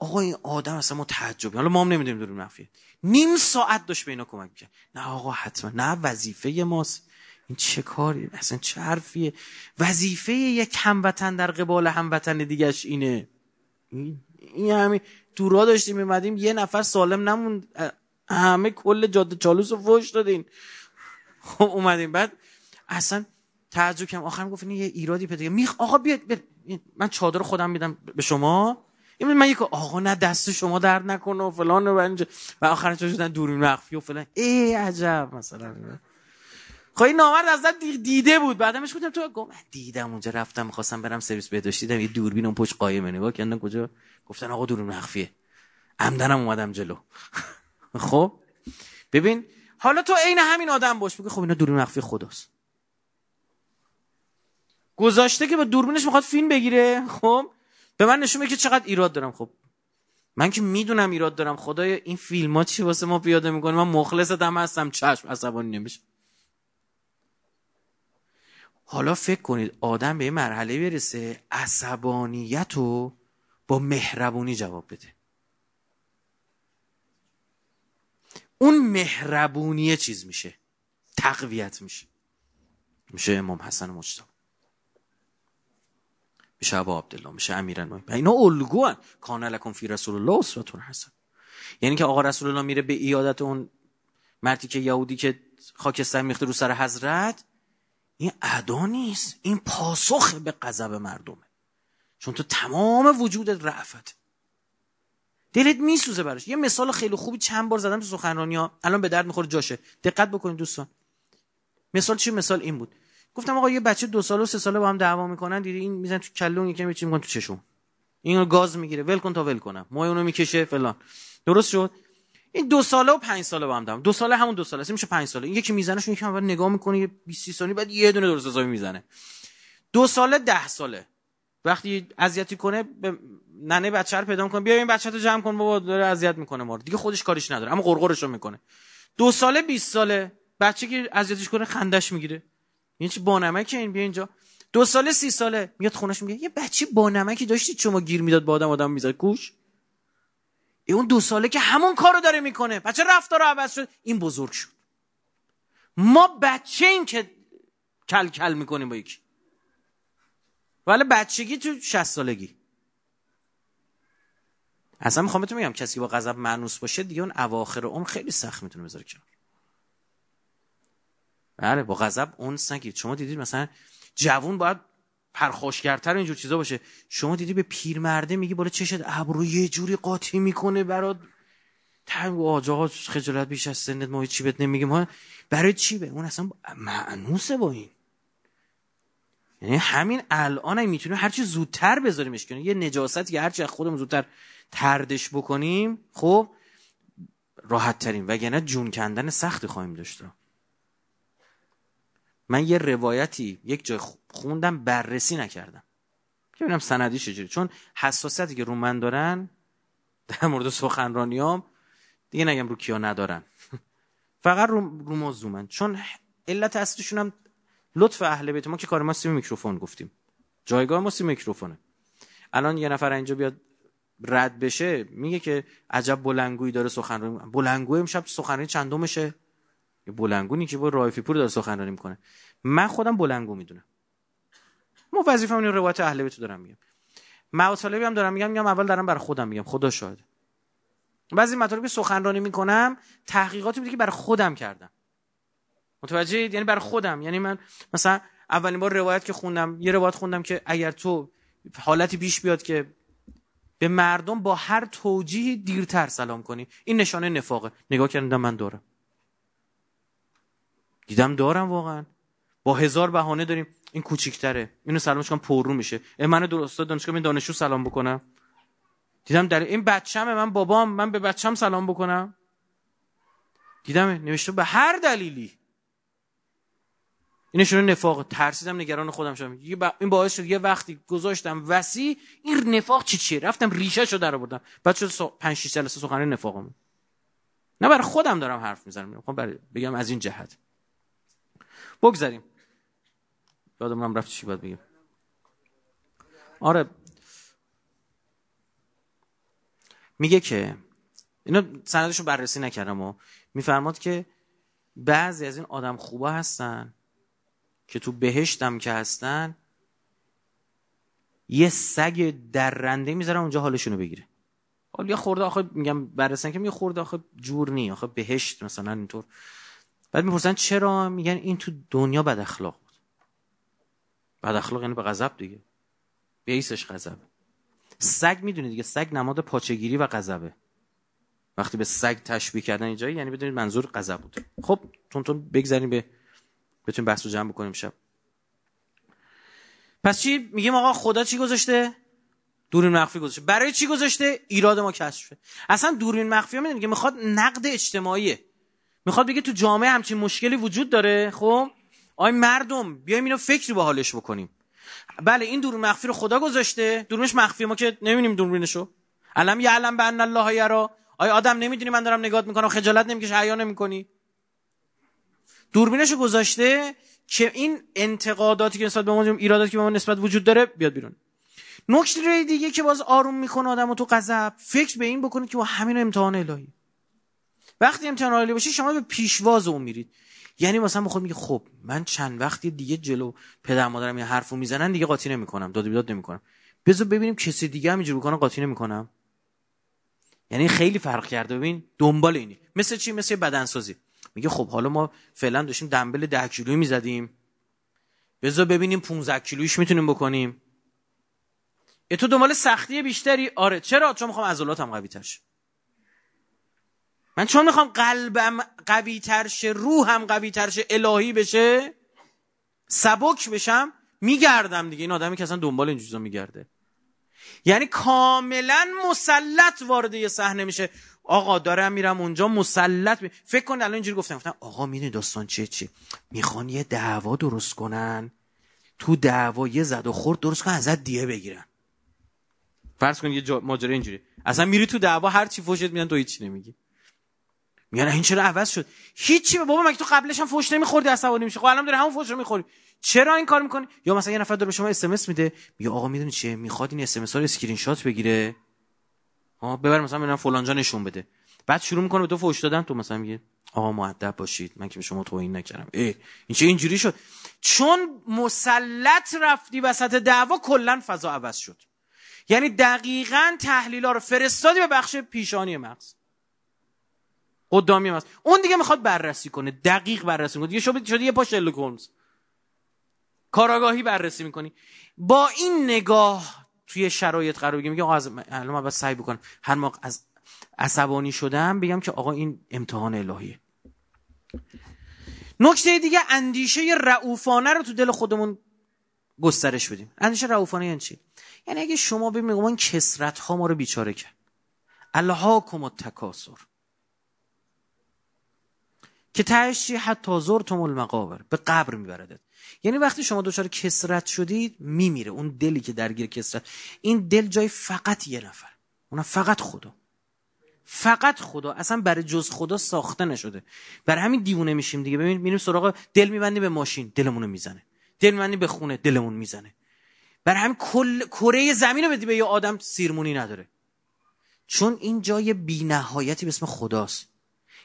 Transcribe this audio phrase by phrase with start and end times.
[0.00, 2.68] آقا این آدم اصلا ما تعجبی حالا ما هم نمی‌دونیم دورین مخفیه.
[3.02, 4.70] نیم ساعت داشت به اینا کمک می‌کرد.
[4.94, 5.70] نه آقا حتما.
[5.74, 7.10] نه وظیفه ماست.
[7.48, 9.32] این چه کاری؟ اصلا چه حرفیه؟
[9.78, 13.28] وظیفه یک هموطن در قبال هموطن دیگهش اینه.
[13.90, 15.00] این همین
[15.38, 17.68] را داشتیم میمدیم یه نفر سالم نموند.
[18.28, 20.44] همه کل جاده چالوس رو فوش دادین.
[21.40, 22.12] خب اومدیم.
[22.12, 22.32] بعد
[22.88, 23.24] اصلا
[23.70, 24.24] تعجب کردم.
[24.24, 26.20] آخر گفت یه ایرادی پیدا میخ آقا بیاد,
[26.96, 28.86] من چادر خودم میدم به شما.
[29.20, 32.16] این من یک آقا نه دست شما درد نکنه و فلان و
[32.62, 34.26] و آخر چه شدن؟ دوربین مخفی و فلان.
[34.34, 35.74] ای عجب مثلا.
[36.94, 37.66] خب این نامرد از
[38.02, 38.58] دیده بود.
[38.58, 42.46] بعدمش گفتم تو گفت من دیدم اونجا رفتم می‌خواستم برم سرویس بهداشتی دیدم یه دوربین
[42.46, 43.10] اون پشت قایمه.
[43.10, 43.90] نگاه کردن کجا؟
[44.26, 45.30] گفتن آقا دوربین مخفیه.
[45.98, 46.96] عمدنم اومدم جلو.
[47.98, 48.32] خب؟
[49.12, 49.44] ببین
[49.78, 51.20] حالا تو عین همین آدم باش.
[51.20, 52.50] بگه خب اینا دوربین مخفی خداست.
[54.96, 57.02] گذاشته که با دوربینش می‌خواد فیلم بگیره.
[57.08, 57.50] خب؟
[58.00, 59.32] به من نشون که چقدر ایراد دارم.
[59.32, 59.50] خب
[60.36, 61.56] من که می‌دونم ایراد دارم.
[61.56, 64.90] خدای این فیلم ها چی واسه ما پیاده می‌کنه؟ من مخلص دم هستم.
[64.90, 66.00] چشم عصبانی نمیشه.
[68.84, 73.16] حالا فکر کنید آدم به یه مرحله برسه عصبانیت رو
[73.68, 75.14] با مهربونی جواب بده.
[78.58, 80.54] اون مهربونی چیز میشه؟
[81.16, 82.06] تقویت میشه.
[83.10, 84.29] میشه امام حسن مجتبی.
[86.60, 91.10] میشه ابا عبدالله میشه امیرالمومنین اینا الگو کان لکم فی رسول الله اسوه حسن.
[91.80, 93.70] یعنی که آقا رسول الله میره به ایادت اون
[94.42, 95.40] مردی که یهودی که
[95.74, 97.44] خاکستر میخته رو سر حضرت
[98.16, 99.38] این ادا نیست.
[99.42, 101.46] این پاسخ به غضب مردمه.
[102.18, 104.16] چون تو تمام وجودت رعفت.
[105.52, 106.48] دلت میسوزه براش.
[106.48, 108.78] یه مثال خیلی خوبی چند بار زدم تو سخنرانی ها.
[108.82, 109.78] الان به درد می‌خوره جاشه.
[110.04, 110.88] دقت بکنید دوستان.
[111.94, 112.94] مثال چی؟ مثال این بود.
[113.34, 115.92] گفتم آقا یه بچه دو ساله و سه ساله با هم دعوا می‌کنن دیدی این
[115.92, 117.64] میزن تو کلون یکی میچی میکن تو چشم.
[118.22, 119.02] اینو گاز می‌گیره.
[119.02, 119.86] ول کن تا ول کنم.
[119.90, 120.94] موی اونو می‌کشه فلان.
[121.46, 121.90] درست شد؟
[122.52, 124.84] این دو ساله و پنج ساله با هم دارم دو ساله همون دو ساله.
[124.88, 125.46] میشه پنج ساله.
[125.46, 128.66] این یکی می‌زنه یکی اول نگاه می‌کنه یه 20 ثانیه بعد یه دونه درست حسابی
[128.66, 129.04] می‌زنه.
[129.92, 131.06] دو ساله ده ساله.
[131.64, 133.18] وقتی اذیتی کنه به
[133.62, 134.60] ننه بچه رو پیدا می‌کنه.
[134.60, 137.72] بیا این بچه رو جمع کن بابا داره اذیت می‌کنه ما دیگه خودش کاریش نداره
[137.72, 138.60] اما قرقرش می‌کنه.
[139.16, 140.32] دو ساله 20 ساله.
[140.60, 142.42] بچه که اذیتش کنه خندش می‌گیره.
[143.00, 144.28] این چی بانمکه این بیا اینجا.
[144.72, 145.74] دو ساله سی ساله.
[145.78, 149.14] میاد خونش میگه یه بچه بانمکی داشتید شما گیر می‌داد با آدم آدم می‌زد.
[150.84, 152.80] ای اون دو ساله که همون کارو داره می‌کنه.
[152.80, 153.88] بچه رفتار عوض شد.
[154.02, 154.68] این بزرگ شد.
[155.96, 157.30] ما بچه این که
[158.08, 159.18] کل کل می‌کنیم با یکی.
[160.86, 162.56] ولی بچگی تو 60 سالگی.
[165.00, 168.62] اصلا می‌خوام بهتون میگم کسی با غضب معنوس باشه دیگه اون اواخر عمر خیلی سخت
[168.62, 169.39] می‌تونه بذاره کنار.
[171.60, 173.68] بله با غضب اون نگید شما دیدید مثلا
[174.14, 174.76] جوون باید
[175.34, 176.80] پرخاشگرتر اینجور چیزا باشه.
[177.08, 181.18] شما دیدی به پیرمرده میگی بالا چشت ابرو یه جوری قاطی می‌کنه برات.
[182.06, 184.08] تنگ آجا خجالت بیش از سنت.
[184.08, 185.06] ما چی بهت نمیگیم.
[185.50, 187.90] برای چی به؟ اون اصلا معنوسه با این.
[189.62, 192.64] یعنی همین الان می‌تونیم هرچی زودتر بذاریمش کنیم.
[192.66, 194.24] یه نجاست که هرچی خودمون زودتر
[194.72, 196.50] تردش بکنیم خب
[197.62, 200.22] راحت ترین وگرنه جون کندن سختی خواهیم داشت.
[202.50, 203.98] من یه روایتی یک جای
[204.28, 205.82] خوندم بررسی نکردم.
[206.60, 207.48] ببینم سندی چجوری.
[207.48, 209.50] چون حساسیتی که رو من دارن
[210.28, 211.64] در مورد سخنرانیام
[212.30, 213.44] دیگه نگم رو کیا ندارن.
[214.44, 215.98] فقط رو, رو موضوع چون
[216.48, 217.32] علت اصلیشون هم
[217.96, 220.10] لطف اهل بیت ما که کار ما سی میکروفون گفتیم.
[220.64, 221.78] جایگاه ما سی میکروفونه.
[222.52, 223.60] الان یه نفر اینجا بیاد
[224.24, 229.34] رد بشه میگه که عجب بلنگویی داره سخنرانی بلنگوی امشب سخنرانی چندمشه؟
[230.06, 232.18] یه بلنگونی که با رایفی پور داره سخنرانی می‌کنه.
[232.64, 233.84] من خودم بلنگو می‌دونم.
[235.12, 236.76] ما وظیفه این روایت اهل بیت دارم میگم.
[237.52, 240.18] مطالبی هم دارم میگم میگم اول دارم برای خودم میگم خدا شاهد.
[241.32, 242.96] بعضی مطالبی سخنرانی می‌کنم
[243.26, 244.90] تحقیقاتی بوده که برای خودم کردم.
[246.02, 247.22] متوجه یعنی برای خودم.
[247.22, 247.58] یعنی من
[247.94, 248.20] مثلا
[248.50, 251.30] اولین بار روایت که خوندم یه روایت خوندم که اگر تو
[251.78, 252.94] حالتی پیش بیاد که
[253.78, 257.70] به مردم با هر توجیهی دیرتر سلام کنی این نشانه نفاقه.
[257.90, 258.82] نگاه کردم من دارم.
[261.10, 262.04] دیدم دارم واقعا.
[262.62, 263.66] با هزار بهانه داریم.
[263.92, 264.72] این کوچیک‌تره.
[264.86, 266.00] اینو سلامش کنم پررو میشه.
[266.18, 268.20] من استاد دانشگاه این دانشجو سلام بکنم.
[269.24, 272.34] دیدم در این بچه‌مه من بابام من به بچم سلام بکنم.
[273.84, 275.58] دیدم نوشته به هر دلیلی.
[277.50, 278.26] این نشونه نفاق.
[278.28, 279.58] ترسیدم نگران خودم شدم.
[280.00, 284.34] این باعث شد یه وقتی گذاشتم وسی این نفاق چی چیه؟ رفتم ریشه شو در
[284.34, 284.60] آوردم.
[284.84, 286.74] بعد شد 5 6 جلسه سخنرانی نفاقم
[287.80, 289.20] نه برای خودم دارم حرف می‌زنم.
[289.26, 290.56] خب برای بگم از این جهت.
[292.02, 292.42] بگذاریم.
[293.80, 294.78] یادم هم رفت چی باید بگم
[296.60, 296.90] آره.
[300.18, 300.76] میگه که
[301.44, 303.14] اینا سندشو بررسی نکردم و
[303.54, 304.26] میفرماد که
[304.96, 306.94] بعضی از این آدم خوبا هستن
[307.88, 309.56] که تو بهشتم که هستن
[311.48, 314.28] یه سگ درنده می‌ذارن اونجا حالشونو بگیره.
[314.92, 318.92] حالا یه خورده آخه میگم بررسن که یه خورده آخه جور نی آخه بهشت مثلا
[318.92, 319.24] اینطور.
[320.12, 322.94] بعد می‌پرسن چرا؟ میگن این تو دنیا بد اخلاق بود.
[324.42, 325.58] بد اخلاق یعنی به غضب دیگه.
[326.44, 327.16] بیسش غضب.
[327.98, 330.54] سگ می‌دونید دیگه سگ نماد پاچگیری و غضبه.
[331.58, 334.36] وقتی به سگ تشبیه کردن اینجا یعنی بدونید منظور غضب بود.
[334.62, 334.80] خب
[335.10, 336.04] تون تون بگذاریم به
[336.86, 337.92] بتونیم بحث رو جمع بکنیم شب
[340.04, 341.92] پس چی؟ میگیم آقا خدا چی گذاشته؟
[342.70, 343.40] دورین مخفی گذاشته.
[343.40, 345.38] برای چی گذاشته؟ ایراد ما کشفه
[345.68, 348.44] اصلا دورین مخفی می‌دونید؟ که می‌خواد نقد اجتماعیه.
[349.06, 351.70] می‌خواد بگه تو جامعه همچین مشکلی وجود داره؟ خب؟
[352.16, 354.50] آی مردم بیایم اینو فکری با حالش بکنیم.
[355.22, 357.06] بله این دورین مخفی رو خدا گذاشته.
[357.08, 358.88] دورینش مخفی ما که نمی‌بینیم دوربینشو
[359.36, 360.90] علم یعلم بان الله یرا.
[361.18, 364.06] آیا آدم نمی‌دونی من دارم نگات می‌کنم خجالت نمی‌کشه حیا نمی‌کنی.
[365.72, 366.94] دوربینشو گذاشته
[367.26, 370.92] که این انتقاداتی که نسبت به ما ایراداتی که به ما نسبت وجود داره بیاد
[370.92, 371.16] بیرون.
[371.88, 375.64] نکته دیگه که باز آروم می‌کنه آدمو تو غضب فکر به این بکنید که با
[375.64, 376.68] همین امتحان الهی.
[377.80, 380.10] وقتی امتحان الهی باشه شما به پیشواز اون میرید.
[380.58, 383.32] یعنی مثلا بخواد میگه خب من چند وقتی دیگه جلو
[383.64, 385.72] پدر مادرم یه حرفو می‌زنن دیگه قاطی نمی‌کنم.
[385.72, 386.40] داد بیداد نمی‌کنم.
[386.86, 389.08] بذار ببینیم کسی دیگه هم اینجوری بکنه قاطی نمی‌کنم.
[390.50, 391.56] یعنی خیلی فرق کرده.
[391.56, 392.58] ببین دنبال اینی.
[392.76, 393.96] مثل چی؟ مثل بدنسازی.
[394.34, 397.30] میگه خب حالا ما فعلا داشتیم دنبل 10 کیلویی می‌زدیم.
[398.42, 400.62] بذار ببینیم 15 کیلویش می‌تونیم بکنیم.
[402.18, 403.50] تو دنبال سختی بیشتری.
[403.56, 405.22] آره چرا؟ چون می‌خوام عضلاتم قوی تر
[407.40, 411.94] من چون می‌خوام قلبم قوی تر شه روحم قوی تر شه الهی بشه
[412.88, 415.02] سبک بشم میگردم دیگه.
[415.02, 416.66] این آدمی که اصلا دنبال این چیزا میگرده.
[417.64, 420.90] یعنی کاملا مسلط وارد یه صحنه میشه.
[421.24, 423.30] آقا دارم میرم اونجا مسلط می...
[423.44, 424.36] فکر کن الان اینجوری گفتم.
[424.36, 425.88] گفتم آقا می‌دونی داستان چیه؟ چی
[426.30, 428.30] می‌خوان یه دعوا درست کنن.
[428.98, 431.64] تو دعوا یه زد و خورد درست کنن ازت دیه بگیرن.
[432.98, 433.60] فرض کن یه جا...
[433.60, 436.74] ماجرا اینجوری اصلا میری تو دعوا هر چی فوشت میدن تو هیچ نمیگی.
[437.92, 441.60] میگن این چرا عوض شد؟ هیچی بابا مگه تو قبلش هم فوش نمیخوردی عصبانی میشه
[441.60, 442.64] خب الان داری همون فوش رو می‌خوری.
[443.00, 446.08] چرا این کار می‌کنی؟ یا مثلا یه نفر داره به شما اس میده میگه آقا
[446.08, 448.56] می‌دونی چیه؟ می‌خواد این اس ها رو اسکرین شات بگیره.
[449.60, 451.26] ها ببر مثلا ببینم فلان جا نشون بده.
[451.66, 453.40] بعد شروع می‌کنه به تو فوش دادن تو مثلا میگه
[453.72, 454.72] آقا مؤدب باشید.
[454.76, 455.88] من که به شما توهین نکردم.
[455.94, 456.14] ای
[456.46, 457.14] این چه اینجوری شد؟
[457.60, 461.82] چون مسلط رفتی وسط دعوا کلا فضا عوض شد.
[462.48, 466.14] یعنی دقیقا تحلیلا رو فرستادی به بخش پیشانی مغز.
[467.70, 469.70] قدامی مغز اون دیگه می‌خواد بررسی کنه.
[469.70, 470.68] دقیق بررسی کنه.
[470.68, 472.08] دیگه شده, شده یه پا شلوک هولمز.
[473.50, 474.72] کاراگاهی بررسی می‌کنی.
[475.18, 479.38] با این نگاه توی شرایط قرار میگه آقا از الان من سعی بکنم.
[479.62, 480.24] هر موقع از
[480.78, 483.60] عصبانی شدم بگم که آقا این امتحان الهیه.
[485.60, 488.58] نکته دیگه اندیشه رعوفانه رو تو دل خودمون
[489.40, 490.12] گسترش بدیم.
[490.18, 491.20] اندیشه رعوفانه یعنی چی؟
[491.66, 494.34] یعنی اگه شما ببینید این کسرت ها ما رو بیچاره کرد.
[495.14, 496.56] الهاکم التکاسر
[499.34, 501.40] که تهش چی؟ حتی زرتم المقابر.
[501.48, 502.40] به قبر میبردد
[502.82, 505.30] یعنی وقتی شما دچار کسرت شدید میمیره.
[505.30, 506.68] اون دلی که درگیر کسرت.
[507.00, 508.68] این دل جای فقط یه نفر.
[509.10, 509.94] اونم فقط خدا.
[510.84, 511.72] فقط خدا.
[511.72, 513.62] اصلا برای جز خدا ساخته نشده.
[514.06, 515.18] برای همین دیوونه میشیم دیگه.
[515.18, 517.82] ببین میریم سراغ دل میبندی به ماشین دلمونو می‌زنه.
[518.20, 519.74] دل میبندی به خونه دلمون می‌زنه.
[520.44, 523.68] برای همین کل کره زمین رو بدی به یه آدم سیرمونی نداره.
[524.66, 527.28] چون این جای بینهایتی به اسم خداست.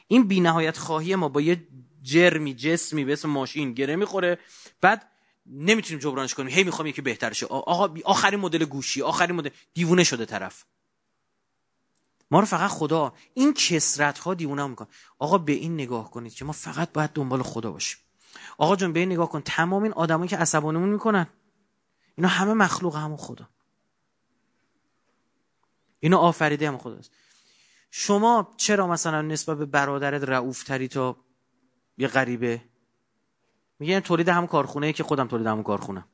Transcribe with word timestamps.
این 0.08 0.28
بینهایت 0.28 0.78
خواهی 0.78 1.14
ما 1.14 1.28
با 1.28 1.40
یه 1.40 1.66
جرمی 2.02 2.54
جسمی 2.54 3.04
به 3.04 3.12
اسم 3.12 3.28
ماشین 3.28 3.72
گره 3.72 3.96
می‌خوره. 3.96 4.38
بعد 4.80 5.10
نمی‌تونیم 5.46 6.00
جبرانش 6.00 6.34
کنیم. 6.34 6.48
هی 6.48 6.64
می‌خوام 6.64 6.88
یکی 6.88 7.02
بهتر 7.02 7.32
شه 7.32 7.46
آقا 7.46 7.94
آخرین 8.04 8.40
مدل 8.40 8.64
گوشی 8.64 9.02
آخرین 9.02 9.36
مدل. 9.36 9.50
دیوونه 9.74 10.04
شده 10.04 10.24
طرف. 10.24 10.64
ما 12.30 12.40
رو 12.40 12.46
فقط 12.46 12.70
خدا 12.70 13.14
این 13.34 13.54
کسرت 13.54 14.18
ها 14.18 14.34
دیوونه 14.34 14.66
میکن 14.66 14.86
آقا 15.18 15.38
به 15.38 15.52
این 15.52 15.74
نگاه 15.74 16.10
کنید 16.10 16.34
که 16.34 16.44
ما 16.44 16.52
فقط 16.52 16.92
باید 16.92 17.10
دنبال 17.10 17.42
خدا 17.42 17.70
باشیم. 17.70 17.98
آقا 18.58 18.76
جون 18.76 18.92
به 18.92 19.00
این 19.00 19.12
نگاه 19.12 19.28
کن. 19.28 19.40
تمام 19.40 19.82
این 19.82 19.92
آدمایی 19.92 20.28
که 20.28 20.36
عصبانمون 20.36 20.88
می‌کنن 20.88 21.26
اینا 22.16 22.28
همه 22.28 22.52
مخلوق 22.52 22.96
همون 22.96 23.16
خدا. 23.16 23.48
اینا 26.00 26.18
آفریده 26.18 26.68
هم 26.68 26.78
خداست. 26.78 27.10
شما 27.90 28.54
چرا 28.56 28.86
مثلا 28.86 29.22
نسبت 29.22 29.58
به 29.58 29.66
برادرت 29.66 30.22
رعوف 30.22 30.64
تری 30.64 30.88
تا 30.88 31.16
یه 31.98 32.08
غریبه؟ 32.08 32.62
میگه 33.78 34.00
تولید 34.00 34.28
هم 34.28 34.46
کارخونه 34.46 34.92
که 34.92 35.02
خودم 35.02 35.28
تولید 35.28 35.46
همون 35.46 35.62
کارخونه 35.62 36.04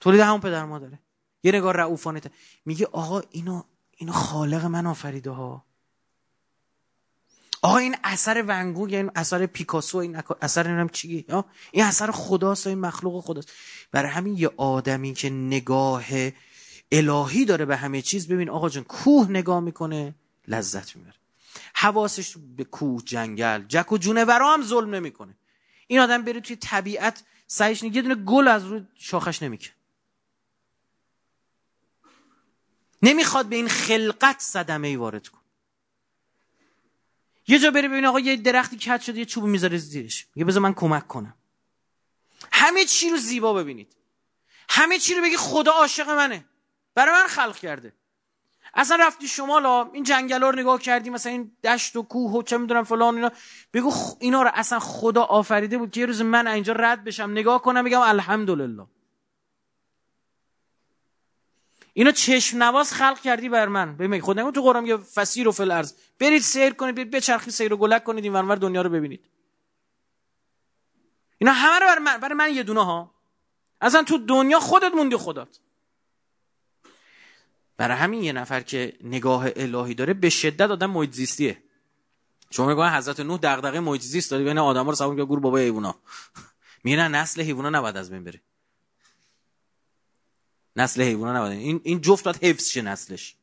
تولید 0.00 0.20
همون 0.20 0.40
پدر 0.40 0.64
مادره. 0.64 0.98
یه 1.42 1.52
نگاه 1.52 1.72
رعوفانه 1.72 2.20
میگه 2.64 2.86
آقا 2.86 3.22
اینو 3.30 3.62
اینو 3.96 4.12
خالق 4.12 4.64
من 4.64 4.86
آفریده 4.86 5.30
ها. 5.30 5.64
آقا 7.62 7.76
این 7.76 7.96
اثر 8.04 8.44
ونگوگ 8.46 8.94
این 8.94 9.10
اثر 9.14 9.46
پیکاسو 9.46 9.98
این 9.98 10.22
اثر 10.40 10.62
نمی‌دونم 10.62 10.88
چی 10.88 11.26
این 11.72 11.84
اثر 11.84 12.10
خداست 12.10 12.66
این 12.66 12.78
مخلوق 12.78 13.24
خداست. 13.24 13.52
برای 13.92 14.10
همین 14.10 14.36
یه 14.36 14.50
آدمی 14.56 15.14
که 15.14 15.30
نگاه 15.30 16.04
الهی 16.92 17.44
داره 17.44 17.64
به 17.64 17.76
همه 17.76 18.02
چیز 18.02 18.28
ببین 18.28 18.50
آقا 18.50 18.68
جان 18.68 18.84
کوه 18.84 19.30
نگاه 19.30 19.60
می‌کنه 19.60 20.14
لذت 20.48 20.96
می‌بره. 20.96 21.14
حواسش 21.74 22.36
به 22.56 22.64
کوه 22.64 23.02
جنگل 23.04 23.64
جک 23.68 23.92
و 23.92 23.98
جونورا 23.98 24.52
هم 24.52 24.62
ظلم 24.62 24.94
نمی‌کنه. 24.94 25.34
این 25.86 26.00
آدم 26.00 26.22
بره 26.22 26.40
توی 26.40 26.56
طبیعت 26.56 27.22
سعیش 27.46 27.82
یه 27.82 28.02
دونه 28.02 28.14
گل 28.14 28.48
از 28.48 28.64
روی 28.64 28.86
شاخش 28.94 29.42
نمی‌کنه 29.42 29.70
نمی‌خواد 33.02 33.46
به 33.46 33.56
این 33.56 33.68
خلقت 33.68 34.40
صدمه 34.40 34.88
ای 34.88 34.96
وارد 34.96 35.28
کن 35.28 35.40
یه 37.48 37.58
جا 37.58 37.70
بری 37.70 37.88
ببین 37.88 38.04
آقا 38.04 38.20
یه 38.20 38.36
درختی 38.36 38.76
کج 38.76 39.00
شده 39.00 39.18
یه 39.18 39.24
چوب 39.24 39.44
می‌ذاره 39.44 39.78
زیرش. 39.78 40.26
میگه 40.34 40.44
بذار 40.44 40.62
من 40.62 40.74
کمک 40.74 41.06
کنم. 41.06 41.34
همه 42.52 42.84
چی 42.84 43.10
رو 43.10 43.16
زیبا 43.16 43.54
ببینید. 43.54 43.96
همه 44.68 44.98
چی 44.98 45.14
رو 45.14 45.22
بگی 45.22 45.36
خدا 45.36 45.72
عاشق 45.72 46.10
منه. 46.10 46.44
برای 46.96 47.12
من 47.22 47.26
خلق 47.26 47.56
کرده. 47.56 47.92
اصلا 48.74 48.96
رفتی 48.96 49.28
شمالا 49.28 49.90
این 49.92 50.04
جنگل 50.04 50.40
رو 50.40 50.52
نگاه 50.52 50.80
کردی 50.80 51.10
مثلا 51.10 51.32
این 51.32 51.56
دشت 51.64 51.96
و 51.96 52.02
کوه 52.02 52.32
و 52.32 52.42
چه 52.42 52.58
می‌دونم 52.58 52.84
فلان 52.84 53.14
اینا. 53.14 53.30
بگو 53.72 53.92
اینا 54.20 54.42
رو 54.42 54.50
اصلا 54.54 54.78
خدا 54.78 55.22
آفریده 55.22 55.78
بود 55.78 55.90
که 55.90 56.00
یه 56.00 56.06
روز 56.06 56.22
من 56.22 56.46
اینجا 56.46 56.72
رد 56.72 57.04
بشم 57.04 57.30
نگاه 57.30 57.62
کنم 57.62 57.84
میگم 57.84 58.00
الحمدلله. 58.00 58.86
اینا 61.92 62.10
چشم 62.10 62.62
نواز 62.62 62.92
خلق 62.92 63.20
کردی 63.20 63.48
بر 63.48 63.68
من. 63.68 63.96
ببین 63.96 64.20
خود 64.20 64.40
نگو 64.40 64.50
تو 64.50 64.62
قرآن 64.62 64.86
یه 64.86 64.96
فسیر 64.96 65.48
و 65.48 65.52
فل 65.52 65.70
ارز 65.70 65.94
برید 66.18 66.42
سیر 66.42 66.74
کنید 66.74 66.94
برید 66.94 67.10
بچرخید 67.10 67.52
سیر 67.52 67.72
و 67.72 67.76
گلک 67.76 68.04
کنید 68.04 68.24
این 68.24 68.32
ورور 68.32 68.56
دنیا 68.56 68.82
رو 68.82 68.90
ببینید. 68.90 69.30
اینا 71.38 71.52
همه 71.52 71.78
رو 71.78 71.86
بر 71.86 71.98
من 71.98 72.16
برای 72.16 72.34
من 72.34 72.54
یه 72.54 72.62
دونه 72.62 72.84
ها. 72.84 73.14
اصلا 73.80 74.02
تو 74.02 74.18
دنیا 74.18 74.60
خودت 74.60 74.94
موندی 74.94 75.16
خودت. 75.16 75.58
برای 77.76 77.96
همین 77.96 78.22
یه 78.22 78.32
نفر 78.32 78.60
که 78.60 78.96
نگاه 79.04 79.46
الهی 79.56 79.94
داره 79.94 80.14
به 80.14 80.30
شدت 80.30 80.70
آدم 80.70 81.10
زیستیه. 81.10 81.62
شما 82.50 82.66
میگن 82.66 82.96
حضرت 82.96 83.20
نوح 83.20 83.38
دغدغه 83.42 83.80
محیط 83.80 84.02
زیست 84.02 84.30
داره 84.30 84.44
بین 84.44 84.58
آدما 84.58 84.90
رو 84.90 84.96
سوار 84.96 85.24
گور 85.24 85.40
بابا 85.40 85.58
حیونا 85.58 85.94
میگن 86.84 87.14
نسل 87.14 87.42
حیونا 87.42 87.70
نباید 87.70 87.96
از 87.96 88.10
بین 88.10 88.24
بره. 88.24 88.40
نسل 90.76 91.02
حیونا 91.02 91.36
نباید. 91.36 91.58
این 91.58 91.80
این 91.84 92.00
جفت 92.00 92.24
باید 92.24 92.44
حفظ 92.44 92.68
شه 92.68 92.82
نسلش. 92.82 93.36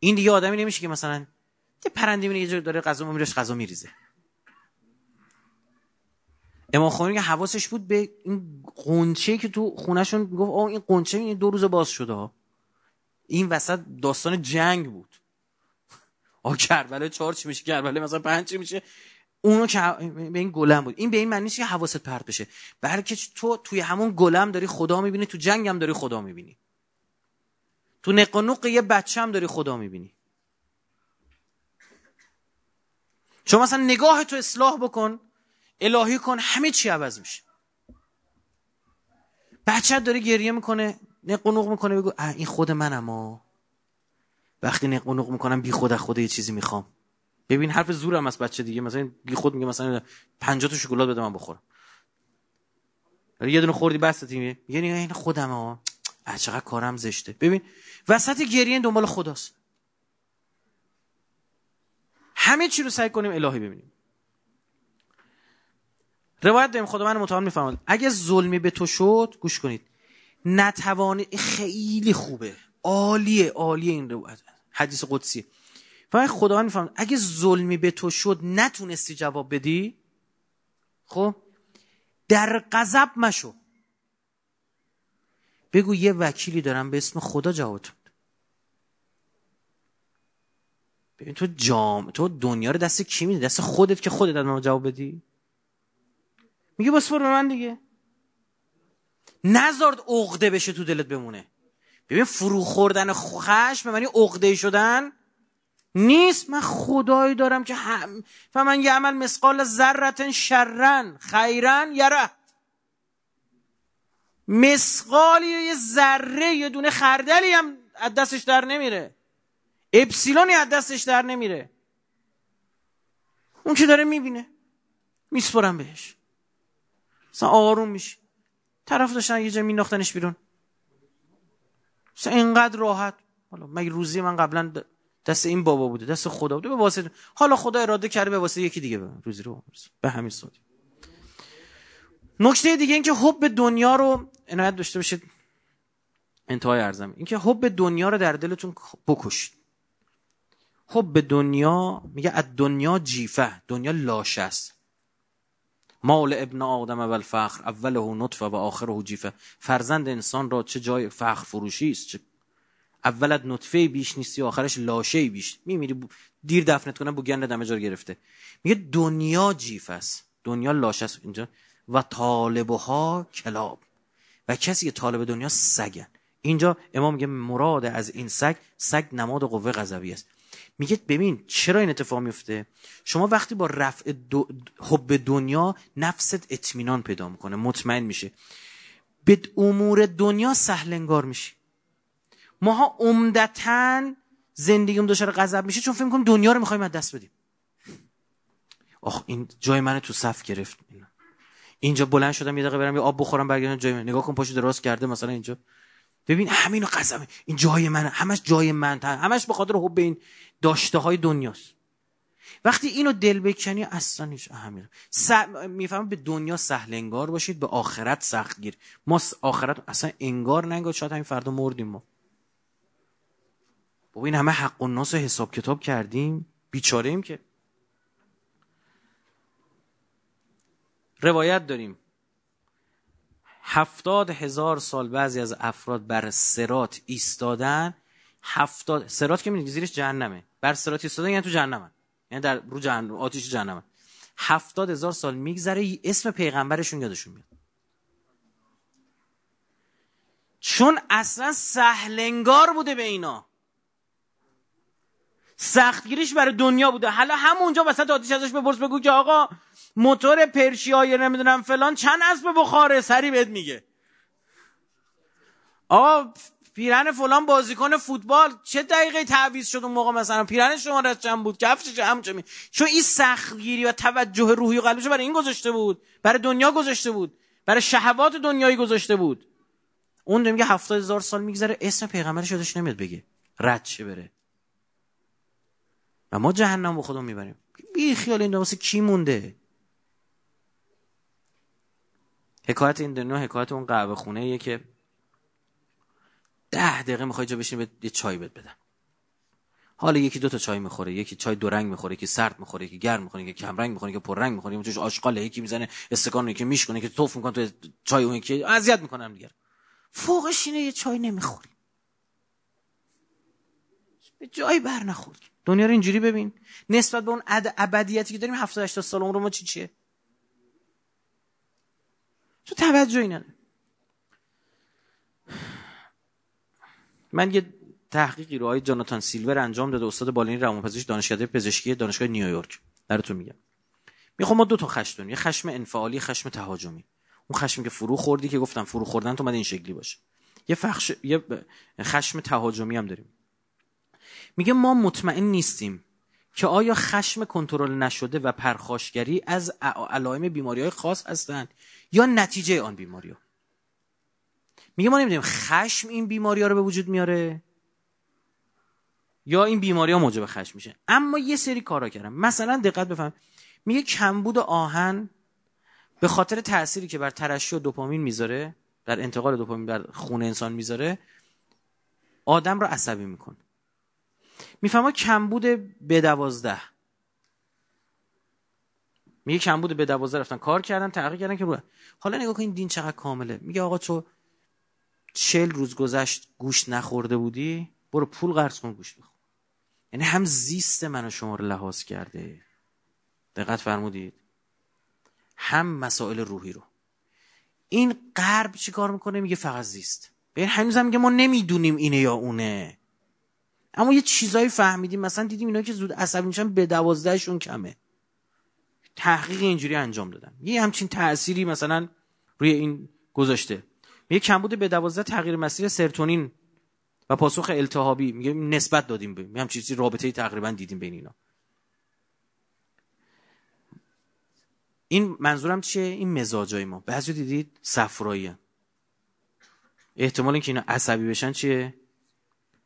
این 0.00 0.14
دیگه 0.14 0.30
آدمی 0.30 0.56
نمیشه 0.56 0.80
که 0.80 0.88
مثلا 0.88 1.26
یه 1.84 1.90
پرنده 1.94 2.28
میره 2.28 2.40
یه 2.40 2.46
جور 2.46 2.60
داره 2.60 2.80
غذا 2.80 3.12
میرش 3.12 3.34
غذا 3.34 3.54
میریزه. 3.54 3.88
امام 6.72 6.90
خمینی 6.90 7.14
که 7.14 7.20
حواسش 7.20 7.68
بود 7.68 7.86
به 7.86 8.10
این 8.24 8.62
قنچه 8.76 9.38
که 9.38 9.48
تو 9.48 9.76
خونهشون 9.76 10.24
گفت 10.24 10.52
آه 10.52 10.64
این 10.64 10.82
قنچه 10.86 11.18
این 11.18 11.38
دو 11.38 11.50
روز 11.50 11.64
باز 11.64 11.88
شده 11.88 12.30
این 13.26 13.48
وسط 13.48 13.80
داستان 14.02 14.42
جنگ 14.42 14.90
بود. 14.90 15.14
آه 16.42 16.56
کربله 16.56 17.08
چهار 17.08 17.32
چی 17.32 17.48
میشه 17.48 17.64
کربله 17.64 18.00
مثلا 18.00 18.18
پنج 18.18 18.46
چی 18.46 18.58
میشه. 18.58 18.82
اونو 19.40 19.66
که 19.66 19.80
به 20.32 20.38
این 20.38 20.50
گلم 20.52 20.84
بود. 20.84 20.94
این 20.98 21.10
به 21.10 21.16
این 21.16 21.28
معنی 21.28 21.50
که 21.50 21.64
حواست 21.64 21.96
پرت 21.96 22.24
بشه. 22.24 22.46
بلکه 22.80 23.16
تو 23.34 23.56
توی 23.56 23.80
همون 23.80 24.12
گلم 24.16 24.50
داری 24.50 24.66
خدا 24.66 25.00
می‌بینی 25.00 25.26
تو 25.26 25.38
جنگ 25.38 25.68
هم 25.68 25.78
داری 25.78 25.92
خدا 25.92 26.20
می‌بینی. 26.20 26.58
تو 28.02 28.12
نق 28.12 28.66
یه 28.66 28.82
بچه 28.82 29.20
هم 29.20 29.32
داری 29.32 29.46
خدا 29.46 29.76
می‌بینی. 29.76 30.14
چون 33.44 33.62
مثلا 33.62 33.84
نگاه 33.84 34.24
تو 34.24 34.36
اصلاح 34.36 34.78
بکن. 34.78 35.20
الهی 35.80 36.18
کن 36.18 36.38
همه 36.40 36.70
چی 36.70 36.88
عوض 36.88 37.18
میشه. 37.18 37.42
بچه 39.66 40.00
داره 40.00 40.18
گریه 40.18 40.52
می‌کنه 40.52 41.00
نق 41.24 41.68
می‌کنه 41.68 41.96
بگو 41.96 42.12
این 42.18 42.46
خود 42.46 42.70
منم 42.70 43.10
ها 43.10 43.44
وقتی 44.62 44.88
نق 44.88 45.08
می‌کنم 45.08 45.62
بی 45.62 45.72
خود 45.72 45.96
خود 45.96 46.18
یه 46.18 46.28
چیزی 46.28 46.52
می‌خوام. 46.52 46.86
ببین 47.48 47.70
حرف 47.70 47.92
زورم 47.92 48.26
از 48.26 48.38
بچه 48.38 48.62
دیگه. 48.62 48.80
مثلا 48.80 49.10
بی 49.24 49.34
خود 49.34 49.54
میگه 49.54 49.66
مثلا 49.66 50.00
50 50.40 50.70
تا 50.70 50.76
شکلات 50.76 51.08
بده 51.08 51.20
من 51.20 51.32
بخورم. 51.32 51.62
یه 53.40 53.60
دونه 53.60 53.72
خوردی 53.72 53.98
بس 53.98 54.22
میگه 54.22 54.58
میگه 54.68 54.94
این 54.94 55.12
خودمه 55.12 55.54
ها 55.54 55.82
چقدر 56.38 56.60
کارم 56.60 56.96
زشته. 56.96 57.32
ببین 57.32 57.62
وسط 58.08 58.42
گریه 58.42 58.80
دنبال 58.80 59.06
خداست. 59.06 59.54
همه 62.34 62.68
چی 62.68 62.82
رو 62.82 62.90
سعی 62.90 63.10
کنیم 63.10 63.32
الهی 63.32 63.58
ببینیم. 63.58 63.92
روایت 66.42 66.70
داریم 66.70 66.86
خدا 66.86 67.04
من 67.04 67.16
متعال 67.16 67.44
می‌فهمد 67.44 67.78
اگه 67.86 68.08
ظلمی 68.08 68.58
به 68.58 68.70
تو 68.70 68.86
شد 68.86 69.34
گوش 69.40 69.60
کنید. 69.60 69.80
نتوانی 70.44 71.26
خیلی 71.38 72.12
خوبه. 72.12 72.56
عالیه 72.82 73.50
عالیه 73.50 73.92
این 73.92 74.10
روایت. 74.10 74.38
حدیث 74.70 75.04
قدسی. 75.10 75.46
فقط 76.12 76.28
خدا 76.28 76.62
می‌فهمد 76.62 76.92
اگه 76.96 77.16
ظلمی 77.16 77.76
به 77.76 77.90
تو 77.90 78.10
شد 78.10 78.38
نتونستی 78.42 79.14
جواب 79.14 79.54
بدی؟ 79.54 79.96
خب؟ 81.06 81.34
در 82.28 82.64
غضب 82.72 83.08
مشو. 83.16 83.54
بگو 85.72 85.94
یه 85.94 86.12
وکیلی 86.12 86.62
دارم 86.62 86.90
به 86.90 86.96
اسم 86.96 87.20
خدا 87.20 87.52
جوابتون 87.52 87.94
ببین 91.18 91.34
تو 91.34 91.46
جام 91.46 92.10
تو 92.10 92.28
دنیا 92.28 92.70
رو 92.70 92.78
دست 92.78 93.02
کی 93.02 93.26
میده 93.26 93.44
دست 93.44 93.60
خودت 93.60 94.00
که 94.00 94.10
خودت 94.10 94.36
از 94.36 94.62
جواب 94.62 94.86
بدی؟ 94.86 95.22
میگه 96.78 96.90
بسپر 96.90 97.18
به 97.18 97.24
من 97.24 97.48
دیگه. 97.48 97.78
نزارد 99.44 100.00
عقده 100.08 100.50
بشه 100.50 100.72
تو 100.72 100.84
دلت 100.84 101.06
بمونه. 101.06 101.46
ببین 102.08 102.24
فرو 102.24 102.60
خوردن 102.60 103.12
خشم 103.12 103.90
معنی 103.90 104.06
عقده 104.14 104.54
شدن 104.54 105.12
نیست. 105.94 106.50
من 106.50 106.60
خدایی 106.60 107.34
دارم 107.34 107.64
که 107.64 107.74
هم 107.74 108.24
فمن 108.52 108.80
یعمل 108.80 109.10
مسقال 109.10 109.64
ذرت 109.64 110.30
شرن 110.30 111.18
خیرن 111.18 111.92
یره. 111.94 112.30
مسقالی 114.48 115.46
یه 115.46 115.74
ذره 115.74 116.54
یه 116.54 116.68
دونه 116.68 116.90
خردلی 116.90 117.50
هم 117.50 117.76
از 117.94 118.14
دستش 118.14 118.42
در 118.42 118.64
نمیره. 118.64 119.14
اپسیلونی 119.92 120.52
از 120.52 120.68
دستش 120.68 121.02
در 121.02 121.22
نمیره. 121.22 121.70
اون 123.64 123.74
که 123.74 123.86
داره 123.86 124.04
می‌بینه. 124.04 124.46
میسپرم 125.30 125.78
بهش. 125.78 126.17
مثلا 127.38 127.48
آروم 127.48 127.88
میشه 127.88 128.16
طرف 128.86 129.14
داشتن 129.14 129.40
یه 129.40 129.50
جا 129.50 129.62
میناختنش 129.62 130.12
بیرون. 130.12 130.36
مثلا 132.16 132.32
اینقدر 132.32 132.78
راحت. 132.78 133.14
حالا 133.50 133.66
مگه 133.66 133.90
روزی 133.90 134.20
من 134.20 134.36
قبلا 134.36 134.72
دست 135.26 135.46
این 135.46 135.64
بابا 135.64 135.88
بوده 135.88 136.06
دست 136.06 136.28
خدا 136.28 136.56
بوده؟ 136.56 136.68
به 136.68 136.76
واسطه 136.76 137.10
حالا 137.34 137.56
خدا 137.56 137.80
اراده 137.80 138.08
کرده 138.08 138.30
به 138.30 138.38
واسطه 138.38 138.60
یکی 138.60 138.80
دیگه 138.80 138.98
به 138.98 139.08
روزی 139.24 139.42
رو 139.42 139.62
به 140.00 140.10
همین 140.10 140.30
صورت. 140.30 140.52
نکته 142.40 142.76
دیگه 142.76 142.94
اینکه 142.94 143.12
حب 143.12 143.48
دنیا 143.48 143.96
رو 143.96 144.30
عنایت 144.48 144.76
داشته 144.76 144.98
باشید. 144.98 145.22
انتهای 146.48 146.80
ارزم. 146.80 147.14
اینکه 147.16 147.38
حب 147.38 147.68
دنیا 147.68 148.08
رو 148.08 148.18
در 148.18 148.32
دلتون 148.32 148.74
بکشید. 149.06 149.52
حب 150.86 151.20
دنیا 151.20 152.02
میگه 152.14 152.30
از 152.30 152.44
دنیا 152.56 152.98
جیفه 152.98 153.62
دنیا 153.68 153.90
لاش 153.90 154.38
است. 154.38 154.77
مال 156.02 156.34
ابن 156.36 156.62
آدم 156.62 157.00
اول 157.00 157.20
فخر 157.20 157.68
اوله 157.68 158.14
نطفه 158.14 158.46
و 158.46 158.56
آخره 158.56 159.02
جیفه. 159.02 159.32
فرزند 159.58 160.08
انسان 160.08 160.50
را 160.50 160.62
چه 160.62 160.80
جای 160.80 161.08
فخر 161.08 161.44
فروشی 161.44 161.90
است؟ 161.90 162.08
چه 162.08 162.20
اولت 163.04 163.42
نطفه 163.44 163.88
بیش 163.88 164.18
نیستی 164.18 164.42
آخرش 164.42 164.78
لاشه 164.78 165.28
بیش 165.28 165.58
میمیری 165.66 166.00
دیر 166.44 166.64
دفنت 166.64 166.98
کنن 166.98 167.10
بو 167.10 167.22
گند 167.22 167.46
دمه 167.46 167.64
جار 167.64 167.80
گرفته. 167.80 168.16
میگه 168.64 168.82
دنیا 168.92 169.54
جیف 169.54 169.90
است. 169.90 170.24
دنیا 170.44 170.72
لاشه 170.72 171.04
است 171.04 171.20
اینجا. 171.22 171.48
و 171.88 172.02
طالبها 172.02 173.26
کلاب. 173.34 173.78
و 174.48 174.56
کسی 174.56 174.86
که 174.86 174.92
طالب 174.92 175.24
دنیا 175.24 175.48
سگن. 175.48 176.06
اینجا 176.42 176.76
امام 176.94 177.14
میگه 177.14 177.26
مراد 177.26 177.84
از 177.84 178.10
این 178.10 178.28
سگ 178.28 178.56
سگ 178.76 179.04
نماد 179.12 179.42
قوه 179.42 179.72
غضبی 179.72 180.12
است. 180.12 180.26
میگه 180.78 181.00
ببین 181.08 181.44
چرا 181.46 181.80
این 181.80 181.90
اتفاق 181.90 182.18
میفته؟ 182.18 182.66
شما 183.04 183.26
وقتی 183.26 183.54
با 183.54 183.66
رفع 183.66 184.12
دو 184.12 184.48
حب 184.80 185.16
دنیا 185.16 185.74
نفست 185.96 186.46
اطمینان 186.50 187.02
پیدا 187.02 187.28
می‌کنه 187.28 187.56
مطمئن 187.56 188.02
میشه 188.02 188.32
به 189.24 189.40
امور 189.56 190.06
دنیا 190.06 190.54
سهل 190.54 190.92
انگار 190.92 191.24
میشی. 191.24 191.52
ماها 192.62 192.96
عمدتا 192.98 194.12
زندگیم 194.54 195.06
دچار 195.06 195.30
غضب 195.30 195.64
میشه 195.66 195.80
چون 195.80 195.94
فکر 195.94 196.04
می‌کنم 196.04 196.24
دنیا 196.24 196.52
رو 196.52 196.60
می‌خوایم 196.60 196.82
از 196.82 196.92
دست 196.92 197.16
بدیم. 197.16 197.30
آخ 199.00 199.22
این 199.26 199.48
جای 199.60 199.80
من 199.80 200.00
تو 200.00 200.12
صف 200.12 200.42
گرفت 200.42 200.78
اینجا 201.80 202.06
بلند 202.06 202.32
شدم 202.32 202.58
یه 202.58 202.62
دقیقه 202.64 202.78
برم 202.78 202.94
یه 202.94 203.00
آب 203.00 203.20
بخورم 203.20 203.48
برگردم 203.48 203.76
جای 203.76 203.92
من. 203.92 204.02
نگاه 204.02 204.22
کن 204.22 204.34
پاشو 204.34 204.54
دراز 204.54 204.80
کرده 204.80 205.06
مثلا 205.06 205.30
اینجا. 205.30 205.58
ببین 206.28 206.48
همینو 206.48 206.86
قسمه 206.86 207.26
این 207.44 207.56
جای 207.56 207.88
من 207.88 208.06
همش 208.06 208.42
جای 208.44 208.72
من 208.72 208.98
همش 209.02 209.46
به 209.46 209.52
خاطر 209.52 209.74
حب 209.74 209.98
این 209.98 210.16
داشته 210.62 210.98
های 210.98 211.16
دنیاست. 211.16 211.74
وقتی 212.64 212.88
اینو 212.88 213.12
دل 213.12 213.40
بکنی 213.40 213.84
اصلا 213.84 214.30
هیچ 214.30 214.52
اهمیت 214.52 214.88
س... 215.10 215.30
میفهم 215.68 216.08
به 216.08 216.16
دنیا 216.16 216.56
سهل 216.56 216.94
انگار 216.94 217.30
باشید 217.30 217.60
به 217.60 217.66
آخرت 217.66 218.22
سخت 218.22 218.60
گیر. 218.60 218.76
ما 219.06 219.20
آخرت 219.40 219.82
اصلا 219.88 220.10
انگار 220.20 220.66
ننگار 220.66 220.92
شاید 220.92 221.12
همین 221.12 221.24
فردا 221.24 221.50
مردیم 221.50 221.86
ما. 221.86 222.02
بابا 224.12 224.26
این 224.26 224.34
همه 224.34 224.52
حق 224.52 224.82
و 224.82 224.88
ناس 224.88 225.14
حساب 225.14 225.52
کتاب 225.52 225.80
کردیم. 225.80 226.46
بیچاره 226.70 227.10
ایم 227.10 227.22
که. 227.22 227.38
روایت 231.20 231.66
داریم. 231.66 231.98
هفتاد 233.62 234.30
هزار 234.30 234.78
سال 234.78 235.08
بعضی 235.08 235.40
از 235.40 235.56
افراد 235.60 236.06
بر 236.06 236.30
سرات 236.30 237.00
ایستادن. 237.06 237.96
هفتاد 238.42 239.06
سرات 239.06 239.42
که 239.42 239.50
می‌دونی 239.50 239.70
زیرش 239.70 239.92
جهنمه. 239.92 240.47
بر 240.60 240.74
سرات 240.74 241.04
ایستادن 241.04 241.28
یعنی 241.28 241.42
تو 241.42 241.50
جهنمن 241.50 241.90
یعنی 242.30 242.42
در 242.42 242.60
رو 242.60 242.80
جهنم 242.80 243.16
آتیش 243.16 243.50
جهنمن 243.50 243.82
هفتاد 244.38 244.90
هزار 244.90 245.12
سال 245.12 245.34
میگذره 245.34 245.98
اسم 246.04 246.30
پیغمبرشون 246.30 247.02
یادشون 247.02 247.34
میاد. 247.34 247.48
چون 250.60 250.98
اصلا 251.10 251.52
سهلنگار 251.52 252.72
بوده 252.72 252.94
به 252.94 253.02
اینا. 253.02 253.46
سختگیریش 255.56 256.34
برای 256.34 256.54
دنیا 256.54 256.90
بوده. 256.90 257.10
حالا 257.10 257.36
همونجا 257.36 257.84
وسط 257.86 258.10
آتیش 258.10 258.32
ازش 258.32 258.52
بپرس 258.52 258.76
بگو 258.76 259.00
که 259.00 259.10
آقا 259.10 259.48
موتور 259.96 260.46
پرشیای 260.46 261.18
نمی‌دونم 261.18 261.62
فلان 261.62 261.94
چند 261.94 262.18
اسب 262.22 262.46
بخاره؟ 262.56 263.00
سری 263.00 263.30
بهت 263.30 263.48
میگه. 263.48 263.84
آقا 265.88 266.32
پیرن 266.78 267.12
فلان 267.12 267.46
بازیکن 267.46 267.96
فوتبال. 267.96 268.50
چه 268.64 268.82
دقیقه 268.82 269.24
تعویض 269.24 269.68
شد 269.68 269.84
اون 269.84 269.92
موقع 269.92 270.10
مثلا؟ 270.12 270.44
پیرن 270.44 270.76
شما 270.76 271.14
چند 271.14 271.44
بود؟ 271.44 271.58
کفشش 271.58 271.98
هم 271.98 272.22
چه 272.22 272.44
چون 272.70 272.86
این 272.86 273.02
سختگیری 273.02 273.84
و 273.84 273.92
توجه 273.92 274.54
روحی 274.54 274.78
و 274.78 274.80
قلبش 274.80 275.06
برای 275.06 275.24
این 275.24 275.32
گذاشته 275.32 275.70
بود. 275.70 276.02
برای 276.22 276.38
دنیا 276.38 276.72
گذاشته 276.72 277.10
بود. 277.10 277.38
برای 277.66 277.82
شهوات 277.82 278.36
دنیایی 278.36 278.76
گذاشته 278.76 279.16
بود. 279.16 279.46
اون 280.24 280.50
میگه 280.50 280.64
هفتاد 280.64 281.20
سال 281.20 281.42
میگذره 281.42 281.76
اسم 281.80 282.06
پیغمبرش 282.06 282.50
یادش 282.50 282.76
نمیاد 282.76 282.96
بگه. 282.96 283.24
رد 283.60 283.82
چه 283.82 284.04
بره. 284.04 284.32
و 286.32 286.38
ما 286.38 286.52
جهنم 286.52 286.96
با 286.96 287.02
خودمون 287.02 287.24
می‌بریم. 287.24 287.54
بی 287.94 288.14
خیال 288.14 288.42
این 288.42 288.54
واسه 288.54 288.76
کی 288.76 289.00
مونده؟ 289.00 289.56
حکایت 292.68 293.00
این 293.00 293.14
دنیا 293.14 293.36
حکایت 293.36 293.72
اون 293.72 293.86
قهوه 293.86 294.14
خونه 294.14 294.40
ایه 294.40 294.58
که 294.58 294.80
ده 296.70 297.02
دقیقه 297.02 297.24
می‌خوای 297.24 297.46
جا 297.46 297.56
بشین 297.56 297.86
یه 298.02 298.10
چای 298.10 298.38
بد 298.38 298.52
بدن 298.52 298.74
حالا 299.96 300.18
یکی 300.18 300.38
دو 300.38 300.48
تا 300.48 300.58
چای 300.58 300.78
می‌خوره 300.78 301.12
یکی 301.12 301.36
چای 301.36 301.54
دو 301.54 301.70
رنگ 301.70 301.86
می‌خوره 301.86 302.14
یکی 302.14 302.26
سرد 302.26 302.60
می‌خوره 302.60 302.86
یکی 302.86 302.98
گرم 302.98 303.22
می‌خوره 303.22 303.42
یکی 303.44 303.52
کم 303.52 303.76
رنگ 303.76 303.90
می‌خوره 303.90 304.12
یکی 304.12 304.20
پر 304.20 304.38
رنگ 304.38 304.54
می‌خوره 304.54 304.78
یکی 304.78 305.00
آشغال 305.00 305.36
یکی 305.36 305.60
می‌زنه 305.60 305.88
استکان 306.10 306.48
یکی 306.48 306.64
میشکنه 306.64 306.98
یکی 306.98 307.08
توف 307.08 307.36
می‌کنه 307.36 307.52
تو 307.52 307.88
چای 308.04 308.24
اون 308.24 308.34
یکی. 308.34 308.64
اذیت 308.64 309.00
می‌کنه 309.00 309.28
دیگه. 309.28 309.50
فوقش 310.12 310.66
اینه 310.66 310.78
یه 310.78 310.92
چای 310.92 311.18
نمی‌خوری. 311.18 311.68
به 314.38 314.46
جای 314.46 314.80
بر 314.80 315.02
نخورد. 315.02 315.40
دنیا 315.64 315.86
رو 315.86 315.92
اینجوری 315.92 316.20
ببین. 316.20 316.52
نسبت 316.88 317.24
به 317.24 317.30
اون 317.30 317.42
ابدیتی 317.46 318.34
که 318.34 318.38
داریم 318.38 318.54
70 318.54 318.84
80 318.84 319.04
سال 319.04 319.22
عمر 319.22 319.38
ما 319.38 319.50
چی 319.50 319.64
چیه؟ 319.64 319.90
تو 322.64 322.74
توجهی 322.74 323.28
نداره 323.28 323.57
من 327.38 327.54
یه 327.54 327.66
تحقیقی 328.10 328.58
رو 328.58 328.66
آقای 328.66 328.80
جاناتان 328.80 329.20
سیلور 329.20 329.58
انجام 329.58 329.90
داده 329.90 330.06
استاد 330.06 330.30
بالینی 330.30 330.56
روانپزشک 330.56 331.08
دانشکده 331.08 331.46
پزشکی 331.46 331.94
دانشگاه 331.94 332.28
نیویورک. 332.28 332.80
براتون 333.08 333.36
میگم. 333.36 333.54
می‌خوام 334.38 334.58
ما 334.58 334.64
دو 334.64 334.76
تا 334.76 334.86
خشم 334.86 335.28
یه 335.28 335.36
خشم 335.36 335.68
انفعالی 335.68 336.20
خشم 336.20 336.48
تهاجمی. 336.48 337.04
اون 337.46 337.60
خشمی 337.60 337.84
که 337.84 337.90
فرو 337.90 338.16
خوردی 338.16 338.48
که 338.48 338.58
گفتم 338.58 338.84
فرو 338.84 339.04
خوردن 339.04 339.34
تو 339.34 339.48
این 339.48 339.62
شکلی 339.62 339.92
باشه. 339.92 340.18
یه 340.68 340.74
فخش 340.74 341.12
یه 341.22 341.44
خشم 342.00 342.40
تهاجمی 342.40 342.96
هم 342.96 343.06
داریم. 343.06 343.28
میگه 344.56 344.72
ما 344.72 344.94
مطمئن 344.94 345.44
نیستیم 345.44 346.04
که 346.54 346.66
آیا 346.66 346.94
خشم 346.94 347.44
کنترل 347.44 347.94
نشده 347.94 348.38
و 348.38 348.52
پرخاشگری 348.52 349.42
از 349.46 349.72
علائم 350.10 350.48
بیماری 350.48 350.80
های 350.80 350.90
خاص 350.90 351.26
هستند 351.26 351.68
یا 352.12 352.26
نتیجه 352.26 352.82
آن 352.82 352.94
بیماری 352.94 353.34
میگه 354.98 355.10
ما 355.10 355.18
نمی‌دونیم 355.18 355.42
خشم 355.44 356.08
این 356.08 356.26
بیماری 356.26 356.62
ها 356.62 356.68
رو 356.68 356.74
به 356.74 356.80
وجود 356.80 357.08
میاره؟ 357.08 357.62
یا 359.46 359.64
این 359.64 359.80
بیماری 359.80 360.12
ها 360.12 360.18
موجب 360.18 360.46
خشم 360.46 360.72
میشه؟ 360.74 360.94
اما 361.08 361.38
یه 361.38 361.56
سری 361.56 361.80
کارا 361.80 362.08
کردم. 362.08 362.32
مثلا 362.32 362.80
دقت 362.84 363.08
بفهم. 363.08 363.32
میگه 363.86 364.02
کمبود 364.02 364.58
آهن 364.58 365.30
به 366.20 366.28
خاطر 366.28 366.60
تأثیری 366.60 367.06
که 367.06 367.18
بر 367.18 367.30
ترشح 367.30 367.78
دوپامین 367.78 368.20
می‌ذاره 368.20 368.74
در 369.04 369.20
انتقال 369.20 369.56
دوپامین 369.56 369.86
در 369.86 370.02
خون 370.02 370.42
انسان 370.42 370.72
می‌ذاره 370.72 371.18
آدم 372.44 372.80
رو 372.80 372.86
عصبی 372.86 373.24
می‌کنه. 373.24 373.56
می‌فهمه 374.82 375.12
کمبود 375.12 375.62
به 376.00 376.20
دوازده. 376.20 376.80
میگه 379.44 379.58
کمبود 379.58 379.96
به 379.96 380.04
دوازده 380.04 380.38
رفتن. 380.38 380.56
کار 380.56 380.82
کردن 380.82 381.10
تحقیق 381.10 381.40
کردن 381.40 381.56
که 381.56 381.64
رو 381.64 381.78
حالا 382.18 382.38
نگاه 382.38 382.54
کن 382.54 382.70
دین 382.70 382.88
چقدر 382.88 383.16
کامله. 383.16 383.58
میگه 383.62 383.82
آقا 383.82 383.98
تو 383.98 384.24
چل 385.40 385.70
روز 385.70 385.94
گذشت 385.94 386.48
گوشت 386.58 386.88
نخورده 386.88 387.36
بودی؟ 387.36 387.88
برو 388.12 388.26
پول 388.26 388.52
قرض 388.52 388.80
کن 388.80 388.92
گوشت 388.92 389.16
بخور. 389.16 389.30
یعنی 390.12 390.24
هم 390.24 390.44
زیست 390.44 391.04
من 391.04 391.24
و 391.24 391.30
شما 391.30 391.54
رو 391.54 391.64
لحاظ 391.64 392.04
کرده. 392.04 392.62
دقت 393.56 393.80
فرمودید. 393.80 394.34
هم 395.56 395.86
مسائل 395.86 396.38
روحی 396.38 396.72
رو. 396.72 396.82
این 397.88 398.14
غرب 398.36 398.74
چی 398.74 398.92
کار 398.92 399.10
می‌کنه؟ 399.10 399.40
میگه 399.40 399.56
فقط 399.56 399.84
زیست. 399.84 400.30
به 400.54 400.66
هنوز 400.66 400.96
هم 400.96 401.06
میگه 401.06 401.18
ما 401.18 401.30
نمی‌دونیم 401.30 401.96
اینه 401.96 402.16
یا 402.16 402.32
اونه. 402.32 402.98
اما 403.94 404.12
یه 404.12 404.22
چیزایی 404.22 404.68
فهمیدیم. 404.68 405.20
مثلا 405.20 405.44
دیدیم 405.46 405.66
اینا 405.66 405.82
که 405.82 405.92
زود 405.92 406.12
عصبی 406.12 406.46
میشن 406.46 406.68
به 406.68 406.86
دوازدهشون 406.86 407.58
کمه. 407.58 407.96
تحقیق 409.16 409.62
اینجوری 409.62 409.94
انجام 409.94 410.30
دادن. 410.30 410.54
یه 410.62 410.82
همچین 410.82 411.08
تأثیری 411.08 411.64
مثلا 411.64 412.08
روی 412.58 412.70
این 412.70 413.08
گذاشته. 413.34 413.82
میگه 414.28 414.40
کمبود 414.40 414.78
به 414.78 414.88
دوازده 414.88 415.22
تغییر 415.22 415.56
مسیر 415.56 415.88
سرتونین 415.88 416.52
و 417.30 417.36
پاسخ 417.36 417.70
التهابی. 417.70 418.32
میگه 418.32 418.52
نسبت 418.52 419.06
دادیم 419.06 419.34
به 419.34 419.60
هم 419.60 419.68
چیزی 419.68 419.94
رابطه 419.94 420.32
تقریبا 420.32 420.70
دیدیم 420.70 420.98
بین 420.98 421.14
اینا. 421.14 421.34
این 425.08 425.36
منظورم 425.40 425.80
چیه؟ 425.80 426.02
این 426.02 426.40
مزاجای 426.40 426.84
ما. 426.84 427.00
بعضی 427.00 427.32
دیدید 427.32 427.78
صفرایی 427.82 428.54
احتمال 430.16 430.54
اینکه 430.54 430.72
اینا 430.72 430.84
عصبی 430.88 431.28
بشن 431.28 431.52
چیه؟ 431.52 431.94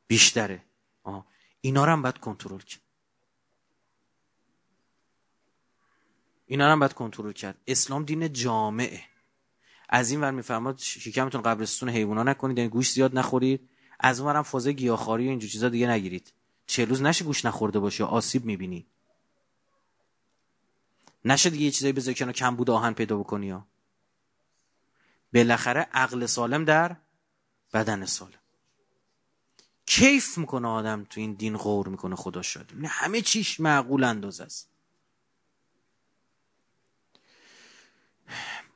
بیشتره. 0.06 0.64
آه. 1.02 1.26
اینا 1.60 1.84
رو 1.84 1.92
هم 1.92 2.02
باید 2.02 2.18
کنترل 2.18 2.58
کرد. 2.58 2.82
اینا 6.46 6.66
رو 6.66 6.72
هم 6.72 6.78
باید 6.78 6.92
کنترل 6.92 7.32
کرد. 7.32 7.60
اسلام 7.66 8.04
دین 8.04 8.32
جامعه. 8.32 9.11
از 9.94 10.10
این 10.10 10.20
ور 10.20 10.30
میفرماد 10.30 10.78
شکمتون 10.78 11.42
قبرستون 11.42 11.88
حیونا 11.88 12.22
نکنید 12.22 12.58
یعنی 12.58 12.70
گوش 12.70 12.92
زیاد 12.92 13.18
نخورید. 13.18 13.68
از 14.00 14.20
اون 14.20 14.28
ورم 14.28 14.42
فازه 14.42 14.72
گیاهخواری 14.72 15.26
و 15.26 15.30
اینجور 15.30 15.50
چیزا 15.50 15.68
دیگه 15.68 15.88
نگیرید. 15.88 16.32
چه 16.66 16.84
روز 16.84 17.02
نشه 17.02 17.24
گوش 17.24 17.44
نخورده 17.44 17.78
باشه 17.78 18.04
آسیب 18.04 18.44
می‌بینی. 18.44 18.86
نشه 21.24 21.50
دیگه 21.50 21.64
یه 21.64 21.70
چیزایی 21.70 21.92
بذاری 21.92 22.14
که 22.14 22.32
کم 22.32 22.56
بود 22.56 22.70
آهن 22.70 22.92
پیدا 22.92 23.16
بکنی 23.16 23.50
ها 23.50 23.66
بالاخره 25.34 25.80
عقل 25.92 26.26
سالم 26.26 26.64
در 26.64 26.96
بدن 27.74 28.04
سالم. 28.04 28.40
کیف 29.86 30.38
می‌کنه 30.38 30.68
آدم 30.68 31.04
تو 31.04 31.20
این 31.20 31.32
دین 31.32 31.56
غور 31.56 31.88
می‌کنه 31.88 32.16
خدا 32.16 32.42
شد 32.42 32.70
همه 32.84 33.20
چیش 33.20 33.60
معقول 33.60 34.04
انداز 34.04 34.40
است. 34.40 34.70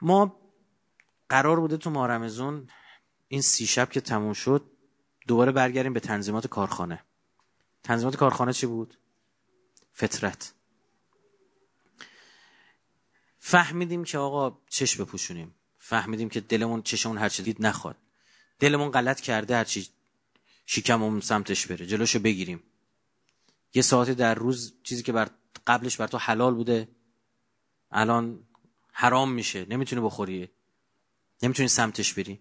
ما 0.02 0.45
قرار 1.28 1.60
بوده 1.60 1.76
تو 1.76 1.90
مارمزون 1.90 2.68
این 3.28 3.42
سی 3.42 3.66
شب 3.66 3.90
که 3.90 4.00
تموم 4.00 4.32
شد 4.32 4.70
دوباره 5.26 5.52
برگردیم 5.52 5.92
به 5.92 6.00
تنظیمات 6.00 6.46
کارخانه. 6.46 7.02
تنظیمات 7.82 8.16
کارخانه 8.16 8.52
چی 8.52 8.66
بود؟ 8.66 8.98
فطرت. 9.92 10.52
فهمیدیم 13.38 14.04
که 14.04 14.18
آقا 14.18 14.58
چش 14.68 15.00
بپوشونیم. 15.00 15.54
فهمیدیم 15.78 16.28
که 16.28 16.40
دلمون 16.40 16.82
چشمون 16.82 17.18
هر 17.18 17.28
دید 17.28 17.66
نخواد. 17.66 17.96
دلمون 18.58 18.90
غلط 18.90 19.20
کرده 19.20 19.56
هر 19.56 19.64
چی 19.64 19.88
شکممون 20.66 21.20
سمتش 21.20 21.66
بره. 21.66 21.86
جلوشو 21.86 22.18
بگیریم. 22.18 22.62
یه 23.74 23.82
ساعتی 23.82 24.14
در 24.14 24.34
روز 24.34 24.74
چیزی 24.82 25.02
که 25.02 25.12
بر 25.12 25.30
قبلش 25.66 25.96
بر 25.96 26.06
تو 26.06 26.18
حلال 26.18 26.54
بوده 26.54 26.88
الان 27.90 28.46
حرام 28.92 29.32
میشه. 29.32 29.66
نمی‌تونی 29.68 30.02
بخوری. 30.02 30.50
نمی‌تونی 31.42 31.68
سمتش 31.68 32.14
بری. 32.14 32.40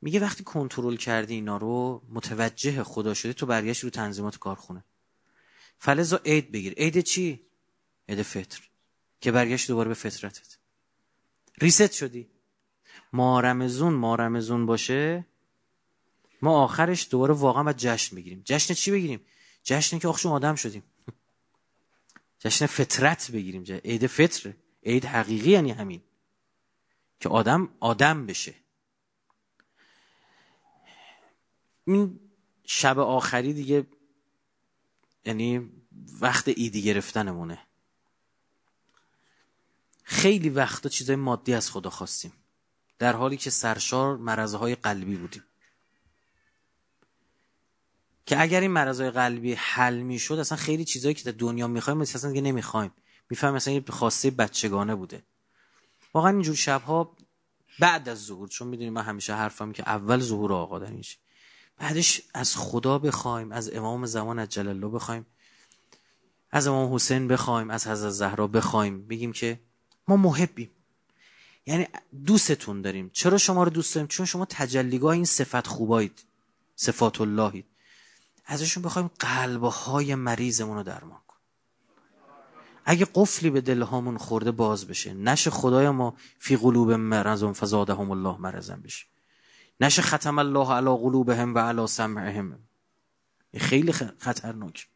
میگه 0.00 0.20
وقتی 0.20 0.44
کنترل 0.44 0.96
کردی 0.96 1.34
اینا 1.34 1.56
رو 1.56 2.02
متوجه 2.08 2.84
خدا 2.84 3.14
شده 3.14 3.32
تو 3.32 3.46
برگشت 3.46 3.84
رو 3.84 3.90
تنظیمات 3.90 4.38
کارخونه. 4.38 4.84
فلزا 5.78 6.20
عید 6.24 6.52
بگیر. 6.52 6.72
عید 6.72 7.00
چی؟ 7.00 7.40
عید 8.08 8.22
فطر. 8.22 8.60
که 9.20 9.32
برگشت 9.32 9.68
دوباره 9.68 9.88
به 9.88 9.94
فطرتت. 9.94 10.58
ریست 11.60 11.92
شدی. 11.92 12.28
ما 13.12 13.40
رمزون 13.40 13.92
ما 13.92 14.14
رمزون 14.14 14.66
باشه 14.66 15.26
ما 16.42 16.64
آخرش 16.64 17.08
دوباره 17.10 17.34
واقعا 17.34 17.62
باید 17.62 17.76
جشن 17.76 18.16
بگیریم. 18.16 18.42
جشن 18.44 18.74
چی 18.74 18.90
بگیریم؟ 18.90 19.20
جشن 19.62 19.98
که 19.98 20.08
آخشون 20.08 20.32
آدم 20.32 20.54
شدیم. 20.54 20.82
جشن 22.42 22.66
فطرت 22.66 23.30
بگیریم. 23.30 23.80
عید 23.84 24.06
فطر. 24.06 24.52
عید 24.82 25.04
حقیقی 25.04 25.50
یعنی 25.50 25.70
همین. 25.70 26.02
که 27.20 27.28
آدم 27.28 27.68
آدم 27.80 28.26
بشه. 28.26 28.54
این 31.84 32.20
شب 32.64 32.98
آخری 32.98 33.52
دیگه 33.52 33.86
یعنی 35.24 35.70
وقت 36.20 36.48
ایدی 36.48 36.82
گرفتنمونه. 36.82 37.58
خیلی 40.02 40.48
وقتا 40.48 40.88
چیزای 40.88 41.16
مادی 41.16 41.54
از 41.54 41.70
خدا 41.70 41.90
خواستیم. 41.90 42.32
در 42.98 43.12
حالی 43.12 43.36
که 43.36 43.50
سرشار 43.50 44.16
مرزهای 44.16 44.74
قلبی 44.74 45.16
بودیم. 45.16 45.44
که 48.26 48.40
اگر 48.40 48.60
این 48.60 48.70
مرزهای 48.70 49.10
قلبی 49.10 49.54
حل 49.54 49.96
می‌شد 49.96 50.34
اصلا 50.34 50.58
خیلی 50.58 50.84
چیزایی 50.84 51.14
که 51.14 51.32
در 51.32 51.38
دنیا 51.38 51.68
می‌خوایم 51.68 52.00
اصلا 52.00 52.30
دیگه 52.30 52.40
نمی‌خوایم. 52.40 52.92
میفهم 53.30 53.54
مثلا 53.54 53.74
یه 53.74 53.84
خواسته 53.88 54.30
بچگانه 54.30 54.94
بوده. 54.94 55.22
واقعا 56.16 56.30
اینجور 56.30 56.54
شبها 56.54 57.16
بعد 57.78 58.08
از 58.08 58.24
ظهور 58.24 58.48
چون 58.48 58.68
می‌دونیم 58.68 58.92
من 58.92 59.02
همیشه 59.02 59.34
حرفم 59.34 59.72
که 59.72 59.82
اول 59.86 60.20
ظهور 60.20 60.52
آقا 60.52 60.78
در 60.78 60.92
بعدش 61.78 62.22
از 62.34 62.56
خدا 62.56 62.98
بخوایم 62.98 63.52
از 63.52 63.70
امام 63.74 64.06
زمان 64.06 64.38
از 64.38 64.48
جلاله 64.48 64.88
بخوایم 64.88 65.26
از 66.50 66.66
امام 66.66 66.94
حسین 66.94 67.28
بخوایم 67.28 67.70
از 67.70 67.86
حضرت 67.86 68.10
زهرا 68.10 68.46
بخوایم. 68.46 69.06
بگیم 69.06 69.32
که 69.32 69.60
ما 70.08 70.16
محبیم. 70.16 70.70
یعنی 71.66 71.86
دوستتون 72.26 72.82
داریم. 72.82 73.10
چرا 73.12 73.38
شما 73.38 73.64
رو 73.64 73.70
دوست 73.70 73.94
داریم؟ 73.94 74.08
چون 74.08 74.26
شما 74.26 74.44
تجلیگاه 74.44 75.12
این 75.12 75.24
صفت 75.24 75.66
خوبایید. 75.66 76.24
صفات 76.76 77.20
اللهید. 77.20 77.66
ازشون 78.46 78.82
بخوایم 78.82 79.10
قلبهای 79.18 80.14
مریضمون 80.14 80.76
رو 80.76 80.82
درمان. 80.82 81.20
اگه 82.88 83.06
قفلی 83.14 83.50
به 83.50 83.60
دلهامون 83.60 84.18
خورده 84.18 84.50
باز 84.50 84.86
بشه 84.86 85.14
نشه 85.14 85.50
خدای 85.50 85.90
ما 85.90 86.14
فی 86.38 86.56
قلوب 86.56 86.92
مرزم 86.92 87.52
فزادهم 87.52 88.10
الله 88.10 88.36
مرزم 88.38 88.80
بشه. 88.84 89.06
نشه 89.80 90.02
ختم 90.02 90.38
الله 90.38 90.72
علی 90.72 90.96
قلوبهم 90.96 91.54
و 91.54 91.58
علی 91.58 91.86
سمعهم. 91.86 92.58
خیلی 93.56 93.92
خطرناک. 93.92 94.88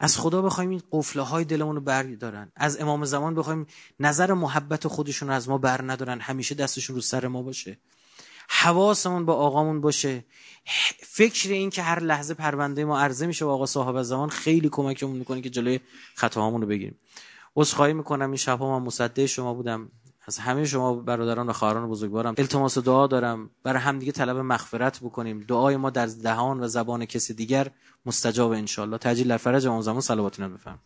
از 0.00 0.18
خدا 0.18 0.42
بخوایم 0.42 0.70
این 0.70 0.82
قفله 0.92 1.22
های 1.22 1.44
دلمون 1.44 1.74
رو 1.74 1.80
بردارن. 1.80 2.52
از 2.56 2.80
امام 2.80 3.04
زمان 3.04 3.34
بخوایم 3.34 3.66
نظر 4.00 4.32
محبت 4.32 4.88
خودشون 4.88 5.30
از 5.30 5.48
ما 5.48 5.58
بر 5.58 5.80
ندارن. 5.82 6.20
همیشه 6.20 6.54
دستشون 6.54 6.96
رو 6.96 7.02
سر 7.02 7.26
ما 7.26 7.42
باشه. 7.42 7.78
حواسمون 8.48 9.26
با 9.26 9.34
آقامون 9.34 9.80
باشه. 9.80 10.24
فکر 10.98 11.50
این 11.50 11.70
که 11.70 11.82
هر 11.82 12.00
لحظه 12.00 12.34
پرونده 12.34 12.84
ما 12.84 12.98
عرضه 12.98 13.26
میشه 13.26 13.44
با 13.44 13.54
آقا 13.54 13.66
صاحب 13.66 14.02
زمان 14.02 14.28
خیلی 14.28 14.68
کمکمون 14.68 15.16
می‌کنه 15.16 15.40
که 15.40 15.50
جلوی 15.50 15.80
خطاهامون 16.14 16.60
رو 16.60 16.66
بگیریم. 16.66 16.98
عذرخواهی 17.56 17.92
می‌کنم 17.92 18.26
این 18.26 18.36
شبها 18.36 18.78
من 18.78 18.86
مصدق 18.86 19.26
شما 19.26 19.54
بودم. 19.54 19.88
از 20.26 20.38
همه 20.38 20.64
شما 20.64 20.94
برادران 20.94 21.48
و 21.48 21.52
خواهران 21.52 21.88
بزرگوارم 21.88 22.34
التماس 22.38 22.78
دعا 22.78 23.06
دارم. 23.06 23.50
برای 23.62 23.82
همدیگه 23.82 24.12
طلب 24.12 24.36
مغفرت 24.36 25.00
بکنیم. 25.00 25.40
دعای 25.40 25.76
ما 25.76 25.90
در 25.90 26.06
دهان 26.06 26.60
و 26.60 26.68
زبان 26.68 27.04
کسی 27.04 27.34
دیگر 27.34 27.70
مستجاب 28.06 28.50
انشالله 28.50 28.98
تجلیل 28.98 29.28
در 29.28 29.36
فرج 29.36 29.66
اون 29.66 29.80
زمان 29.80 30.00
صلواتنا 30.00 30.48
بفرم 30.48 30.78